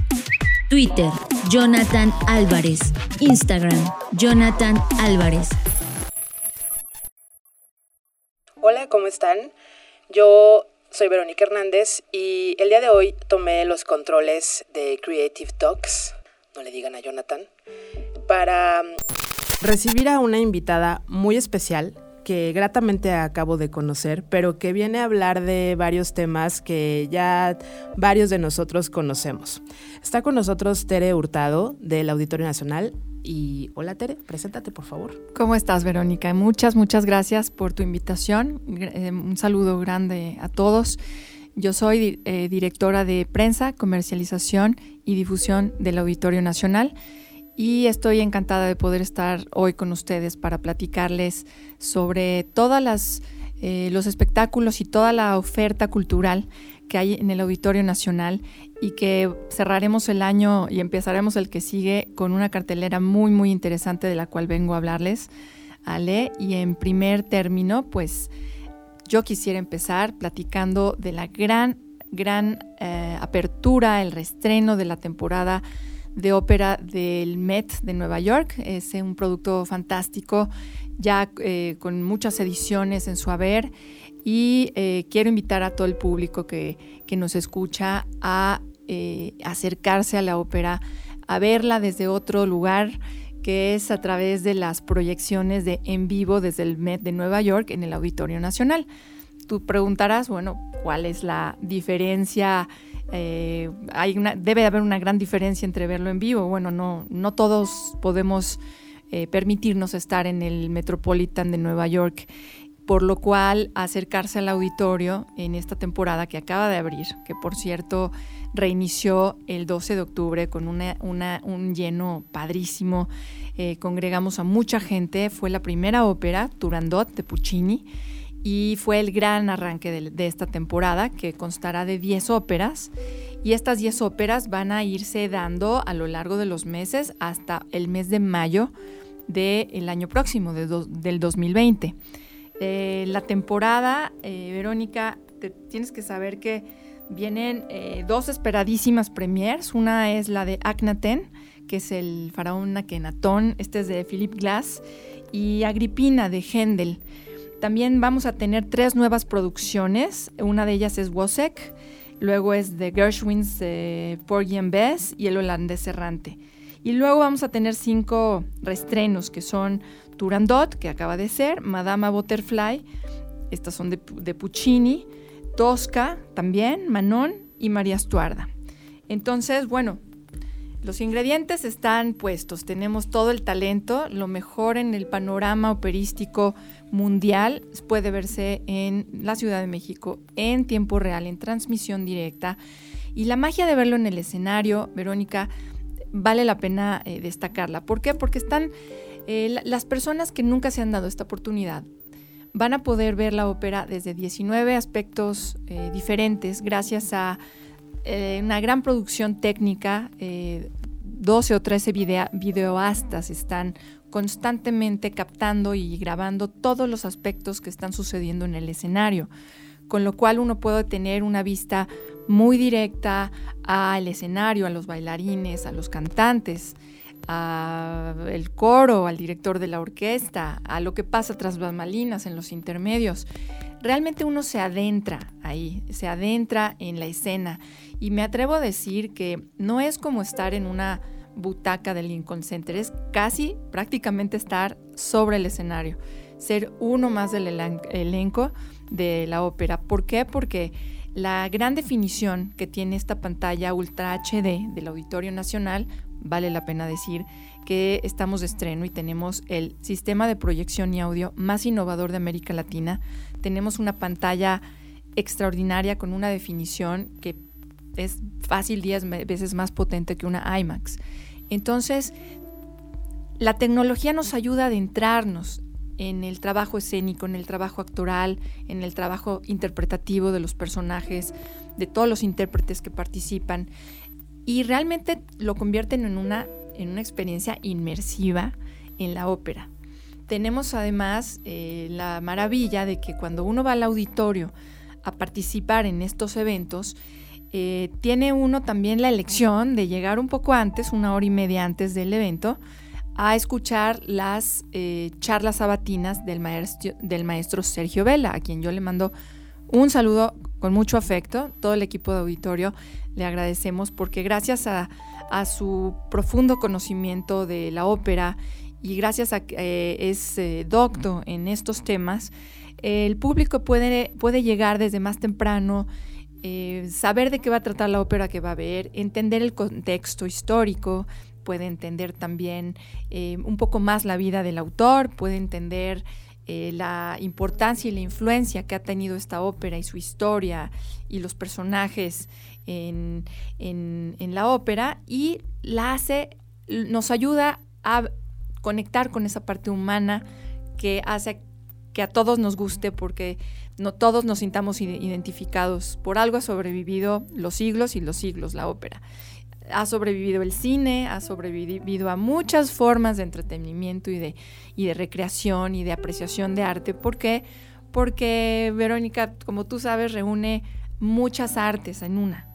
[0.69, 1.09] Twitter,
[1.49, 2.93] Jonathan Álvarez.
[3.21, 5.49] Instagram, Jonathan Álvarez.
[8.61, 9.51] Hola, ¿cómo están?
[10.09, 16.13] Yo soy Verónica Hernández y el día de hoy tomé los controles de Creative Talks,
[16.55, 17.47] no le digan a Jonathan,
[18.27, 21.93] para mm, recibir a una invitada muy especial
[22.31, 27.57] que gratamente acabo de conocer, pero que viene a hablar de varios temas que ya
[27.97, 29.61] varios de nosotros conocemos.
[30.01, 35.11] Está con nosotros Tere Hurtado del Auditorio Nacional y hola Tere, preséntate por favor.
[35.35, 36.33] ¿Cómo estás Verónica?
[36.33, 38.61] Muchas, muchas gracias por tu invitación.
[38.79, 40.99] Eh, un saludo grande a todos.
[41.55, 46.93] Yo soy eh, directora de prensa, comercialización y difusión del Auditorio Nacional
[47.61, 51.45] y estoy encantada de poder estar hoy con ustedes para platicarles
[51.77, 53.21] sobre todas las
[53.61, 56.47] eh, los espectáculos y toda la oferta cultural
[56.89, 58.41] que hay en el Auditorio Nacional
[58.81, 63.51] y que cerraremos el año y empezaremos el que sigue con una cartelera muy muy
[63.51, 65.29] interesante de la cual vengo a hablarles,
[65.85, 66.31] Ale.
[66.39, 68.31] Y en primer término, pues
[69.07, 71.77] yo quisiera empezar platicando de la gran,
[72.11, 75.61] gran eh, apertura, el restreno de la temporada
[76.15, 78.55] de ópera del Met de Nueva York.
[78.57, 80.49] Es un producto fantástico,
[80.97, 83.71] ya eh, con muchas ediciones en su haber.
[84.23, 86.77] Y eh, quiero invitar a todo el público que,
[87.17, 90.79] nos escucha a eh, acercarse a la ópera,
[91.27, 93.01] a verla desde otro lugar
[93.43, 97.41] que es a través de las proyecciones de en vivo desde el Met de Nueva
[97.41, 98.87] York en el Auditorio Nacional.
[99.47, 102.69] Tú preguntarás, bueno, ¿cuál es la diferencia?
[103.11, 103.69] Eh,
[104.15, 106.47] una, debe haber una gran diferencia entre verlo en vivo.
[106.47, 108.59] Bueno, no, todos podemos
[109.11, 112.27] eh, permitirnos estar en el Metropolitan de Nueva York,
[112.85, 117.55] por lo cual acercarse al auditorio en esta temporada que acaba de abrir, que por
[117.55, 118.11] cierto
[118.53, 123.07] reinició el 12 de octubre con un lleno padrísimo.
[123.57, 127.85] Eh, congregamos a mucha gente, fue la primera ópera, Turandot de Puccini
[128.43, 132.91] y fue el gran arranque de, esta temporada que constará de 10 óperas
[133.43, 137.65] y estas 10 óperas van a irse dando a lo largo de los meses hasta
[137.71, 138.71] el mes de mayo
[139.27, 141.95] del año próximo, del 2020.
[142.59, 145.17] Eh, la temporada, eh, Verónica,
[145.69, 146.63] tienes que saber que
[147.09, 149.73] vienen eh, dos esperadísimas premiers.
[149.73, 151.31] Una es la de Akhenaten,
[151.67, 154.83] que es el faraón Akenatón, este es de Philip Glass,
[155.31, 156.99] y Agripina de Händel.
[157.61, 160.31] También vamos a tener tres nuevas producciones.
[160.39, 161.75] Una de ellas es Wozzeck,
[162.19, 166.39] luego es The Gershwins de Porgy and Bess y El holandés errante.
[166.83, 169.83] Y luego vamos a tener cinco restrenos que son
[170.17, 172.83] Turandot, que acaba de ser, Madama Butterfly,
[173.51, 175.05] estas son de, de Puccini,
[175.55, 178.49] Tosca también, Manon y María Estuarda.
[179.07, 179.99] Entonces, bueno,
[180.83, 186.55] los ingredientes están puestos, tenemos todo el talento, lo mejor en el panorama operístico
[186.91, 192.57] mundial puede verse en la Ciudad de México en tiempo real, en transmisión directa.
[193.15, 195.49] Y la magia de verlo en el escenario, Verónica,
[196.11, 197.85] vale la pena eh, destacarla.
[197.85, 198.13] ¿Por qué?
[198.13, 198.71] Porque están
[199.27, 201.83] eh, las personas que nunca se han dado esta oportunidad.
[202.53, 207.39] Van a poder ver la ópera desde 19 aspectos eh, diferentes gracias a
[208.03, 211.91] una gran producción técnica, 12 eh, o 13
[212.33, 213.75] videoastas están
[214.11, 219.29] constantemente captando y grabando todos los aspectos que están sucediendo en el escenario,
[219.87, 221.87] con lo cual uno puede tener una vista
[222.27, 223.31] muy directa
[223.63, 226.75] al escenario, a los bailarines, a los cantantes,
[227.27, 232.51] al coro, al director de la orquesta, a lo que pasa tras bambalinas en los
[232.51, 233.27] intermedios.
[233.81, 237.59] Realmente uno se adentra ahí, se adentra en la escena
[237.99, 241.01] y me atrevo a decir que no es como estar en una
[241.35, 245.97] butaca del Lincoln Center, es casi prácticamente estar sobre el escenario,
[246.37, 248.51] ser uno más del elenco
[248.89, 249.81] de la ópera.
[249.81, 250.25] ¿Por qué?
[250.25, 250.71] Porque
[251.13, 255.87] la gran definición que tiene esta pantalla Ultra HD del Auditorio Nacional,
[256.23, 257.25] vale la pena decir
[257.65, 262.17] que estamos de estreno y tenemos el sistema de proyección y audio más innovador de
[262.17, 263.01] América Latina.
[263.41, 264.61] Tenemos una pantalla
[265.15, 267.35] extraordinaria con una definición que
[267.97, 270.97] es fácil 10 veces más potente que una IMAX.
[271.49, 272.13] Entonces,
[273.37, 275.61] la tecnología nos ayuda a adentrarnos
[275.97, 281.33] en el trabajo escénico, en el trabajo actoral, en el trabajo interpretativo de los personajes,
[281.77, 283.69] de todos los intérpretes que participan,
[284.45, 288.53] y realmente lo convierten en una, en una experiencia inmersiva
[288.97, 289.69] en la ópera.
[290.27, 294.53] Tenemos además eh, la maravilla de que cuando uno va al auditorio
[295.03, 296.95] a participar en estos eventos,
[297.53, 301.65] eh, tiene uno también la elección de llegar un poco antes, una hora y media
[301.65, 302.57] antes del evento,
[303.15, 308.71] a escuchar las eh, charlas sabatinas del maestro, del maestro Sergio Vela, a quien yo
[308.71, 309.11] le mando
[309.67, 311.51] un saludo con mucho afecto.
[311.59, 312.73] Todo el equipo de auditorio
[313.15, 314.89] le agradecemos porque gracias a,
[315.45, 318.35] su profundo conocimiento de la ópera
[318.81, 320.37] y gracias a que eh, es
[320.67, 322.33] docto en estos temas,
[322.81, 325.87] el público puede, puede llegar desde más temprano
[326.43, 329.53] eh, saber de qué va a tratar la ópera que va a ver, entender el
[329.53, 331.05] contexto histórico,
[331.43, 332.75] puede entender también
[333.09, 336.03] eh, un poco más la vida del autor, puede entender
[336.47, 340.71] eh, la importancia y la influencia que ha tenido esta ópera y su historia
[341.07, 342.27] y los personajes
[342.65, 343.25] en,
[343.59, 346.29] en la ópera y la hace,
[346.67, 348.09] nos ayuda a
[348.61, 350.23] conectar con esa parte humana
[350.77, 351.41] que hace
[351.93, 353.37] que a todos nos guste porque
[353.77, 355.97] no todos nos sintamos identificados.
[356.03, 359.01] Por algo ha sobrevivido los siglos y los siglos la ópera.
[359.71, 364.35] Ha sobrevivido el cine, ha sobrevivido a muchas formas de entretenimiento y de,
[364.75, 366.93] y de recreación y de apreciación de arte.
[366.93, 367.43] ¿Por qué?
[367.91, 370.63] Porque Verónica, como tú sabes, reúne
[370.99, 372.47] muchas artes en una.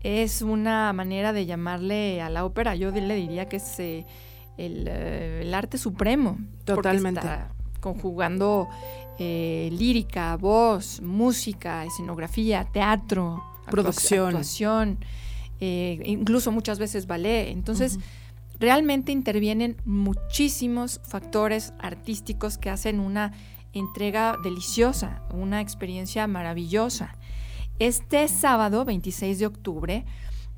[0.00, 4.06] es una manera de llamarle a la ópera, yo le diría que es eh,
[4.58, 6.38] eh, el, arte supremo.
[6.64, 7.26] Totalmente.
[7.94, 8.68] Conjugando
[9.18, 14.98] eh, lírica, voz, música, escenografía, teatro, producción, actuación,
[15.60, 17.50] incluso muchas veces ballet.
[17.50, 17.98] Entonces,
[18.58, 23.32] realmente intervienen muchísimos factores artísticos que hacen una
[23.72, 27.16] entrega deliciosa, una experiencia maravillosa.
[27.78, 30.04] Este sábado, 26 de octubre,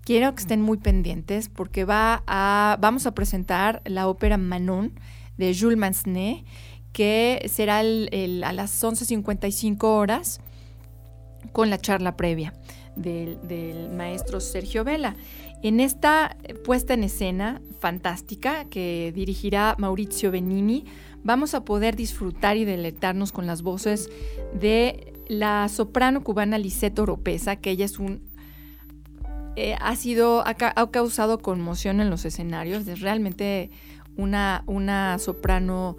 [0.04, 4.92] quiero que estén muy pendientes porque va a, vamos a presentar la ópera Manon
[5.36, 6.44] de Jules Massenet,
[6.92, 10.40] que será a las 11.55 horas
[11.52, 12.52] con la charla previa
[12.96, 15.16] del, maestro Sergio Vela.
[15.62, 20.84] En esta puesta en escena fantástica que dirigirá Maurizio Benini,
[21.22, 24.08] vamos a poder disfrutar y deleitarnos con las voces
[24.52, 28.28] de la soprano cubana Lisette Oropesa, que ella es un
[29.60, 33.72] eh, ha sido ha, causado conmoción en los escenarios, es realmente
[34.16, 35.96] una, una soprano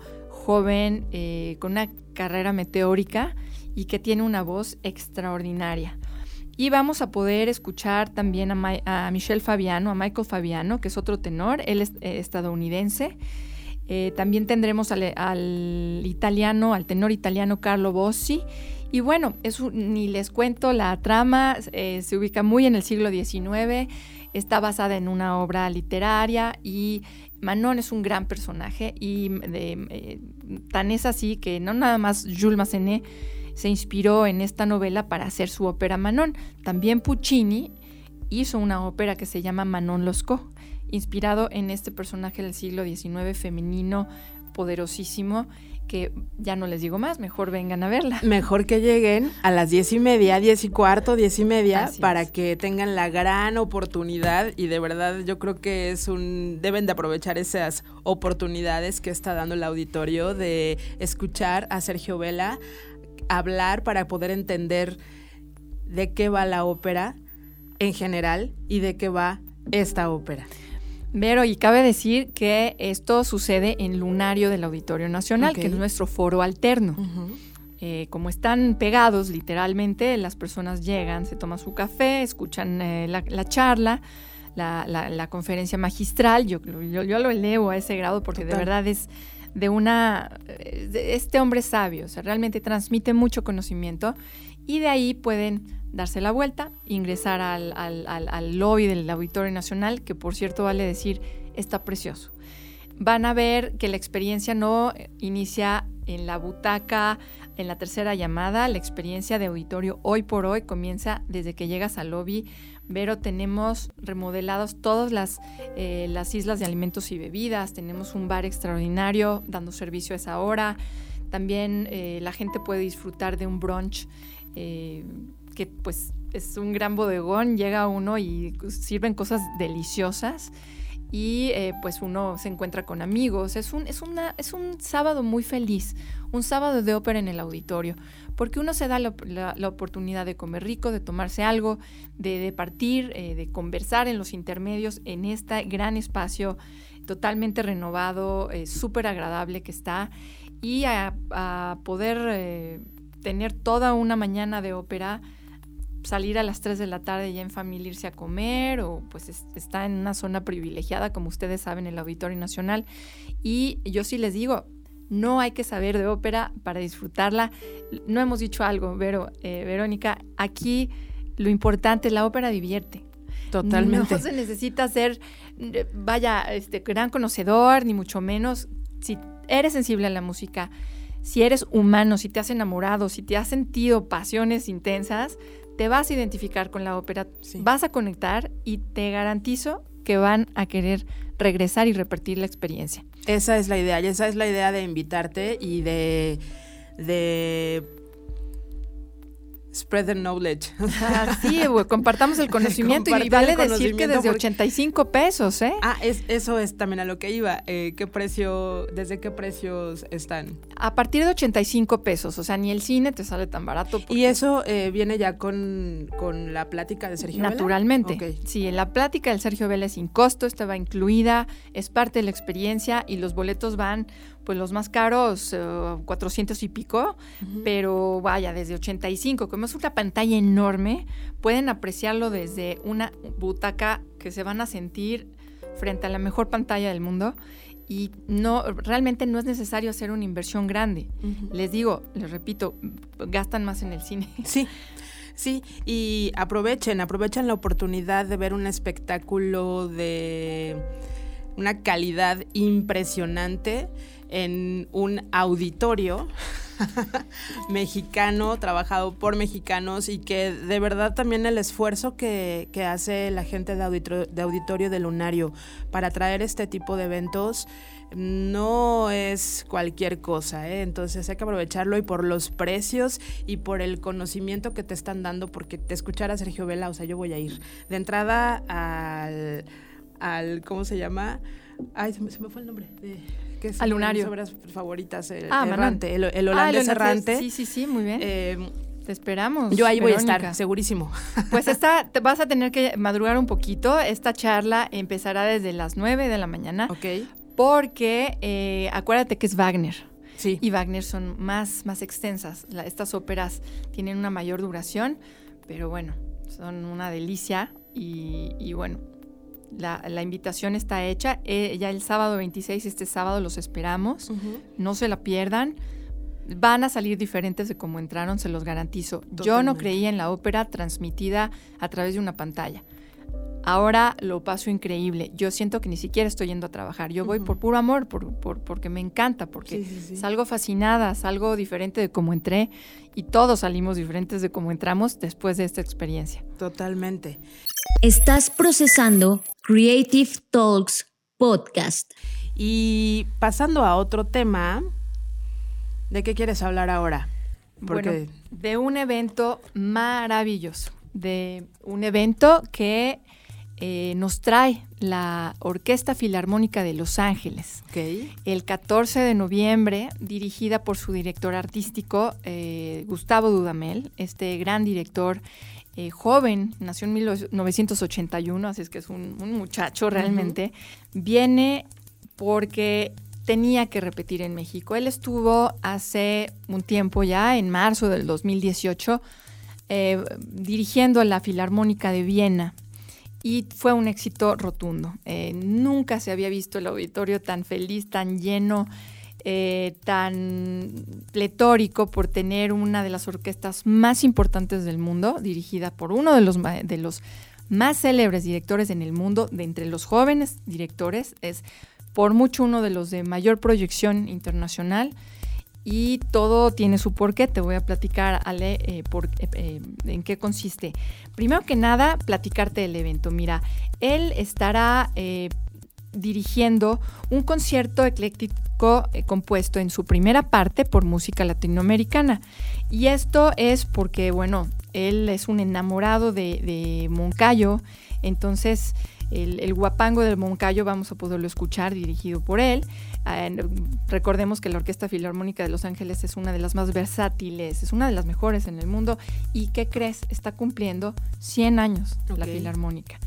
[0.50, 3.36] joven eh, con una carrera meteórica
[3.76, 6.00] y que tiene una voz extraordinaria.
[6.58, 11.20] Y vamos a poder escuchar también a, Michelle Fabiano, a Michael Fabiano, que es otro
[11.20, 13.16] tenor, él es eh, estadounidense.
[13.88, 18.42] Eh, también tendremos al, italiano, al tenor italiano Carlo Bossi.
[18.92, 19.36] Y bueno,
[19.72, 23.88] ni les cuento, la trama eh, se ubica muy en el siglo XIX,
[24.34, 27.04] está basada en una obra literaria y
[27.42, 29.30] Manon es un gran personaje y
[30.72, 33.04] tan es así que no nada más Jules Massenet
[33.60, 36.36] se inspiró en esta novela para hacer su ópera Manon.
[36.64, 37.74] También Puccini
[38.30, 40.50] hizo una ópera que se llama Manon Losco,
[40.90, 44.08] inspirado en este personaje del siglo XIX femenino
[44.54, 45.48] poderosísimo
[45.90, 48.20] que ya no les digo más, mejor vengan a verla.
[48.22, 52.32] Mejor que lleguen a las diez y media, diez y cuarto, diez y media, para
[52.32, 56.92] que tengan la gran oportunidad y de verdad yo creo que es un, deben de
[56.92, 62.60] aprovechar esas oportunidades que está dando el auditorio de escuchar a Sergio Vela,
[63.28, 64.98] hablar para poder entender
[65.86, 67.16] de qué va la ópera
[67.80, 69.42] en general y de qué va
[69.72, 70.46] esta ópera.
[71.12, 76.06] Vero, y cabe decir que esto sucede en Lunario del Auditorio Nacional, que es nuestro
[76.06, 76.96] foro alterno.
[77.82, 83.46] Eh, como están pegados literalmente, las personas llegan, se toman su café, escuchan eh, la,
[83.46, 84.02] charla,
[84.56, 86.46] la, conferencia magistral.
[86.46, 89.10] Yo, yo, lo elevo a ese grado porque de verdad es
[89.56, 90.30] de una,
[90.94, 94.14] este hombre sabio, o sea, realmente transmite mucho conocimiento
[94.68, 100.16] y de ahí pueden darse la vuelta, ingresar al, al, lobby del Auditorio Nacional, que
[100.16, 101.22] por cierto vale decir,
[101.56, 102.32] está precioso.
[102.98, 107.20] Van a ver que la experiencia no inicia en la butaca,
[107.56, 111.98] en la tercera llamada, la experiencia de auditorio hoy por hoy comienza desde que llegas
[111.98, 112.46] al lobby.
[112.88, 115.40] Vero, tenemos remodelados todas las,
[115.78, 120.40] eh, las islas de alimentos y bebidas, tenemos un bar extraordinario dando servicio a esa
[120.40, 120.76] hora,
[121.30, 124.08] también eh, la gente puede disfrutar de un brunch
[124.56, 125.04] eh,
[125.60, 130.54] que pues es un gran bodegón, llega uno y sirven cosas deliciosas
[131.12, 133.58] y eh, pues uno se encuentra con amigos.
[133.58, 135.98] Es un, es, una, es un sábado muy feliz,
[136.32, 137.96] un sábado de ópera en el auditorio,
[138.38, 141.78] porque uno se da la, oportunidad de comer rico, de tomarse algo,
[142.18, 146.58] de, partir, eh, de conversar en los intermedios en este gran espacio
[147.06, 150.10] totalmente renovado, eh, súper agradable que está,
[150.62, 152.80] y a, a poder
[153.22, 155.22] tener toda una mañana de ópera
[156.10, 159.30] salir a las 3 de la tarde ya en familia irse a comer o pues
[159.56, 162.86] está en una zona privilegiada, como ustedes saben, el Auditorio Nacional.
[163.44, 164.66] Y yo sí les digo,
[165.10, 167.52] no hay que saber de ópera para disfrutarla.
[168.08, 170.90] No hemos dicho algo, pero eh, Verónica, aquí
[171.38, 173.04] lo importante, la ópera divierte.
[173.52, 174.16] Totalmente.
[174.16, 175.20] No se necesita ser,
[175.94, 178.68] vaya, este, gran conocedor, ni mucho menos.
[179.00, 179.18] Si
[179.48, 180.72] eres sensible a la música,
[181.22, 185.38] si eres humano, si te has enamorado, si te has sentido pasiones intensas,
[185.80, 187.26] te vas a identificar con la ópera,
[187.60, 191.06] vas a conectar y te garantizo que van a querer
[191.38, 193.06] regresar y repetir la experiencia.
[193.28, 196.38] Esa es la idea, y esa es la idea de invitarte y de,
[196.98, 197.99] de
[199.74, 200.72] Spread the knowledge.
[201.42, 205.74] sí, compartamos el conocimiento y vale decir que desde 85 pesos, ¿eh?
[205.84, 207.62] Ah, es, eso es también a lo que iba.
[207.68, 210.58] Eh, ¿Qué precio, desde qué precios están?
[210.76, 214.02] A partir de 85 pesos, o sea, ni el cine te sale tan barato.
[214.10, 216.10] ¿Y eso eh, viene ya con,
[216.52, 217.52] la plática de Sergio Vela?
[217.52, 218.38] Naturalmente.
[218.46, 222.20] Sí, en la plática del Sergio Vela es sin costo, esta va incluida, es parte
[222.20, 224.08] de la experiencia y los boletos van
[224.50, 225.56] pues los más caros,
[226.06, 227.16] 400 y pico,
[227.64, 231.06] pero vaya, desde 85, como es una pantalla enorme,
[231.40, 235.28] pueden apreciarlo desde una butaca que se van a sentir
[235.78, 237.36] frente a la mejor pantalla del mundo
[237.88, 241.10] y no realmente no es necesario hacer una inversión grande.
[241.54, 242.74] Les digo, les repito,
[243.20, 244.28] gastan más en el cine.
[244.46, 244.68] Sí.
[245.36, 250.76] Sí, y aprovechen, aprovechen la oportunidad de ver un espectáculo de
[251.56, 253.90] una calidad impresionante
[254.30, 256.28] en un auditorio
[257.70, 263.76] mexicano, trabajado por mexicanos y que de verdad también el esfuerzo que, hace la gente
[263.76, 265.52] de auditorio, de auditorio de Lunario
[265.92, 267.68] para traer este tipo de eventos
[268.16, 270.82] no es cualquier cosa, ¿eh?
[270.82, 275.22] entonces hay que aprovecharlo y por los precios y por el conocimiento que te están
[275.22, 279.66] dando, porque te escuchara Sergio Vela, o sea, yo voy a ir de entrada al,
[280.20, 281.40] al ¿cómo se llama?
[281.94, 282.88] Ay, se me, fue el nombre.
[283.02, 283.18] De,
[283.60, 284.28] ¿qué es lunario.
[284.28, 287.38] obras favoritas, el ah, errante, el, el, holandés ah, errante.
[287.38, 288.20] Sí, sí, sí, muy bien.
[288.22, 288.70] Eh,
[289.06, 289.76] te esperamos.
[289.76, 291.12] Yo ahí voy a estar, segurísimo.
[291.52, 294.00] Pues esta, vas a tener que madrugar un poquito.
[294.00, 296.88] Esta charla empezará desde las 9 de la mañana.
[296.90, 297.06] Ok
[297.60, 299.94] porque eh, acuérdate que es Wagner.
[300.38, 300.60] Sí.
[300.62, 302.66] Y Wagner son más, más extensas.
[302.86, 303.62] estas óperas
[303.92, 305.18] tienen una mayor duración,
[305.68, 306.14] pero bueno,
[306.48, 307.74] son una delicia.
[307.94, 309.00] Y, bueno,
[309.78, 311.40] la, invitación está hecha.
[311.44, 314.32] Eh, ya el sábado 26, este sábado, los esperamos.
[314.78, 315.76] No se la pierdan.
[316.56, 319.22] Van a salir diferentes de cómo entraron, se los garantizo.
[319.32, 322.84] Yo no creía en la ópera transmitida a través de una pantalla.
[323.64, 325.32] Ahora lo paso increíble.
[325.36, 327.12] Yo siento que ni siquiera estoy yendo a trabajar.
[327.12, 332.10] Yo voy por puro amor, por, porque me encanta, porque salgo fascinada, salgo diferente de
[332.10, 332.70] cómo entré
[333.16, 336.44] y todos salimos diferentes de cómo entramos después de esta experiencia.
[336.58, 337.38] Totalmente.
[338.02, 341.06] Estás procesando Creative Talks
[341.38, 342.12] Podcast.
[342.56, 344.84] Y pasando a otro tema,
[346.10, 347.30] ¿de qué quieres hablar ahora?
[347.86, 348.10] Porque...
[348.10, 353.22] Bueno, de un evento maravilloso, de un evento que
[353.82, 357.82] eh, nos trae la Orquesta Filarmónica de Los Ángeles.
[358.44, 365.42] El 14 de noviembre, dirigida por su director artístico, eh, Gustavo Dudamel, este gran director
[365.96, 370.74] eh, joven, nació en 1981, así es que es un, muchacho realmente,
[371.14, 371.86] viene
[372.36, 373.14] porque
[373.46, 374.98] tenía que repetir en México.
[374.98, 379.22] Él estuvo hace un tiempo ya, en marzo del 2018,
[380.38, 382.76] dirigiendo la Filarmónica de Viena
[383.44, 385.14] y fue un éxito rotundo.
[385.26, 388.88] Eh, nunca se había visto el auditorio tan feliz, tan lleno,
[389.46, 390.92] eh, tan
[391.32, 396.42] pletórico por tener una de las orquestas más importantes del mundo, dirigida por uno de
[396.42, 397.24] los, de los
[397.70, 401.64] más célebres directores en el mundo, de entre los jóvenes directores, es
[402.14, 405.16] por mucho uno de los de mayor proyección internacional
[405.84, 407.48] y todo tiene su porqué.
[407.48, 410.94] Te voy a platicar, Ale, eh, por, eh, eh, en qué consiste.
[411.36, 413.32] Primero que nada, platicarte del evento.
[413.32, 413.62] Mira,
[414.00, 415.12] él estará
[416.12, 417.00] dirigiendo
[417.30, 422.42] un concierto ecléctico compuesto en su primera parte por música latinoamericana.
[422.90, 427.82] Y esto es porque, bueno, él es un enamorado de, de Moncayo,
[428.22, 428.96] entonces
[429.32, 432.86] el, guapango del Moncayo vamos a poderlo escuchar dirigido por él.
[434.08, 437.94] Recordemos que la Orquesta Filarmónica de Los Ángeles es una de las más versátiles, es
[437.94, 439.18] una de las mejores en el mundo.
[439.54, 440.22] ¿Y qué crees?
[440.30, 443.20] Está cumpliendo 100 años la Filarmónica.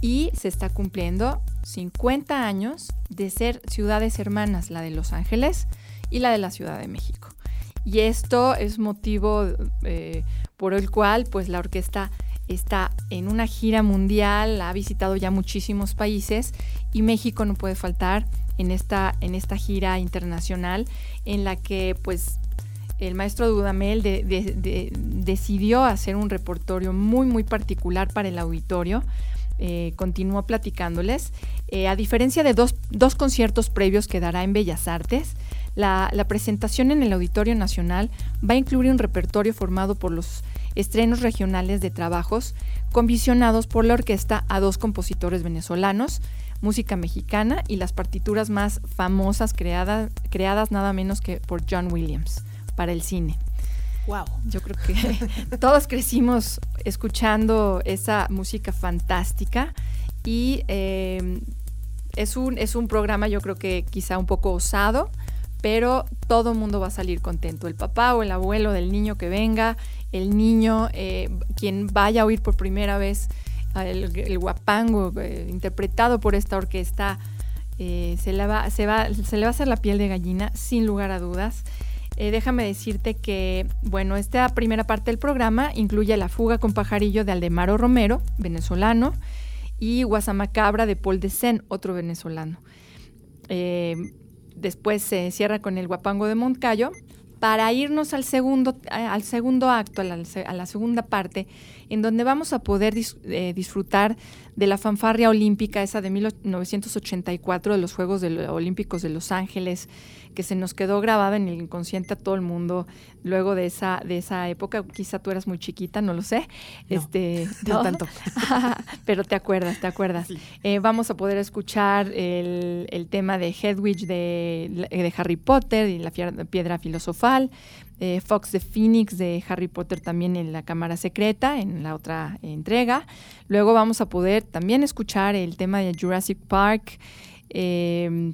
[0.00, 5.66] Y se está cumpliendo 50 años de ser ciudades hermanas, la de Los Ángeles
[6.10, 7.28] y la de la Ciudad de México.
[7.84, 9.46] Y esto es motivo
[9.82, 10.22] eh,
[10.56, 12.10] por el cual pues la orquesta
[12.48, 16.52] está en una gira mundial, ha visitado ya muchísimos países
[16.92, 18.26] y México no puede faltar
[18.60, 20.86] en esta, en esta gira internacional
[21.24, 22.38] en la que pues
[22.98, 29.02] el maestro Dudamel decidió hacer un repertorio muy muy particular para el auditorio.
[29.62, 31.34] Eh, continuó platicándoles.
[31.68, 35.34] Eh, a diferencia de dos, dos, conciertos previos que dará en Bellas Artes,
[35.74, 38.08] la, la presentación en el Auditorio Nacional
[38.42, 40.44] va a incluir un repertorio formado por los
[40.76, 42.54] estrenos regionales de trabajos
[42.90, 46.22] convisionados por la orquesta a dos compositores venezolanos,
[46.60, 52.44] música mexicana y las partituras más famosas creadas, creadas nada menos que por John Williams
[52.76, 53.38] para el cine.
[54.06, 54.24] Wow.
[54.46, 59.74] Yo creo que todos crecimos escuchando esa música fantástica
[60.24, 61.40] y eh,
[62.16, 65.10] es, un, es un programa yo creo que quizá un poco osado,
[65.62, 67.68] pero todo el mundo va a salir contento.
[67.68, 69.76] El papá o el abuelo del niño que venga,
[70.12, 73.28] el niño, eh, quien vaya a oír por primera vez
[73.74, 77.18] el, guapango eh, interpretado por esta orquesta
[77.78, 81.64] eh, se, le va, a hacer la piel de gallina, sin lugar a dudas.
[82.16, 87.24] Eh, déjame decirte que, bueno, esta primera parte del programa incluye La fuga con pajarillo
[87.24, 89.14] de Aldemaro Romero, venezolano,
[89.78, 92.60] y Guasamacabra de Paul de Sen, otro venezolano.
[94.54, 96.92] Después se cierra con El guapango de Moncayo,
[97.40, 101.46] para irnos al segundo, al segundo acto, a la, segunda parte,
[101.90, 104.16] en donde vamos a poder disfrutar
[104.56, 109.88] de la fanfarria olímpica, esa de 1984 de los Juegos Olímpicos de Los Ángeles,
[110.34, 112.86] que se nos quedó grabada en el inconsciente a todo el mundo
[113.22, 114.84] luego de esa, de esa época.
[114.84, 116.48] Quizá tú eras muy chiquita, no lo sé.
[116.88, 118.06] No, este, no, tanto.
[119.04, 120.28] Pero te acuerdas, te acuerdas.
[120.62, 125.98] Eh, vamos a poder escuchar el, el tema de Hedwig de, de, Harry Potter y
[125.98, 127.50] la piedra filosofal.
[128.02, 132.38] Eh, Fox the Phoenix de Harry Potter también en la Cámara Secreta, en la otra
[132.40, 133.06] entrega.
[133.46, 136.98] Luego vamos a poder también escuchar el tema de Jurassic Park.
[137.50, 138.32] Eh,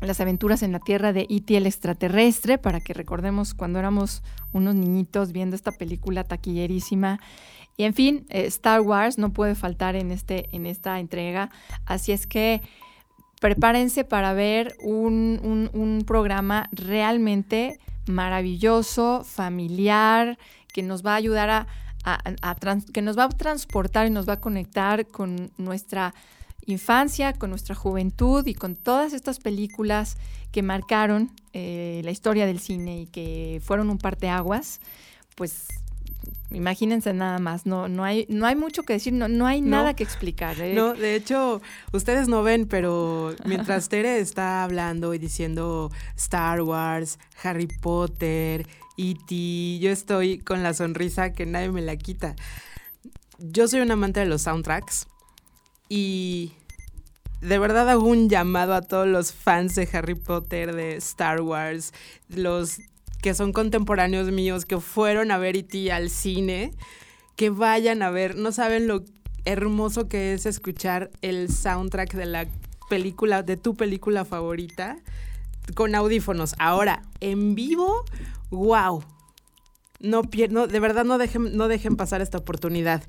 [0.00, 1.56] las aventuras en la Tierra de E.T.
[1.56, 7.20] el extraterrestre, para que recordemos cuando éramos unos niñitos viendo esta película taquillerísima.
[7.76, 11.50] Y en fin, eh, Star Wars no puede faltar en, este, en esta entrega.
[11.84, 12.62] Así es que
[13.40, 20.38] prepárense para ver un, un, programa realmente maravilloso, familiar,
[20.72, 21.66] que nos va a ayudar a,
[22.92, 26.14] que nos va a transportar y nos va a conectar con nuestra
[26.66, 30.16] infancia, con nuestra juventud y con todas estas películas
[30.52, 34.80] que marcaron eh, la historia del cine y que fueron un parteaguas,
[35.34, 35.68] pues
[36.50, 39.94] imagínense nada más, no, no, hay, no hay mucho que decir, no, no hay nada
[39.94, 40.60] que explicar.
[40.60, 40.74] ¿eh?
[40.74, 41.60] No, de hecho,
[41.92, 48.66] ustedes no ven, pero mientras Tere está hablando y diciendo Star Wars, Harry Potter,
[48.96, 52.34] E.T., yo estoy con la sonrisa que nadie me la quita.
[53.38, 55.06] Yo soy un amante de los soundtracks
[55.88, 56.52] y
[57.40, 61.92] de verdad hago un llamado a todos los fans de Harry Potter, de Star Wars,
[62.28, 62.78] los
[63.22, 65.92] que son contemporáneos míos, que fueron a ver E.T.
[65.92, 66.72] al cine,
[67.36, 69.04] que vayan a ver, no saben lo
[69.44, 72.46] hermoso que es escuchar el soundtrack de la
[72.88, 74.98] película, de tu película favorita,
[75.74, 76.54] con audífonos.
[76.58, 78.04] Ahora, en vivo,
[78.50, 79.02] wow.
[80.00, 83.02] No, no de verdad no dejen, no dejen pasar esta oportunidad.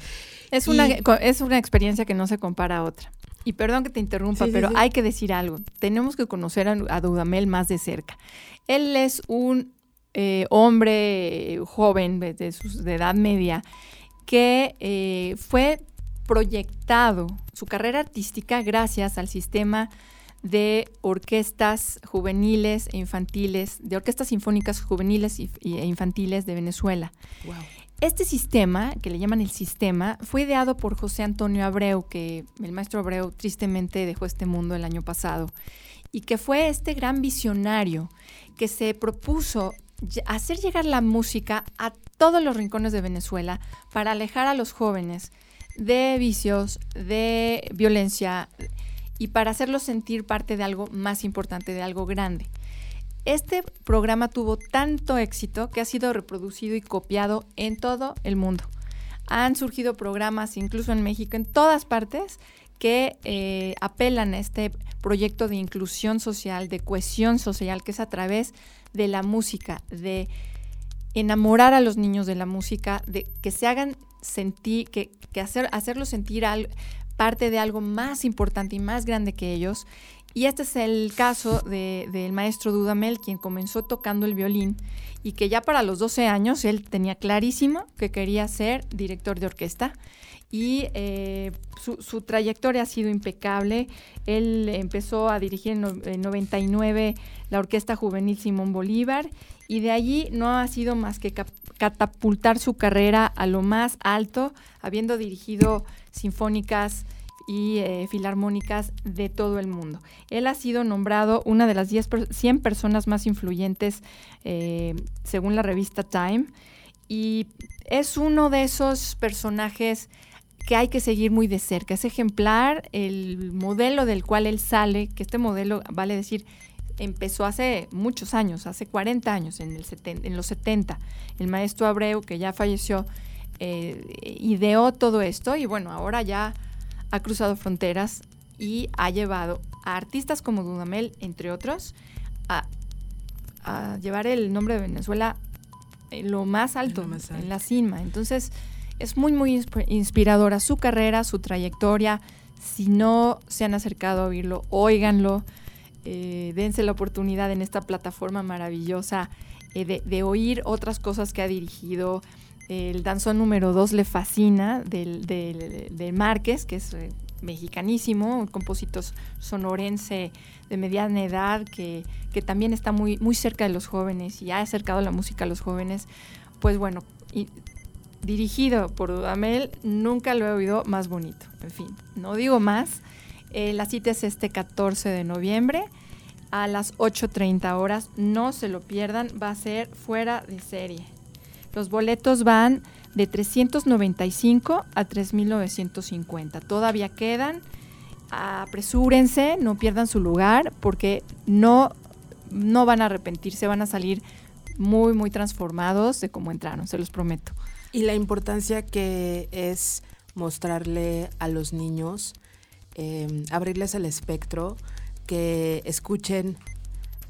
[0.51, 3.11] Es, una, es una experiencia que no se compara a otra.
[3.43, 5.59] Y perdón que te interrumpa, pero hay que decir algo.
[5.79, 8.17] Tenemos que conocer a, Dudamel más de cerca.
[8.67, 9.73] Él es un
[10.13, 13.63] eh, hombre joven de, de, edad media
[14.25, 15.79] que eh, fue
[16.25, 19.89] proyectado su carrera artística gracias al sistema
[20.43, 25.47] de orquestas juveniles e infantiles, de orquestas sinfónicas juveniles e
[25.85, 27.11] infantiles de Venezuela.
[27.99, 32.71] Este sistema, que le llaman el sistema, fue ideado por José Antonio Abreu, que el
[32.71, 35.49] maestro Abreu tristemente dejó este mundo el año pasado,
[36.11, 38.11] y que fue este gran visionario
[38.55, 39.73] que se propuso
[40.27, 43.59] hacer llegar la música a todos los rincones de Venezuela
[43.91, 45.31] para alejar a los jóvenes
[45.75, 48.47] de vicios, de violencia
[49.17, 52.47] y para hacerlos sentir parte de algo más importante, de algo grande.
[53.27, 58.63] Este programa tuvo tanto éxito que ha sido reproducido y copiado en todo el mundo.
[59.27, 62.39] Han surgido programas, incluso en México, en todas partes,
[62.79, 64.71] que eh, apelan a este
[65.01, 68.53] proyecto de inclusión social, de cohesión social, que es a través
[68.93, 70.29] de la música, de
[71.13, 75.67] enamorar a los niños de la música, de que se hagan sentir, que, que hacer,
[75.73, 76.45] hacerlos sentir
[77.17, 79.85] parte de algo más importante y más grande que ellos
[80.37, 84.77] y este es el caso del maestro Dudamel, quien comenzó tocando el violín
[85.23, 89.47] y que ya para los 12 años él tenía clarísimo que quería ser director de
[89.47, 89.93] orquesta.
[90.51, 93.87] Y eh, su, trayectoria ha sido impecable.
[94.27, 97.15] Él empezó a dirigir en, 99
[97.49, 99.27] la Orquesta Juvenil Simón Bolívar
[99.67, 101.33] y de allí no ha sido más que
[101.79, 107.07] catapultar su carrera a lo más alto, habiendo dirigido sinfónicas
[107.47, 110.01] y eh, filarmónicas de todo el mundo.
[110.29, 114.03] Él ha sido nombrado una de las 10 100 personas más influyentes
[114.43, 114.93] eh,
[115.23, 116.45] según la revista Time
[117.07, 117.47] y
[117.85, 120.09] es uno de esos personajes
[120.67, 121.93] que hay que seguir muy de cerca.
[121.93, 126.45] Es ejemplar el modelo del cual él sale, que este modelo, vale decir,
[126.99, 129.77] empezó hace muchos años, hace 40 años, en
[130.35, 130.99] los 70.
[131.39, 133.05] El maestro Abreu, que ya falleció,
[133.59, 134.03] eh,
[134.39, 136.53] ideó todo esto y bueno, ahora ya
[137.11, 138.21] ha cruzado fronteras
[138.57, 141.95] y ha llevado a artistas como Dudamel, entre otros,
[142.49, 142.65] a,
[144.01, 145.35] llevar el nombre de Venezuela
[146.09, 148.01] en lo más alto, en la cima.
[148.01, 148.53] Entonces,
[148.99, 152.21] es muy, muy inspiradora su carrera, su trayectoria.
[152.61, 155.43] Si no se han acercado a oírlo, óiganlo.
[156.05, 159.29] Eh, dense la oportunidad en esta plataforma maravillosa
[159.75, 162.21] eh, de, oír otras cosas que ha dirigido.
[162.69, 167.09] El danzón número 2 le fascina del, del, Márquez, que es eh,
[167.41, 169.03] mexicanísimo, un compositor
[169.39, 170.31] sonorense
[170.69, 172.03] de mediana edad que,
[172.33, 175.47] que, también está muy, muy cerca de los jóvenes y ha acercado la música a
[175.47, 176.07] los jóvenes.
[176.59, 177.47] Pues bueno, y,
[178.21, 181.45] dirigido por Dudamel, nunca lo he oído más bonito.
[181.61, 183.01] En fin, no digo más.
[183.51, 185.85] Eh, la cita es este 14 de noviembre
[186.51, 188.09] a las 8.30 horas.
[188.17, 191.16] No se lo pierdan, va a ser fuera de serie.
[191.73, 192.83] Los boletos van
[193.15, 196.65] de 395 a 3.950.
[196.65, 197.61] Todavía quedan.
[198.29, 201.91] Apresúrense, no pierdan su lugar porque no,
[202.51, 204.21] no van a arrepentirse, van a salir
[204.77, 207.53] muy, muy transformados de cómo entraron, se los prometo.
[207.91, 210.03] Y la importancia que es
[210.35, 212.33] mostrarle a los niños,
[212.95, 214.77] em, abrirles el espectro,
[215.25, 216.57] que escuchen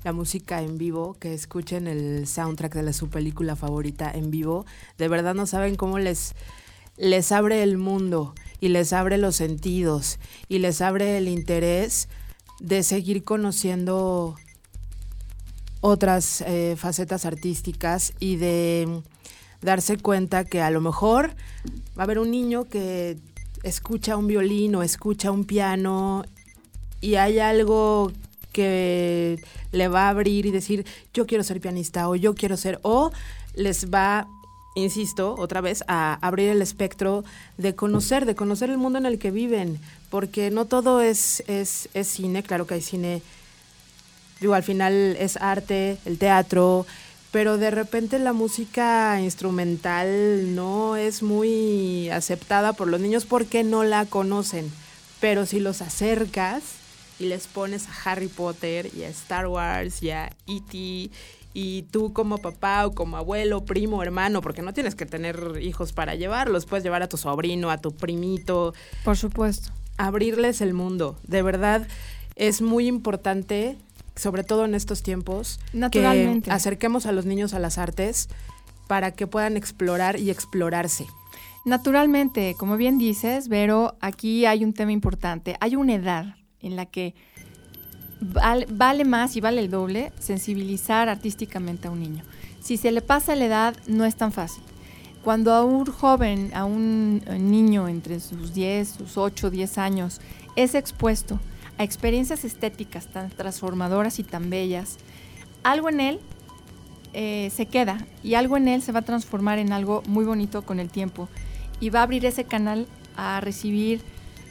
[0.03, 4.65] la música en vivo, que escuchen el soundtrack de su película favorita en vivo.
[4.97, 6.33] De verdad no saben cómo les,
[6.97, 12.09] les abre el mundo y les abre los sentidos y les abre el interés
[12.59, 14.35] de seguir conociendo
[15.81, 19.01] otras eh, facetas artísticas y de
[19.61, 21.29] darse cuenta que a lo mejor
[21.97, 23.17] va a haber un niño que
[23.63, 26.23] escucha un violín o escucha un piano
[27.01, 28.11] y hay algo
[28.57, 29.39] que
[29.71, 33.11] le va a abrir y decir, yo quiero ser pianista o yo quiero ser, o
[33.53, 34.27] les va,
[34.73, 37.23] insisto, otra vez, a abrir el espectro
[37.59, 39.79] de conocer, de conocer el mundo en el que viven,
[40.09, 43.21] porque no todo es, es, cine, claro que hay cine,
[44.41, 46.87] digo, al final es arte, el teatro,
[47.31, 53.83] pero de repente la música instrumental no es muy aceptada por los niños porque no
[53.83, 54.71] la conocen.
[55.19, 56.76] Pero si los acercas
[57.19, 61.09] y les pones a Harry Potter y a Star Wars y a E.T.
[61.53, 65.93] y tú como papá o como abuelo, primo, hermano, porque no tienes que tener hijos
[65.93, 68.73] para llevarlos, puedes llevar a tu sobrino, a tu primito.
[69.03, 69.71] Por supuesto.
[69.97, 71.17] Abrirles el mundo.
[71.23, 71.87] De verdad
[72.35, 73.77] es muy importante
[74.17, 76.49] sobre todo en estos tiempos, Naturalmente.
[76.49, 78.29] que acerquemos a los niños a las artes
[78.87, 81.05] para que puedan explorar y explorarse.
[81.65, 85.57] Naturalmente, como bien dices, Vero, aquí hay un tema importante.
[85.59, 87.13] Hay una edad en la que
[88.19, 92.23] vale, más y vale el doble sensibilizar artísticamente a un niño.
[92.59, 94.63] Si se le pasa la edad, no es tan fácil.
[95.23, 100.21] Cuando a un joven, a un niño entre sus 10, sus 8, 10 años,
[100.55, 101.39] es expuesto
[101.77, 104.97] a experiencias estéticas tan transformadoras y tan bellas,
[105.63, 106.19] algo en él
[107.13, 110.63] eh, se queda y algo en él se va a transformar en algo muy bonito
[110.63, 111.29] con el tiempo
[111.79, 114.01] y va a abrir ese canal a recibir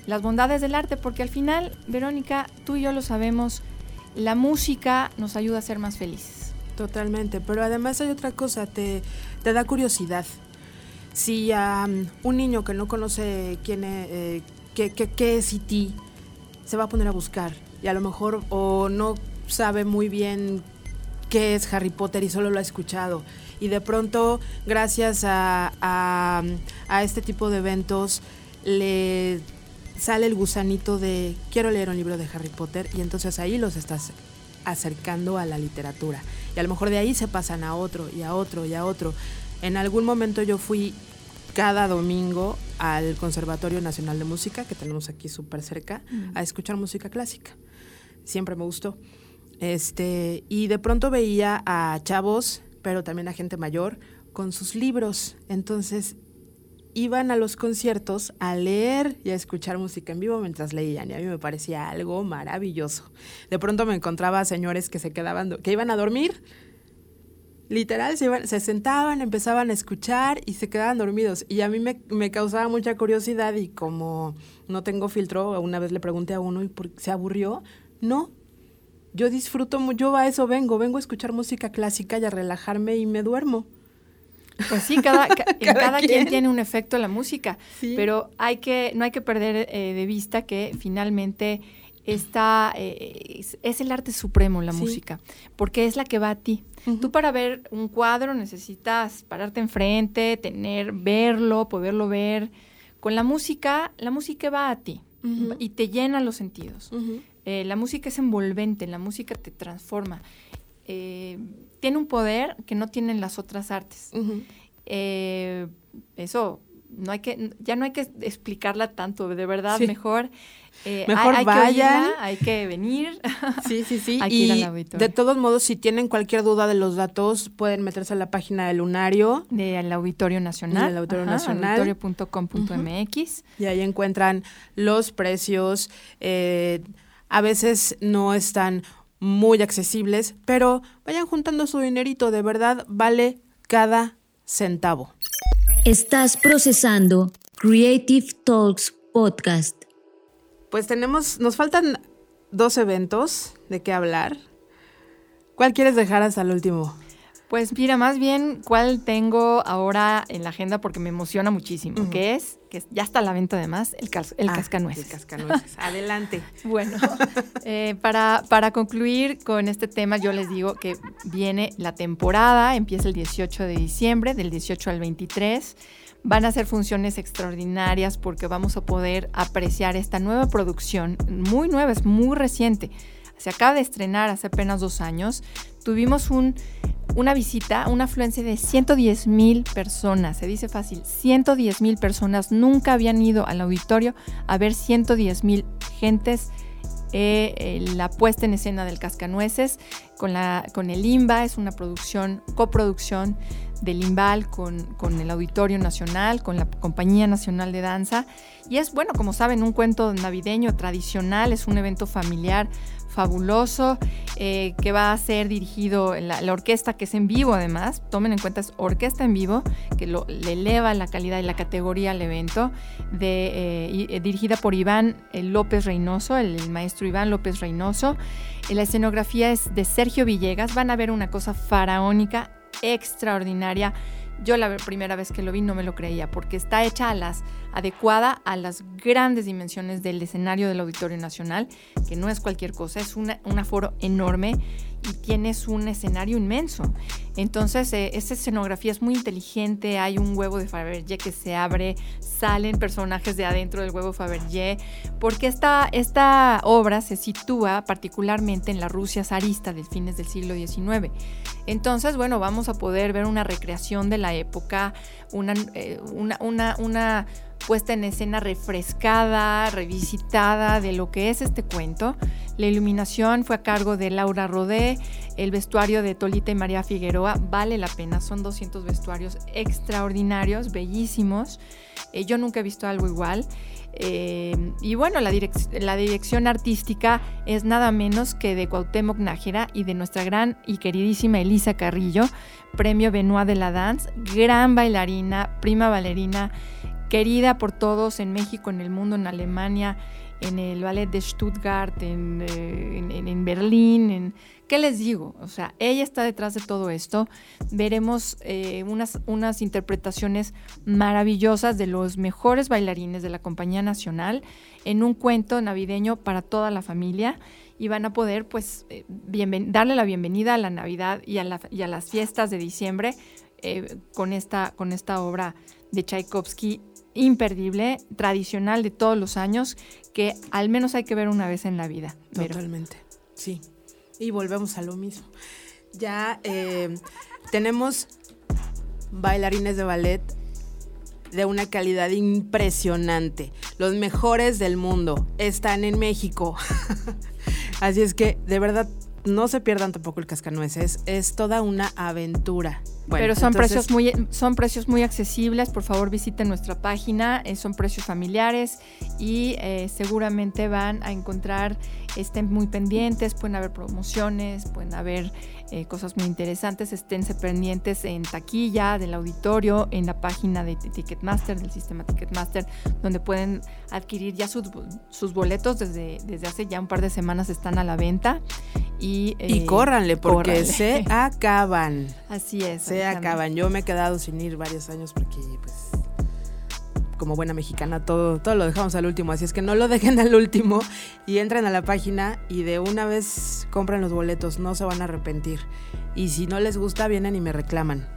[0.07, 3.63] las bondades del arte, porque al final, Verónica, tú y yo lo sabemos,
[4.15, 6.53] la música nos ayuda a ser más felices.
[6.77, 9.03] Totalmente, pero además hay otra cosa, te,
[9.43, 10.27] te da curiosidad.
[11.13, 11.87] Si a
[12.23, 14.43] un niño que no conoce quién es, eh,
[14.75, 15.95] qué, qué, qué es ti
[16.67, 17.53] se va a poner a buscar
[17.83, 19.15] y a lo mejor o no
[19.47, 20.63] sabe muy bien
[21.29, 23.23] qué es Harry Potter y solo lo ha escuchado.
[23.61, 28.23] Y de pronto, gracias a, a, este tipo de eventos,
[28.65, 29.41] le
[29.99, 33.77] sale el gusanito de quiero leer un libro de Harry Potter y entonces ahí los
[33.77, 34.13] estás
[34.65, 36.23] acercando a la literatura.
[36.55, 38.85] Y a lo mejor de ahí se pasan a otro y a otro y a
[38.85, 39.15] otro.
[39.63, 40.93] En algún momento yo fui
[41.55, 46.03] cada domingo al Conservatorio Nacional de Música, que tenemos aquí súper cerca,
[46.35, 47.53] a escuchar música clásica.
[48.25, 48.99] Siempre me gustó.
[49.61, 53.99] Este, y de pronto veía a chavos, pero también a gente mayor,
[54.35, 55.37] con sus libros.
[55.49, 56.17] Entonces
[56.97, 61.11] iban a los conciertos a leer y a escuchar música en vivo mientras leían.
[61.11, 63.13] Y a mí me parecía algo maravilloso.
[63.51, 66.43] De pronto me encontraba señores que se quedaban, que iban a dormir
[67.69, 71.45] literal se, sentaban, empezaban a escuchar y se quedaban dormidos.
[71.49, 74.35] Y a mí me, causaba mucha curiosidad y como
[74.69, 77.63] no tengo filtro, una vez le pregunté a uno y por, se aburrió.
[78.01, 78.31] No,
[79.13, 83.07] yo disfruto, yo a eso vengo, vengo a escuchar música clásica y a relajarme y
[83.07, 83.67] me duermo.
[84.69, 85.29] Pues sí, cada,
[85.61, 86.27] cada, quien.
[86.27, 90.43] tiene un efecto la música, pero hay que, no hay que perder eh, de vista
[90.43, 91.61] que finalmente
[92.07, 95.21] está, eh, es, el arte supremo la música,
[95.57, 96.65] porque es la que va a ti.
[97.01, 102.51] Tú para ver un cuadro necesitas pararte enfrente, tener, verlo, poderlo ver.
[103.01, 105.01] Con la música, la música va a ti
[105.59, 106.91] y te llena los sentidos.
[107.45, 110.23] Eh, la música es envolvente, la música te transforma.
[110.85, 111.39] Eh,
[111.87, 114.11] tiene un poder que no tienen las otras artes.
[116.17, 116.61] eso
[116.91, 120.31] no hay que, ya no hay que explicarla tanto, de verdad, mejor.
[120.85, 122.07] Eh, mejor hay, vayan.
[122.07, 123.21] Que hay que venir.
[123.69, 124.19] Sí, sí, sí.
[124.23, 125.07] hay y ir al auditorio.
[125.07, 128.67] de todos modos, si tienen cualquier duda de los datos, pueden meterse a la página
[128.67, 129.47] del Lunario.
[129.51, 130.89] Del Auditorio Nacional.
[130.89, 131.79] Del Auditorio Nacional.
[131.79, 133.45] Auditorio.com.mx.
[133.61, 134.43] Y ahí encuentran
[134.75, 135.89] los precios.
[136.19, 136.83] Eh,
[137.29, 138.83] a veces no están
[139.21, 145.13] muy accesibles, pero vayan juntando su dinerito, de verdad vale cada centavo.
[145.85, 149.77] Estás procesando Creative Talks Podcast.
[150.71, 152.01] Pues tenemos, nos faltan
[152.51, 154.37] dos eventos de qué hablar.
[155.55, 156.97] ¿Cuál quieres dejar hasta el último?
[157.49, 160.81] Pues mira, más bien, ¿cuál tengo ahora en la agenda?
[160.81, 164.49] Porque me emociona muchísimo, que es, que ya está a la venta además, el, el
[164.49, 165.05] Ah, cascanueces.
[165.05, 165.75] El cascanueces.
[165.79, 166.43] Adelante.
[166.65, 166.97] Bueno,
[167.65, 173.07] eh, para, para concluir con este tema, yo les digo que viene la temporada, empieza
[173.07, 175.77] el 18 de diciembre, del 18 al 23.
[176.25, 181.93] Van a ser funciones extraordinarias porque vamos a poder apreciar esta nueva producción, muy nueva,
[181.93, 182.91] es muy reciente.
[183.37, 185.45] Se acaba de estrenar hace apenas dos años.
[185.85, 186.57] Tuvimos un,
[187.15, 190.39] una visita, una afluencia de 110 mil personas.
[190.39, 194.15] Se dice fácil, 110 mil personas nunca habían ido al auditorio
[194.47, 195.65] a ver 110 mil
[195.99, 196.51] gentes.
[197.13, 199.79] eh, eh, la puesta en escena del Cascanueces
[200.19, 203.39] con, la, con el IMBA, es una producción, coproducción
[203.81, 208.27] del IMBAL con, con el Auditorio Nacional, con la Compañía Nacional de Danza.
[208.69, 212.69] Y es, bueno, como saben, un cuento navideño tradicional, es un evento familiar
[213.17, 213.99] fabuloso
[214.37, 218.33] eh, que va a ser dirigido, la, la, orquesta que es en vivo además, tomen
[218.33, 219.63] en cuenta es orquesta en vivo,
[219.97, 222.71] que lo, le eleva la calidad y la categoría al evento,
[223.19, 228.19] eh, y, dirigida por Iván eh, López Reynoso, el, el, maestro Iván López Reynoso.
[228.69, 232.51] la escenografía es de Sergio Villegas, van a ver una cosa faraónica,
[232.83, 233.95] extraordinaria.
[234.45, 237.15] Yo la primera vez que lo vi no me lo creía porque está hecha a
[237.15, 237.43] las,
[237.73, 241.69] adecuada a las grandes dimensiones del escenario del Auditorio Nacional,
[242.09, 244.55] que no es cualquier cosa, es un aforo enorme
[245.09, 246.83] y tienes un escenario inmenso.
[247.37, 251.97] Entonces, eh, esta escenografía es muy inteligente, hay un huevo de Fabergé que se abre,
[252.21, 254.79] salen personajes de adentro del huevo Fabergé,
[255.21, 260.55] porque esta, esta obra se sitúa particularmente en la Rusia zarista de fines del siglo
[260.55, 261.11] XIX.
[261.67, 264.95] Entonces, bueno, vamos a poder ver una recreación de la época,
[265.33, 267.27] una, eh, una, una, una
[267.67, 272.17] puesta en escena refrescada, revisitada de lo que es este cuento.
[272.57, 274.99] La iluminación fue a cargo de Laura Rodé,
[275.37, 281.61] el vestuario de Tolita y María Figueroa vale la pena, son 200 vestuarios extraordinarios, bellísimos.
[282.13, 283.47] Eh, yo nunca he visto algo igual.
[283.99, 289.69] Eh, y bueno, la, direc la, dirección artística es nada menos que de Cuauhtémoc Nájera
[289.73, 292.25] y de nuestra gran y queridísima Elisa Carrillo,
[292.77, 296.53] premio Benoit de la Dance, gran bailarina, prima bailarina,
[297.09, 299.97] querida por todos en México, en el mundo, en Alemania,
[300.41, 304.35] en el ballet de Stuttgart, en, eh, en, Berlín, en,
[304.69, 305.37] ¿Qué les digo?
[305.41, 307.29] O sea, ella está detrás de todo esto.
[307.71, 310.55] Veremos eh, unas, unas interpretaciones
[310.85, 314.43] maravillosas de los mejores bailarines de la Compañía Nacional
[314.85, 317.39] en un cuento navideño para toda la familia
[317.79, 322.11] y van a poder pues eh, darle la bienvenida a la Navidad y a, las
[322.11, 323.15] fiestas de diciembre
[324.15, 325.55] con, esta, con esta obra
[325.93, 326.81] de Tchaikovsky
[327.17, 329.77] imperdible, tradicional de todos los años,
[330.13, 332.17] que al menos hay que ver una vez en la vida.
[332.33, 332.97] Totalmente,
[333.35, 333.61] sí.
[334.19, 335.27] Y volvemos a lo mismo.
[335.93, 336.95] Ya eh,
[337.51, 338.09] tenemos
[339.11, 340.23] bailarines de ballet
[341.33, 343.53] de una calidad impresionante.
[343.79, 346.57] Los mejores del mundo están en México.
[347.81, 348.89] Así es que, de verdad,
[349.27, 351.01] no se pierdan tampoco el cascanueces.
[351.07, 352.83] Es toda una aventura.
[353.09, 355.71] Bueno, Pero son, entonces, precios muy, son precios muy accesibles.
[355.71, 357.43] Por favor, visiten nuestra página.
[357.45, 358.79] Eh, son precios familiares
[359.19, 361.77] y eh, seguramente van a encontrar,
[362.17, 365.33] estén muy pendientes, pueden haber promociones, pueden haber
[365.71, 366.93] eh, cosas muy interesantes.
[366.93, 372.67] Esténse pendientes en taquilla del auditorio, en la página de Ticketmaster, del sistema Ticketmaster,
[373.03, 373.61] donde pueden
[373.91, 374.71] adquirir ya sus,
[375.09, 378.41] sus boletos desde, desde hace ya un par de semanas están a la venta.
[378.99, 380.65] Y, y córranle, porque córranle.
[380.65, 382.07] se acaban.
[382.29, 382.83] Así es.
[382.83, 383.55] Se acaban.
[383.55, 385.91] Yo me he quedado sin ir varios años porque, pues,
[387.17, 389.33] como buena mexicana, todo, todo lo dejamos al último.
[389.33, 390.81] Así es que no lo dejen al último
[391.27, 394.59] y entren a la página y de una vez compren los boletos.
[394.59, 395.61] No se van a arrepentir.
[396.15, 398.09] Y si no les gusta, vienen y me reclaman.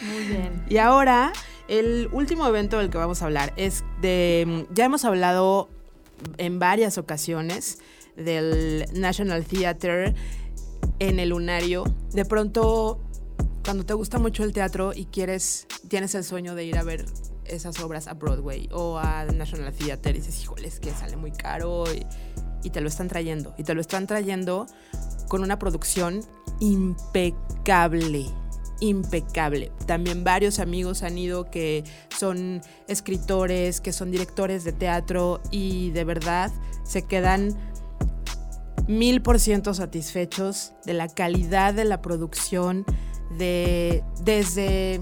[0.00, 0.64] Muy bien.
[0.68, 1.32] Y ahora,
[1.68, 4.66] el último evento del que vamos a hablar es de.
[4.74, 5.68] Ya hemos hablado
[6.38, 7.78] en varias ocasiones
[8.16, 10.14] del National Theatre
[10.98, 11.84] en el Lunario.
[12.12, 13.00] De pronto
[13.64, 17.06] cuando te gusta mucho el teatro y quieres, tienes el sueño de ir a ver
[17.46, 21.32] esas obras a Broadway o a National Theatre y dices, híjole, es que sale muy
[21.32, 22.06] caro y,
[22.64, 23.54] y te lo están trayendo.
[23.56, 24.66] Y te lo están trayendo
[25.28, 26.22] con una producción
[26.58, 28.26] impecable
[28.80, 29.72] impecable.
[29.86, 31.84] También varios amigos han ido que
[32.16, 36.50] son escritores, que son directores de teatro y de verdad
[36.84, 37.56] se quedan
[38.86, 42.84] mil por ciento satisfechos de la calidad de la producción,
[43.38, 45.00] de, desde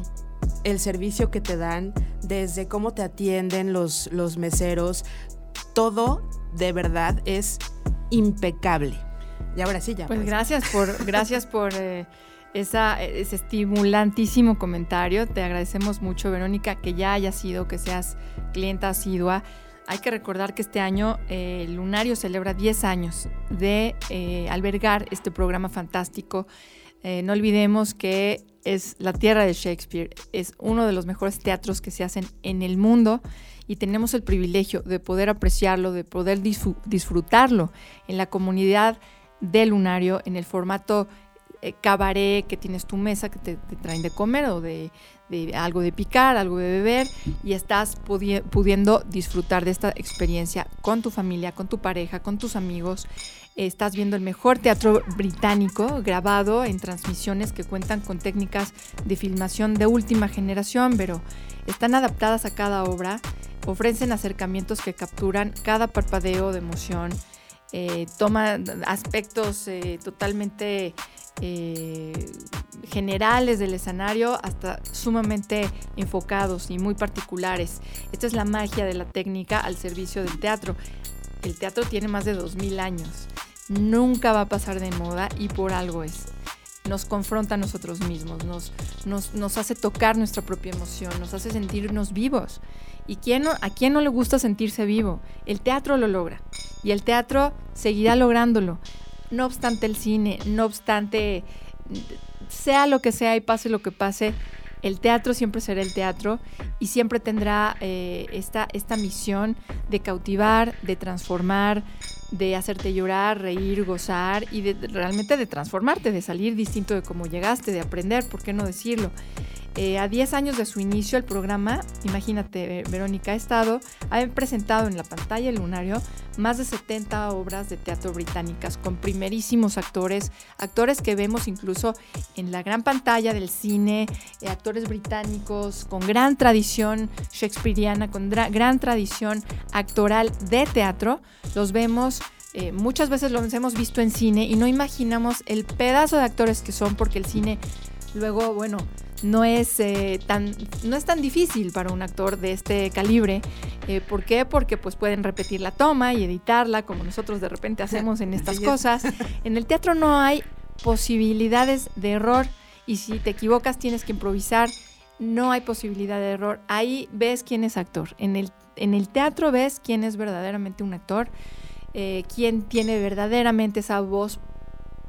[0.64, 5.04] el servicio que te dan, desde cómo te atienden los, los meseros,
[5.74, 6.22] todo
[6.56, 7.58] de verdad es
[8.10, 8.96] impecable.
[9.56, 10.06] Y ahora sí, ya.
[10.06, 10.28] Pues, pues.
[10.28, 12.06] gracias por, gracias por eh,
[12.54, 15.26] esa, ese estimulantísimo comentario.
[15.26, 18.16] Te agradecemos mucho, Verónica, que ya hayas sido, que seas
[18.52, 19.42] clienta asidua.
[19.88, 25.06] Hay que recordar que este año eh, el Lunario celebra 10 años de eh, albergar
[25.10, 26.46] este programa fantástico.
[27.02, 31.90] no olvidemos que es la tierra de Shakespeare, es uno de los mejores teatros que
[31.90, 33.20] se hacen en el mundo
[33.66, 37.72] y tenemos el privilegio de poder apreciarlo, de poder disfrutarlo
[38.08, 38.98] en la comunidad
[39.40, 41.08] del lunario, en el formato
[41.64, 44.90] eh, cabaret, que tienes tu mesa que te, traen de comer o de,
[45.54, 47.06] algo de picar, algo de beber
[47.44, 52.56] y estás pudiendo disfrutar de esta experiencia con tu familia, con tu pareja, con tus
[52.56, 53.06] amigos.
[53.56, 58.72] Estás viendo el mejor teatro británico grabado en transmisiones que cuentan con técnicas
[59.04, 61.20] de filmación de última generación, pero
[61.66, 63.20] están adaptadas a cada obra
[63.66, 67.10] ofrecen acercamientos que capturan cada parpadeo de emoción,
[67.72, 70.94] eh, toma aspectos eh, totalmente
[71.40, 72.26] eh,
[72.88, 77.80] generales del escenario hasta sumamente enfocados y muy particulares.
[78.12, 80.76] Esta es la magia de la técnica al servicio del teatro.
[81.42, 83.26] El teatro tiene más de 2000 años.
[83.68, 86.26] Nunca va a pasar de moda y por algo es
[86.88, 88.72] nos confronta a nosotros mismos, nos,
[89.34, 92.60] nos, hace tocar nuestra propia emoción, nos hace sentirnos vivos.
[93.06, 95.20] ¿Y quién a quién no le gusta sentirse vivo?
[95.46, 96.40] El teatro lo logra
[96.82, 98.78] y el teatro seguirá lográndolo.
[99.30, 101.44] No obstante el cine, no obstante
[102.48, 104.34] sea lo que sea y pase lo que pase,
[104.82, 106.40] el teatro siempre será el teatro
[106.78, 109.56] y siempre tendrá eh, esta, esta misión
[109.88, 111.84] de cautivar, de transformar,
[112.32, 117.26] de hacerte llorar, reír, gozar y de, realmente de transformarte, de salir distinto de cómo
[117.26, 119.10] llegaste, de aprender, ¿por qué no decirlo?
[119.74, 123.80] Eh, a 10 años de su inicio el programa, imagínate, eh, Verónica ha estado,
[124.10, 126.02] ha presentado en la pantalla el lunario
[126.36, 131.94] más de 70 obras de teatro británicas con primerísimos actores, actores que vemos incluso
[132.36, 134.06] en la gran pantalla del cine,
[134.42, 139.42] eh, actores británicos con gran tradición shakespeariana, con gran tradición
[139.72, 141.20] actoral de teatro,
[141.54, 142.20] los vemos
[142.74, 146.70] muchas veces los hemos visto en cine y no imaginamos el pedazo de actores que
[146.70, 147.58] son porque el cine
[148.14, 148.78] luego, bueno,
[149.22, 153.40] no es, eh, tan, no es tan difícil para un actor de este calibre.
[153.88, 154.44] Eh, ¿Por qué?
[154.44, 158.60] Porque pues pueden repetir la toma y editarla como nosotros de repente hacemos en estas
[158.60, 159.02] cosas.
[159.44, 160.42] En el teatro no hay
[160.82, 162.46] posibilidades de error
[162.86, 164.68] y si te equivocas tienes que improvisar.
[165.18, 166.60] No hay posibilidad de error.
[166.66, 168.10] Ahí ves quién es actor.
[168.18, 171.28] En el, en el teatro ves quién es verdaderamente un actor,
[171.94, 174.40] eh, quién tiene verdaderamente esa voz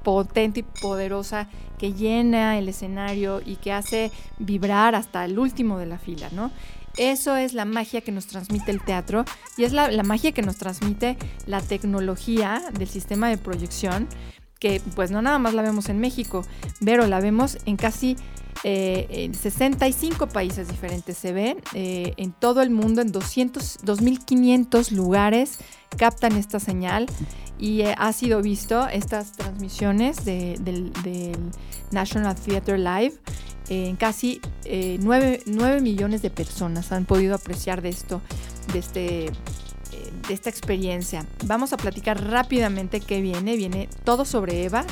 [0.04, 1.48] potente y poderosa
[1.78, 6.52] que llena el escenario y que hace vibrar hasta el último de la fila, ¿no?
[6.98, 9.26] Eso es la magia que nos transmite el teatro
[9.58, 11.18] y es la, magia que nos transmite
[11.48, 14.08] la tecnología del sistema de proyección,
[14.64, 16.46] que pues no nada más la vemos en México,
[16.86, 18.16] pero la vemos en casi
[18.64, 21.18] eh, en 65 países diferentes.
[21.18, 25.58] Se ven eh, en todo el mundo, en 200, 2.500 lugares
[25.98, 27.08] captan esta señal
[27.60, 30.94] y eh, ha sido visto estas transmisiones del,
[31.92, 33.16] National Theatre Live.
[33.68, 38.22] en casi 9, 9, millones de personas han podido apreciar de esto,
[38.72, 39.32] de, este,
[40.28, 41.26] de esta experiencia.
[41.46, 43.56] Vamos a platicar rápidamente qué viene.
[43.56, 44.86] Viene todo sobre Eva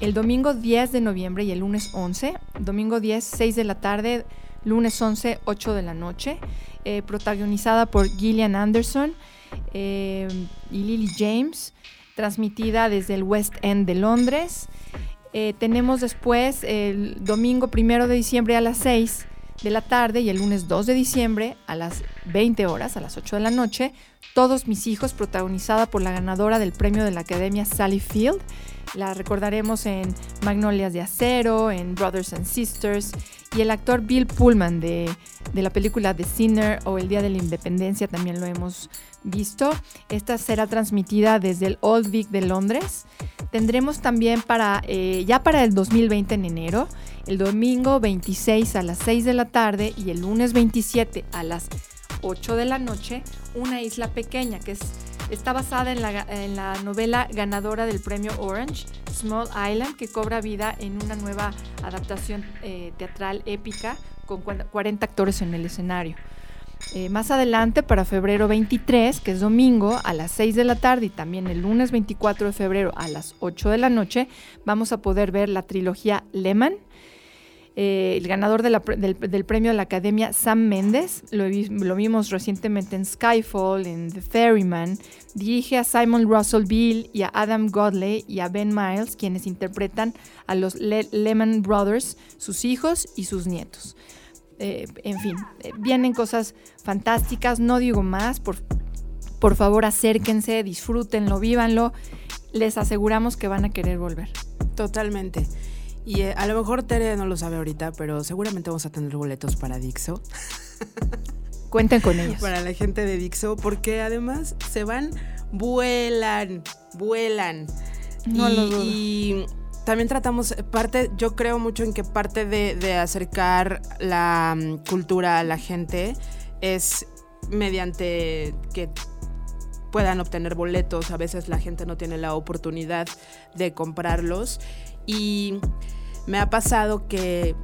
[0.00, 2.34] el domingo 10 de noviembre y el lunes 11.
[2.58, 4.24] Domingo 10, 6 de la tarde,
[4.64, 6.38] lunes 11, 8 de la noche.
[6.84, 9.12] Eh, protagonizada por Gillian Anderson
[9.74, 10.28] eh,
[10.70, 11.74] y Lily James,
[12.16, 14.68] transmitida desde el West End de Londres.
[15.34, 19.26] Eh, tenemos después el domingo 1 de diciembre a las 6
[19.62, 23.16] de la tarde y el lunes 2 de diciembre a las 20 horas, a las
[23.16, 23.92] 8 de la noche,
[24.34, 28.40] Todos mis hijos, protagonizada por la ganadora del premio de la Academia Sally Field.
[28.94, 30.14] La recordaremos en
[30.44, 33.12] Magnolias de Acero, en Brothers and Sisters,
[33.56, 35.10] y el actor Bill Pullman de,
[35.54, 38.88] la película The Sinner o El Día de la Independencia también lo hemos
[39.24, 39.70] visto.
[40.08, 43.06] Esta será transmitida desde el Old Vic de Londres.
[43.50, 46.88] Tendremos también para, eh, ya para el 2020 en enero,
[47.30, 51.68] el domingo 26 a las 6 de la tarde y el lunes 27 a las
[52.22, 53.22] 8 de la noche,
[53.54, 54.80] Una isla pequeña, que es,
[55.30, 60.40] está basada en la, en la novela ganadora del premio Orange, Small Island, que cobra
[60.40, 61.52] vida en una nueva
[61.84, 63.96] adaptación eh, teatral épica
[64.26, 66.16] con 40 actores en el escenario.
[66.94, 71.06] Eh, más adelante, para febrero 23, que es domingo, a las 6 de la tarde
[71.06, 74.26] y también el lunes 24 de febrero a las 8 de la noche,
[74.64, 76.74] vamos a poder ver la trilogía Lehman.
[77.76, 83.86] Eh, el ganador del, premio de la Academia, Sam Mendes, lo, vimos recientemente en Skyfall,
[83.86, 84.98] en The Ferryman.
[85.34, 90.14] Dirige a Simon Russell Beale y a Adam Godley y a Ben Miles, quienes interpretan
[90.46, 93.96] a los Lehman Brothers, sus hijos y sus nietos.
[94.58, 98.56] Eh, en fin, eh, vienen cosas fantásticas, no digo más, por,
[99.38, 101.94] por favor acérquense, disfrútenlo, vívanlo,
[102.52, 104.28] les aseguramos que van a querer volver.
[104.74, 105.46] Totalmente.
[106.04, 109.16] Y eh, a lo mejor Tere no lo sabe ahorita, pero seguramente vamos a tener
[109.16, 110.22] boletos para Dixo.
[111.70, 112.40] Cuenten con ellos.
[112.40, 115.10] Para la gente de Dixo, porque además se van,
[115.52, 116.62] vuelan,
[116.94, 117.66] vuelan.
[118.26, 118.82] No lo dudo.
[118.82, 119.46] Y
[119.84, 125.44] también tratamos, parte, yo creo mucho en que parte de, acercar la mm, cultura a
[125.44, 126.14] la gente
[126.60, 127.06] es
[127.50, 128.90] mediante que
[129.90, 131.10] puedan obtener boletos.
[131.10, 133.08] A veces la gente no tiene la oportunidad
[133.54, 134.60] de comprarlos.
[135.10, 135.60] Y
[136.26, 137.56] me ha pasado que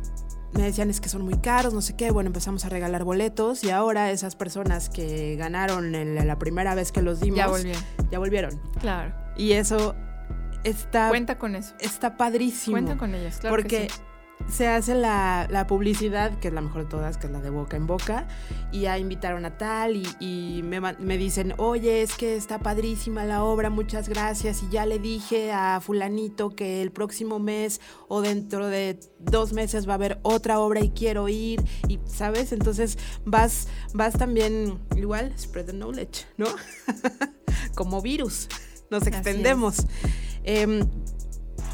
[0.52, 2.10] me decían es que son muy caros, no sé qué.
[2.10, 6.92] Bueno, empezamos a regalar boletos y ahora esas personas que ganaron en la primera vez
[6.92, 7.82] que los dimos ya volvieron.
[8.10, 8.60] Ya volvieron.
[8.80, 9.14] Claro.
[9.36, 9.94] Y eso
[10.64, 11.08] está...
[11.08, 11.74] Cuenta con eso.
[11.78, 12.74] Está padrísimo.
[12.74, 13.54] Cuenta con ellos, claro.
[13.54, 13.88] Porque
[14.48, 17.76] se hace la, publicidad, que es la mejor de todas, que es la de boca
[17.76, 18.28] en boca,
[18.70, 23.42] y ya invitaron a tal y, me, me, dicen, oye, es que está padrísima la
[23.42, 28.66] obra, muchas gracias, y ya le dije a fulanito que el próximo mes o dentro
[28.68, 33.68] de dos meses va a haber otra obra y quiero ir, y sabes, entonces vas,
[33.94, 36.46] vas también igual, spread the knowledge, ¿no?
[37.74, 38.48] Como virus,
[38.90, 39.86] nos extendemos.
[40.44, 40.88] Em,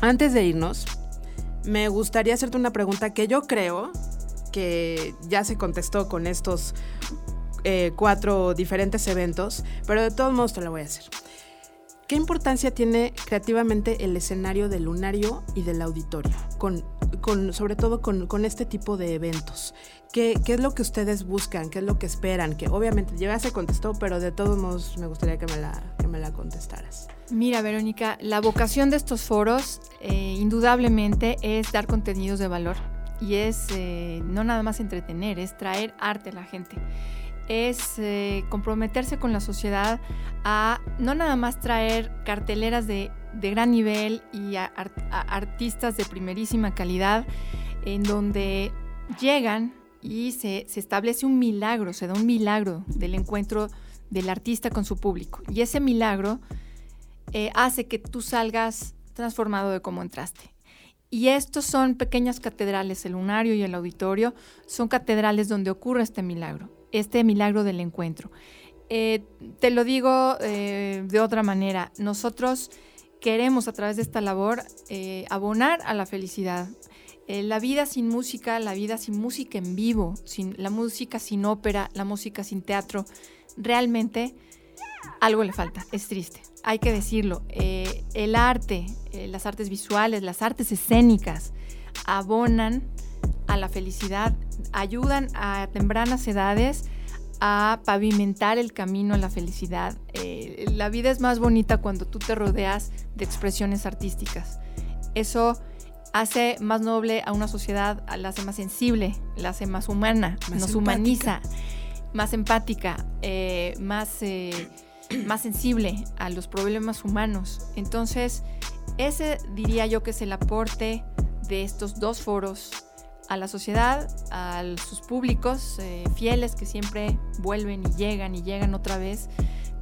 [0.01, 0.87] antes de irnos,
[1.65, 3.93] me gustaría hacerte una pregunta que yo creo
[4.53, 6.75] que ya se contestó con estos
[7.65, 11.05] eh, cuatro diferentes eventos, pero de todos modos te la voy a hacer.
[12.13, 16.37] ¿Qué importancia tiene creativamente el escenario del lunario y del auditorio?
[16.59, 16.85] Con,
[17.55, 19.75] sobre todo con, este tipo de eventos.
[20.13, 21.71] ¿Qué, es lo que ustedes buscan?
[21.71, 22.55] ¿Qué es lo que esperan?
[22.55, 26.07] Que obviamente ya se contestó, pero de todos modos me gustaría que me la, que
[26.07, 27.09] me la contestaras.
[27.31, 32.77] Mira, Verónica, la vocación de estos foros eh, indudablemente es dar contenidos de valor
[33.21, 36.77] y es eh, no nada más entretener, es traer arte a la gente.
[37.49, 40.01] Es eh, comprometerse con la sociedad
[40.45, 47.27] a no nada más traer carteleras de, gran nivel y artistas de primerísima calidad,
[47.85, 48.73] en donde
[49.21, 49.73] llegan
[50.03, 53.69] y se, se establece un milagro, se da un milagro del encuentro
[54.11, 55.43] del artista con su público.
[55.49, 56.41] Y ese milagro
[57.33, 60.55] eh, hace que tú salgas transformado de cómo entraste.
[61.09, 64.35] Y estos son pequeñas catedrales, el lunario y el auditorio,
[64.67, 68.31] son catedrales donde ocurre este milagro, este milagro del encuentro.
[68.89, 69.25] Eh,
[69.61, 72.71] te lo digo eh, de otra manera, nosotros
[73.21, 74.63] queremos a través de esta labor
[75.31, 76.69] abonar a la felicidad.
[77.29, 81.89] la vida sin música, la vida sin música en vivo, sin, la música sin ópera,
[81.95, 83.07] la música sin teatro,
[83.57, 84.35] realmente
[85.21, 90.23] algo le falta, es triste hay que decirlo, eh, el arte, eh, las artes visuales,
[90.23, 91.53] las artes escénicas
[92.07, 92.83] abonan
[93.47, 94.35] a la felicidad,
[94.73, 96.85] ayudan a tempranas edades
[97.41, 99.97] a pavimentar el camino a la felicidad.
[100.13, 104.61] Eh, la vida es más bonita cuando tú te rodeas de expresiones artísticas.
[105.15, 105.61] Eso
[106.13, 110.75] hace más noble a una sociedad, la hace más sensible, la hace más humana, nos
[110.75, 111.41] humaniza,
[112.13, 113.05] más empática,
[113.81, 114.23] más
[115.27, 117.67] más sensible a los problemas humanos.
[117.77, 118.43] Entonces,
[118.99, 121.05] ese diría yo que es el aporte
[121.49, 122.71] de estos dos foros
[123.29, 128.75] a la sociedad, a sus públicos eh, fieles que siempre vuelven y llegan y llegan
[128.75, 129.29] otra vez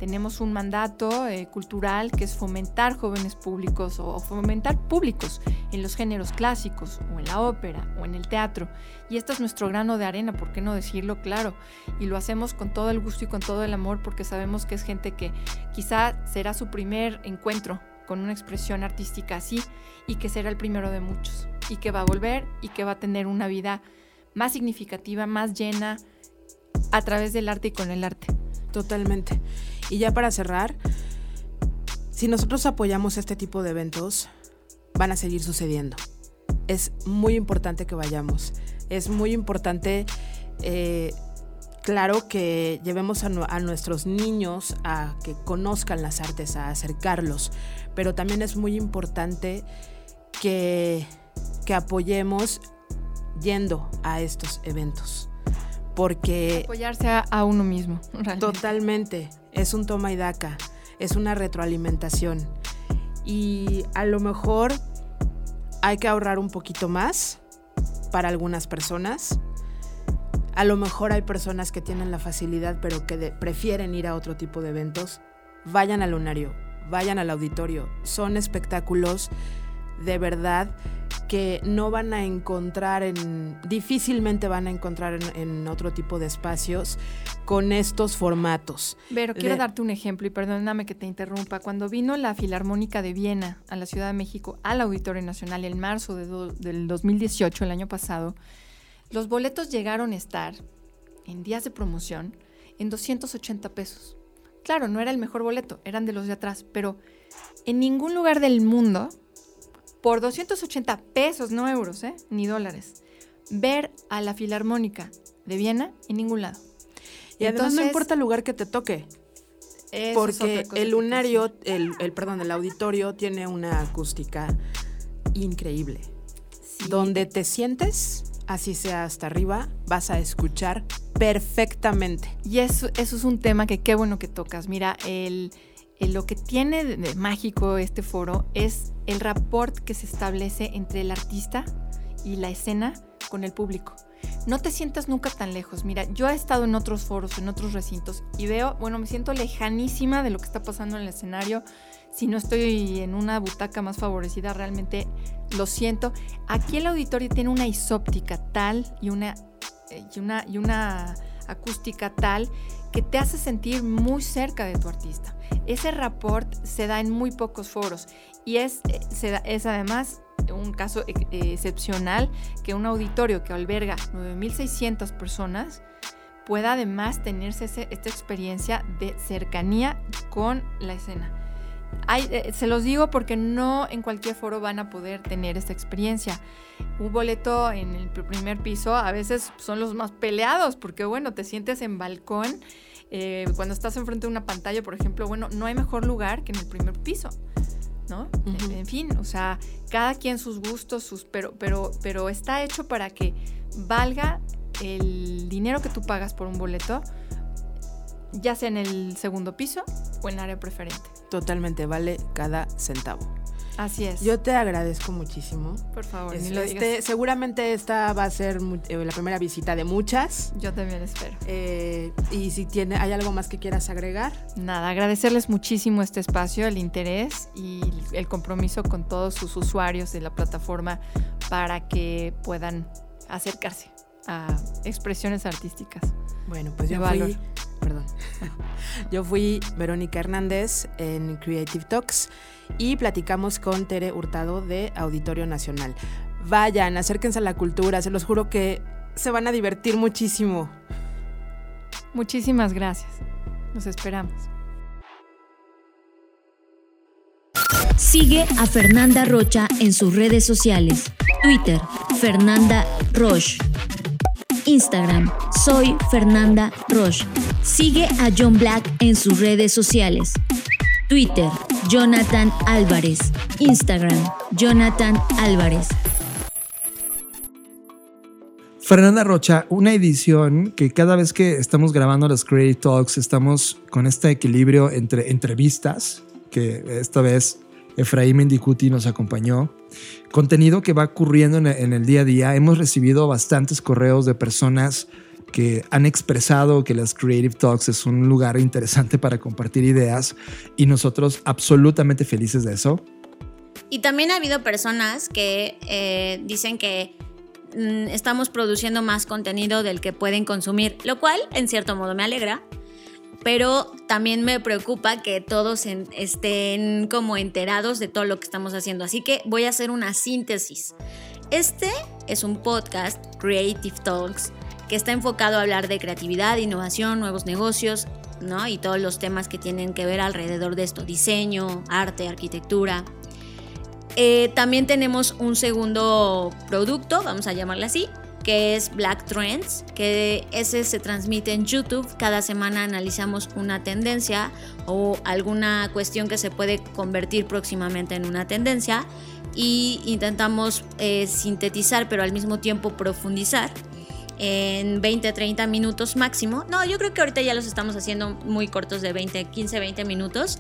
[0.00, 5.94] tenemos un mandato eh, cultural que es fomentar jóvenes públicos o, fomentar públicos en los
[5.94, 8.66] géneros clásicos o en la ópera o en el teatro.
[9.10, 11.54] Y esto es nuestro grano de arena, ¿por qué no decirlo claro?
[12.00, 14.74] Y lo hacemos con todo el gusto y con todo el amor porque sabemos que
[14.74, 15.32] es gente que
[15.74, 19.62] quizá será su primer encuentro con una expresión artística así
[20.06, 22.92] y que será el primero de muchos y que va a volver y que va
[22.92, 23.82] a tener una vida
[24.32, 25.98] más significativa, más llena
[26.90, 28.28] a través del arte y con el arte.
[28.72, 29.40] Totalmente.
[29.90, 30.76] Y ya para cerrar,
[32.10, 34.28] si nosotros apoyamos este tipo de eventos,
[34.94, 35.96] van a seguir sucediendo.
[36.68, 38.52] es muy importante que vayamos.
[38.90, 40.06] Es muy importante,
[40.62, 41.12] eh,
[41.82, 43.28] claro, que llevemos a,
[43.60, 47.50] nuestros niños a que conozcan las artes, a acercarlos,
[47.94, 49.64] pero también es muy importante
[50.40, 51.06] que,
[51.64, 52.60] que apoyemos
[53.40, 55.28] yendo a estos eventos.
[55.96, 56.62] Porque...
[56.64, 58.00] Apoyarse a, uno mismo.
[58.38, 59.28] Totalmente.
[59.52, 60.56] Es un toma y daca.
[60.98, 62.46] Es una retroalimentación.
[63.24, 64.72] Y a lo mejor
[65.82, 67.40] hay que ahorrar un poquito más
[68.12, 69.38] para algunas personas.
[70.54, 74.36] A lo mejor hay personas que tienen la facilidad pero que prefieren ir a otro
[74.36, 75.20] tipo de eventos.
[75.64, 76.52] Vayan al lunario,
[76.90, 77.88] vayan al auditorio.
[78.02, 79.30] Son espectáculos
[80.04, 80.74] de verdad
[81.30, 86.98] que no van a encontrar en, difícilmente van a encontrar en, otro tipo de espacios
[87.44, 88.96] con estos formatos.
[89.14, 91.60] Pero quiero darte un ejemplo y perdóname que te interrumpa.
[91.60, 95.78] Cuando vino la Filarmónica de Viena a la Ciudad de México al Auditorio Nacional en
[95.78, 98.34] marzo del 2018, el año pasado,
[99.10, 100.54] los boletos llegaron a estar
[101.26, 102.36] en días de promoción
[102.80, 104.16] en 280 pesos.
[104.64, 106.96] Claro, no era el mejor boleto, eran de los de atrás, pero
[107.66, 109.10] en ningún lugar del mundo
[110.02, 112.14] por 280 pesos, no euros, ¿eh?
[112.30, 113.02] ni dólares,
[113.50, 115.10] ver a la Filarmónica
[115.46, 116.58] de Viena en ningún lado.
[117.38, 119.06] Y además no importa el lugar que te toque.
[120.14, 124.56] Porque el lunario, el, perdón, el auditorio tiene una acústica
[125.34, 126.00] increíble.
[126.88, 130.84] Donde te sientes, así sea hasta arriba, vas a escuchar
[131.18, 132.28] perfectamente.
[132.44, 134.68] Y eso, eso es un tema que qué bueno que tocas.
[134.68, 135.50] Mira, el,
[136.08, 141.10] lo que tiene de mágico este foro es el rapport que se establece entre el
[141.10, 141.64] artista
[142.24, 142.94] y la escena
[143.28, 143.94] con el público.
[144.46, 145.84] No te sientas nunca tan lejos.
[145.84, 149.32] Mira, yo he estado en otros foros, en otros recintos y veo, bueno, me siento
[149.32, 151.62] lejanísima de lo que está pasando en el escenario.
[152.12, 155.06] Si no estoy en una butaca más favorecida, realmente
[155.56, 156.12] lo siento.
[156.48, 159.34] Aquí el auditorio tiene una isóptica tal y una,
[159.90, 161.14] eh, y una, y una
[161.46, 162.50] acústica tal
[162.92, 165.34] que te hace sentir muy cerca de tu artista.
[165.66, 168.08] Ese rapport se da en muy pocos foros
[168.44, 170.22] y es, eh, además
[170.52, 172.30] un caso excepcional
[172.64, 175.82] que un auditorio que alberga 9.600 personas
[176.46, 181.39] pueda además tenerse esta experiencia de cercanía con la escena.
[182.16, 186.40] Eh, se los digo porque no en cualquier foro van a poder tener esta experiencia.
[186.98, 191.44] Un boleto en el primer piso a veces son los más peleados porque bueno, te
[191.44, 192.60] sientes en balcón
[193.10, 196.52] eh, cuando estás enfrente de una pantalla, por ejemplo, bueno, no hay mejor lugar que
[196.52, 197.30] en el primer piso.
[198.08, 198.28] ¿no?
[198.44, 203.08] en, fin, o sea, cada quien sus gustos, sus, pero, pero, pero está hecho para
[203.08, 203.34] que
[203.86, 204.40] valga
[204.82, 207.02] el dinero que tú pagas por un boleto,
[208.32, 209.82] ya sea en el segundo piso
[210.22, 211.08] o en el área preferente.
[211.30, 213.40] Totalmente, vale cada centavo.
[213.76, 214.20] Así es.
[214.20, 215.74] Yo te agradezco muchísimo.
[215.94, 218.58] Por favor, este, seguramente esta va a ser
[218.88, 220.52] eh, la primera visita de muchas.
[220.58, 221.34] Yo también espero.
[221.46, 224.32] Eh, y si tiene, hay algo más que quieras agregar.
[224.56, 227.80] Nada, agradecerles muchísimo este espacio, el interés y
[228.12, 231.00] el compromiso con todos sus usuarios de la plataforma
[231.48, 232.86] para que puedan
[233.28, 233.90] acercarse
[234.26, 236.02] a expresiones artísticas.
[236.46, 237.36] Bueno, pues yo fui,
[237.80, 238.04] perdón,
[239.10, 242.28] yo fui Verónica Hernández en Creative Talks
[242.78, 245.94] y platicamos con Tere Hurtado de Auditorio Nacional.
[246.46, 248.82] Vayan, acérquense a la cultura, se los juro que
[249.14, 250.70] se van a divertir muchísimo.
[252.14, 253.10] Muchísimas gracias.
[253.74, 254.32] Nos esperamos.
[257.96, 261.12] Sigue a Fernanda Rocha en sus redes sociales.
[261.42, 261.80] Twitter,
[262.18, 263.58] Fernanda Roche.
[264.66, 265.30] Instagram,
[265.64, 267.26] soy Fernanda Roche.
[267.62, 270.32] Sigue a John Black en sus redes sociales.
[271.08, 271.48] Twitter,
[271.88, 273.18] Jonathan Álvarez.
[273.58, 274.18] Instagram,
[274.52, 275.88] Jonathan Álvarez.
[278.90, 284.06] Fernanda Rocha, una edición que cada vez que estamos grabando los Creative Talks estamos con
[284.06, 287.60] este equilibrio entre entrevistas, que esta vez
[287.96, 289.72] Efraín Mendicuti nos acompañó,
[290.32, 292.54] contenido que va ocurriendo en el día a día.
[292.54, 295.08] Hemos recibido bastantes correos de personas
[295.50, 300.36] que han expresado que las Creative Talks es un lugar interesante para compartir ideas
[300.76, 303.04] y nosotros absolutamente felices de eso.
[303.90, 307.16] Y también ha habido personas que eh, dicen que
[307.76, 312.22] mm, estamos produciendo más contenido del que pueden consumir, lo cual en cierto modo me
[312.22, 312.62] alegra,
[313.42, 319.04] pero también me preocupa que todos estén como enterados de todo lo que estamos haciendo.
[319.04, 320.94] Así que voy a hacer una síntesis.
[321.50, 321.90] Este
[322.26, 324.52] es un podcast, Creative Talks,
[324.88, 328.06] que está enfocado a hablar de creatividad, innovación, nuevos negocios,
[328.40, 328.66] ¿no?
[328.66, 333.04] Y todos los temas que tienen que ver alrededor de esto, diseño, arte, arquitectura.
[334.16, 338.08] Eh, también tenemos un segundo producto, vamos a llamarlo así,
[338.42, 342.06] que es Black Trends, que ese se transmite en YouTube.
[342.16, 344.50] Cada semana analizamos una tendencia
[344.86, 349.06] o alguna cuestión que se puede convertir próximamente en una tendencia
[349.54, 353.70] y intentamos eh, sintetizar, pero al mismo tiempo profundizar
[354.38, 356.64] en 20, 30 minutos máximo.
[356.68, 360.04] No, yo creo que ahorita ya los estamos haciendo muy cortos de 20, 15, 20
[360.06, 360.58] minutos.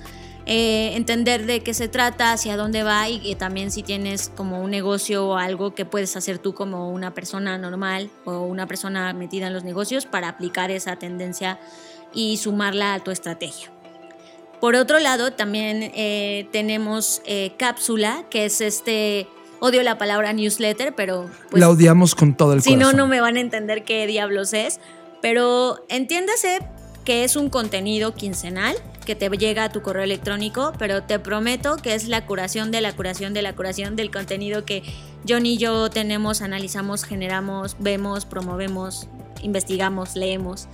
[0.52, 4.72] Eh, entender de qué se trata, hacia dónde va y, también si tienes como un
[4.72, 9.46] negocio o algo que puedes hacer tú como una persona normal o una persona metida
[9.46, 11.60] en los negocios para aplicar esa tendencia
[12.12, 13.70] y sumarla a tu estrategia.
[14.60, 19.28] Por otro lado, también eh, tenemos eh, Cápsula, que es este
[19.60, 21.30] Odio la palabra newsletter, pero...
[21.50, 22.90] Pues, la odiamos con todo el si corazón.
[22.90, 24.80] Si no, no me van a entender qué diablos es.
[25.22, 26.60] Pero entiéndase
[27.10, 31.74] que es un contenido quincenal que te llega a tu correo electrónico, pero te prometo
[31.74, 34.84] que es la curación de la curación de la curación del contenido que
[35.28, 39.08] John y yo tenemos, analizamos, generamos, vemos, promovemos,
[39.42, 40.68] investigamos, leemos.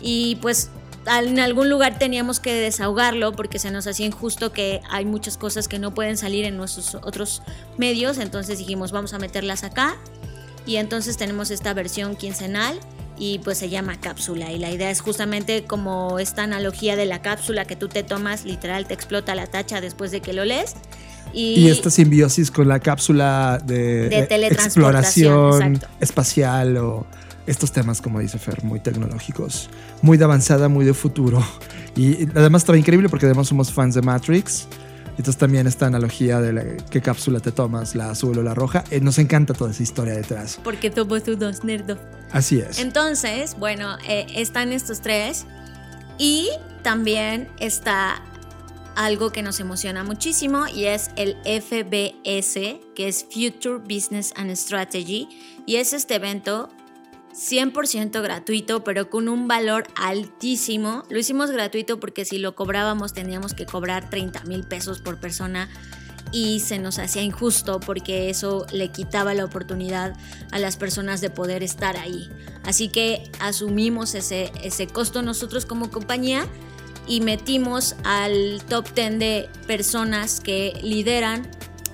[0.00, 0.70] Y pues
[1.08, 5.66] en algún lugar teníamos que desahogarlo porque se nos hacía injusto que hay muchas cosas
[5.66, 7.42] que no pueden salir en nuestros otros
[7.78, 9.96] medios, entonces dijimos vamos a meterlas acá
[10.66, 12.78] y entonces tenemos esta versión quincenal
[13.20, 17.20] y pues se llama cápsula y la idea es justamente como esta analogía de la
[17.20, 20.74] cápsula que tú te tomas, literal te explota la tacha después de que lo lees.
[21.34, 27.06] Y, esta simbiosis con la cápsula de, de exploración espacial o
[27.46, 29.68] estos temas, como dice Fer, muy tecnológicos,
[30.00, 31.44] muy de avanzada, muy de futuro.
[31.94, 34.66] Y además estaba increíble porque además somos fans de Matrix.
[35.10, 38.82] Entonces también esta analogía de qué cápsula te tomas, la azul o la roja.
[38.90, 40.58] Eh, nos encanta toda esa historia detrás.
[40.64, 41.98] Porque somos dos nerdos.
[42.32, 42.78] Así es.
[42.78, 45.46] Entonces, bueno, eh, están estos tres.
[46.18, 46.50] Y
[46.82, 48.22] también está
[48.94, 55.28] algo que nos emociona muchísimo y es el FBS, que es Future Business and Strategy.
[55.64, 56.68] Y es este evento
[57.32, 61.04] 100% gratuito, pero con un valor altísimo.
[61.08, 65.68] Lo hicimos gratuito porque si lo cobrábamos teníamos que cobrar 30 mil pesos por persona
[66.32, 70.14] y se nos hacía injusto porque eso le quitaba la oportunidad
[70.50, 72.28] a las personas de poder estar ahí.
[72.64, 76.46] Así que asumimos ese, ese costo nosotros como compañía
[77.06, 81.50] y metimos al top 10 de personas que lideran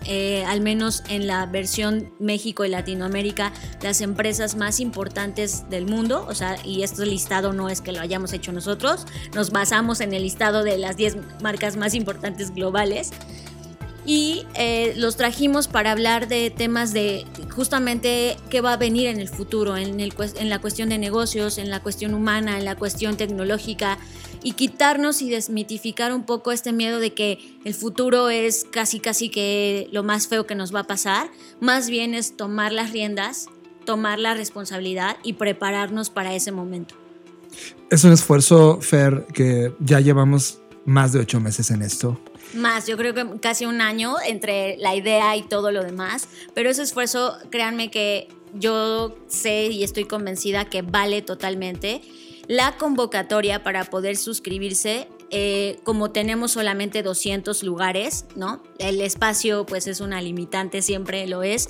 [0.09, 6.25] eh, al menos en la versión México y Latinoamérica, las empresas más importantes del mundo.
[6.29, 10.15] O sea, y este listado no es que lo hayamos hecho nosotros, nos basamos en
[10.15, 13.11] el listado de las 10 marcas más importantes globales.
[14.07, 19.19] Y eh, los trajimos para hablar de temas de justamente qué va a venir en
[19.19, 23.17] el futuro, en, en la cuestión de negocios, en la cuestión humana, en la cuestión
[23.17, 23.99] tecnológica,
[24.45, 29.29] y quitarnos y desmitificar un poco este miedo de que el futuro es casi casi
[29.29, 31.29] que lo más feo que nos va a pasar,
[31.61, 33.49] más bien es tomar las riendas,
[33.85, 36.95] tomar la responsabilidad y prepararnos para ese momento.
[37.91, 42.21] Es un esfuerzo, Fer, que ya llevamos más de ocho meses en esto.
[42.55, 46.71] Más, yo creo que casi un año entre la idea y todo lo demás, pero
[46.71, 52.01] ese esfuerzo, créanme que yo sé y estoy convencida que vale totalmente
[52.49, 55.09] la convocatoria para poder suscribirse.
[55.31, 58.63] Eh, como tenemos solamente 200 lugares, ¿no?
[58.79, 61.69] El espacio pues es una limitante, siempre lo es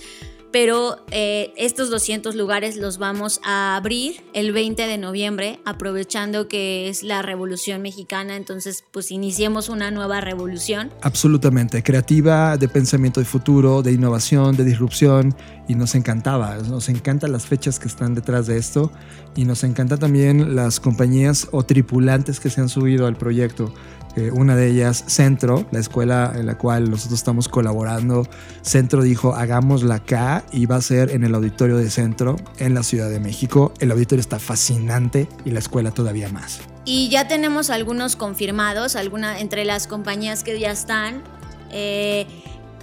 [0.57, 6.89] pero eh, estos 200 lugares los vamos a abrir el 20 de noviembre, aprovechando que
[6.89, 10.91] es la Revolución Mexicana, entonces pues iniciemos una nueva revolución.
[11.03, 15.37] Absolutamente, creativa, de pensamiento de futuro, de innovación, de disrupción,
[15.69, 18.91] y nos encantaba, nos encantan las fechas que están detrás de esto,
[19.35, 23.75] y nos encantan también las compañías o tripulantes que se han subido al proyecto
[24.33, 28.27] una de ellas, Centro, la escuela en la cual nosotros estamos colaborando.
[28.63, 32.83] Centro dijo, hagámosla acá y va a ser en el auditorio de Centro, en la
[32.83, 33.73] Ciudad de México.
[33.79, 36.61] El auditorio está fascinante y la escuela todavía más.
[36.85, 41.23] Y ya tenemos algunos confirmados, alguna entre las compañías que ya están.
[41.71, 42.27] Eh,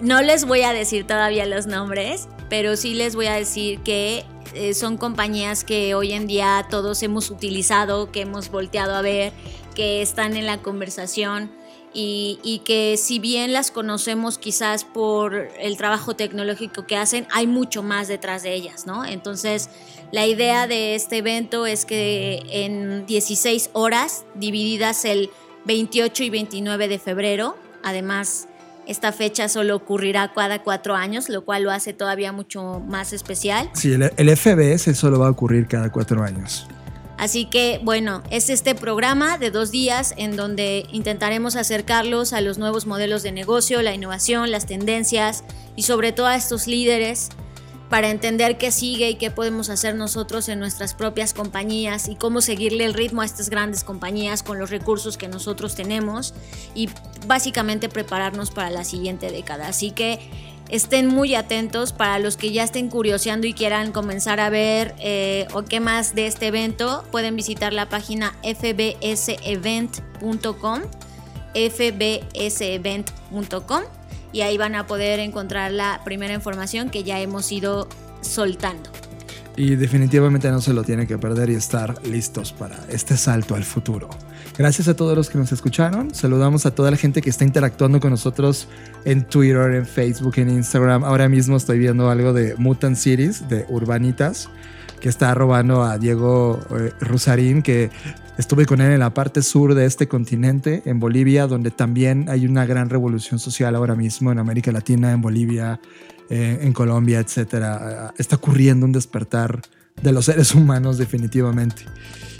[0.02, 4.26] no les voy a decir todavía los nombres, pero sí les voy a decir que
[4.54, 9.34] eh, son compañías que hoy en día todos hemos utilizado, que hemos volteado a ver
[9.74, 11.52] que están en la conversación
[11.94, 17.84] y, que si bien las conocemos quizás por el trabajo tecnológico que hacen, hay mucho
[17.84, 19.06] más detrás de ellas, ¿no?
[19.06, 19.70] Entonces,
[20.12, 25.30] la idea de este evento es que en 16 horas, divididas el
[25.66, 28.48] 28 y 29 de febrero, además
[28.88, 33.70] esta fecha solo ocurrirá cada cuatro años, lo cual lo hace todavía mucho más especial.
[33.74, 36.68] Sí, el, el FBS solo va a ocurrir cada cuatro años.
[37.18, 42.58] Así que bueno, es este programa de dos días en donde intentaremos acercarlos a los
[42.58, 45.44] nuevos modelos de negocio, la innovación, las tendencias
[45.76, 47.30] y sobre todo a estos líderes
[47.94, 52.42] para entender qué sigue y qué podemos hacer nosotros en nuestras propias compañías y cómo
[52.42, 56.34] seguirle el ritmo a estas grandes compañías con los recursos que nosotros tenemos
[56.74, 56.90] y
[57.28, 59.68] básicamente prepararnos para la siguiente década.
[59.68, 64.50] Así que estén muy atentos para los que ya estén curioseando y quieran comenzar a
[64.50, 67.04] ver eh, o qué más de este evento.
[67.12, 69.92] Pueden visitar la página fbsevent.com
[71.54, 73.12] fbsevent.com
[74.32, 77.88] y ahí van a poder encontrar la primera información que ya hemos ido
[78.22, 78.90] soltando.
[79.56, 83.64] Y definitivamente no se lo tiene que perder y estar listos para este salto al
[83.64, 84.10] futuro.
[84.56, 86.14] Gracias a todos los que nos escucharon.
[86.14, 88.68] Saludamos a toda la gente que está interactuando con nosotros
[89.04, 91.04] en Twitter, en Facebook, en Instagram.
[91.04, 94.50] Ahora mismo estoy viendo algo de Mutant Cities, de Urbanitas,
[95.02, 97.90] que está robando a Diego eh, Rusarín, que
[98.38, 102.46] estuve con él en la parte sur de este continente, en Bolivia, donde también hay
[102.46, 105.80] una gran revolución social ahora mismo en América Latina, en Bolivia,
[106.30, 108.14] eh, en Colombia, etcétera.
[108.20, 109.62] Está ocurriendo un despertar
[110.02, 111.86] de los seres humanos definitivamente.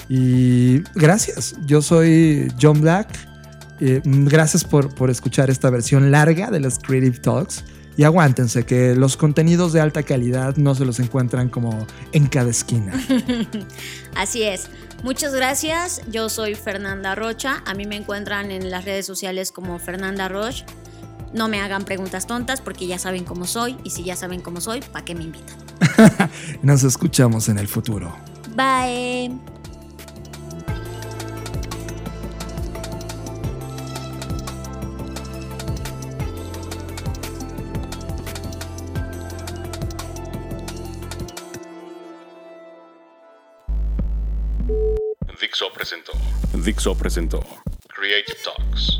[0.10, 3.08] Y gracias, yo soy John Black.
[3.80, 7.64] Eh, gracias por, por escuchar esta versión larga de los Creative Talks.
[7.96, 12.50] Y aguántense que los contenidos de alta calidad no se los encuentran como en cada
[12.50, 12.94] esquina.
[14.16, 14.68] Así es.
[15.04, 16.02] Muchas gracias.
[16.10, 17.62] Yo soy Fernanda Rocha.
[17.66, 20.66] A mí me encuentran en las redes sociales como Fernanda Roche.
[21.34, 24.62] No me hagan preguntas tontas porque ya saben cómo soy y si ya saben cómo
[24.62, 25.58] soy, ¿para qué me invitan?
[26.62, 28.16] Nos escuchamos en el futuro.
[28.56, 29.32] Bye.
[45.42, 46.14] Dixo presentó.
[46.54, 47.40] Dixo presentó.
[47.88, 49.00] Creative Talks.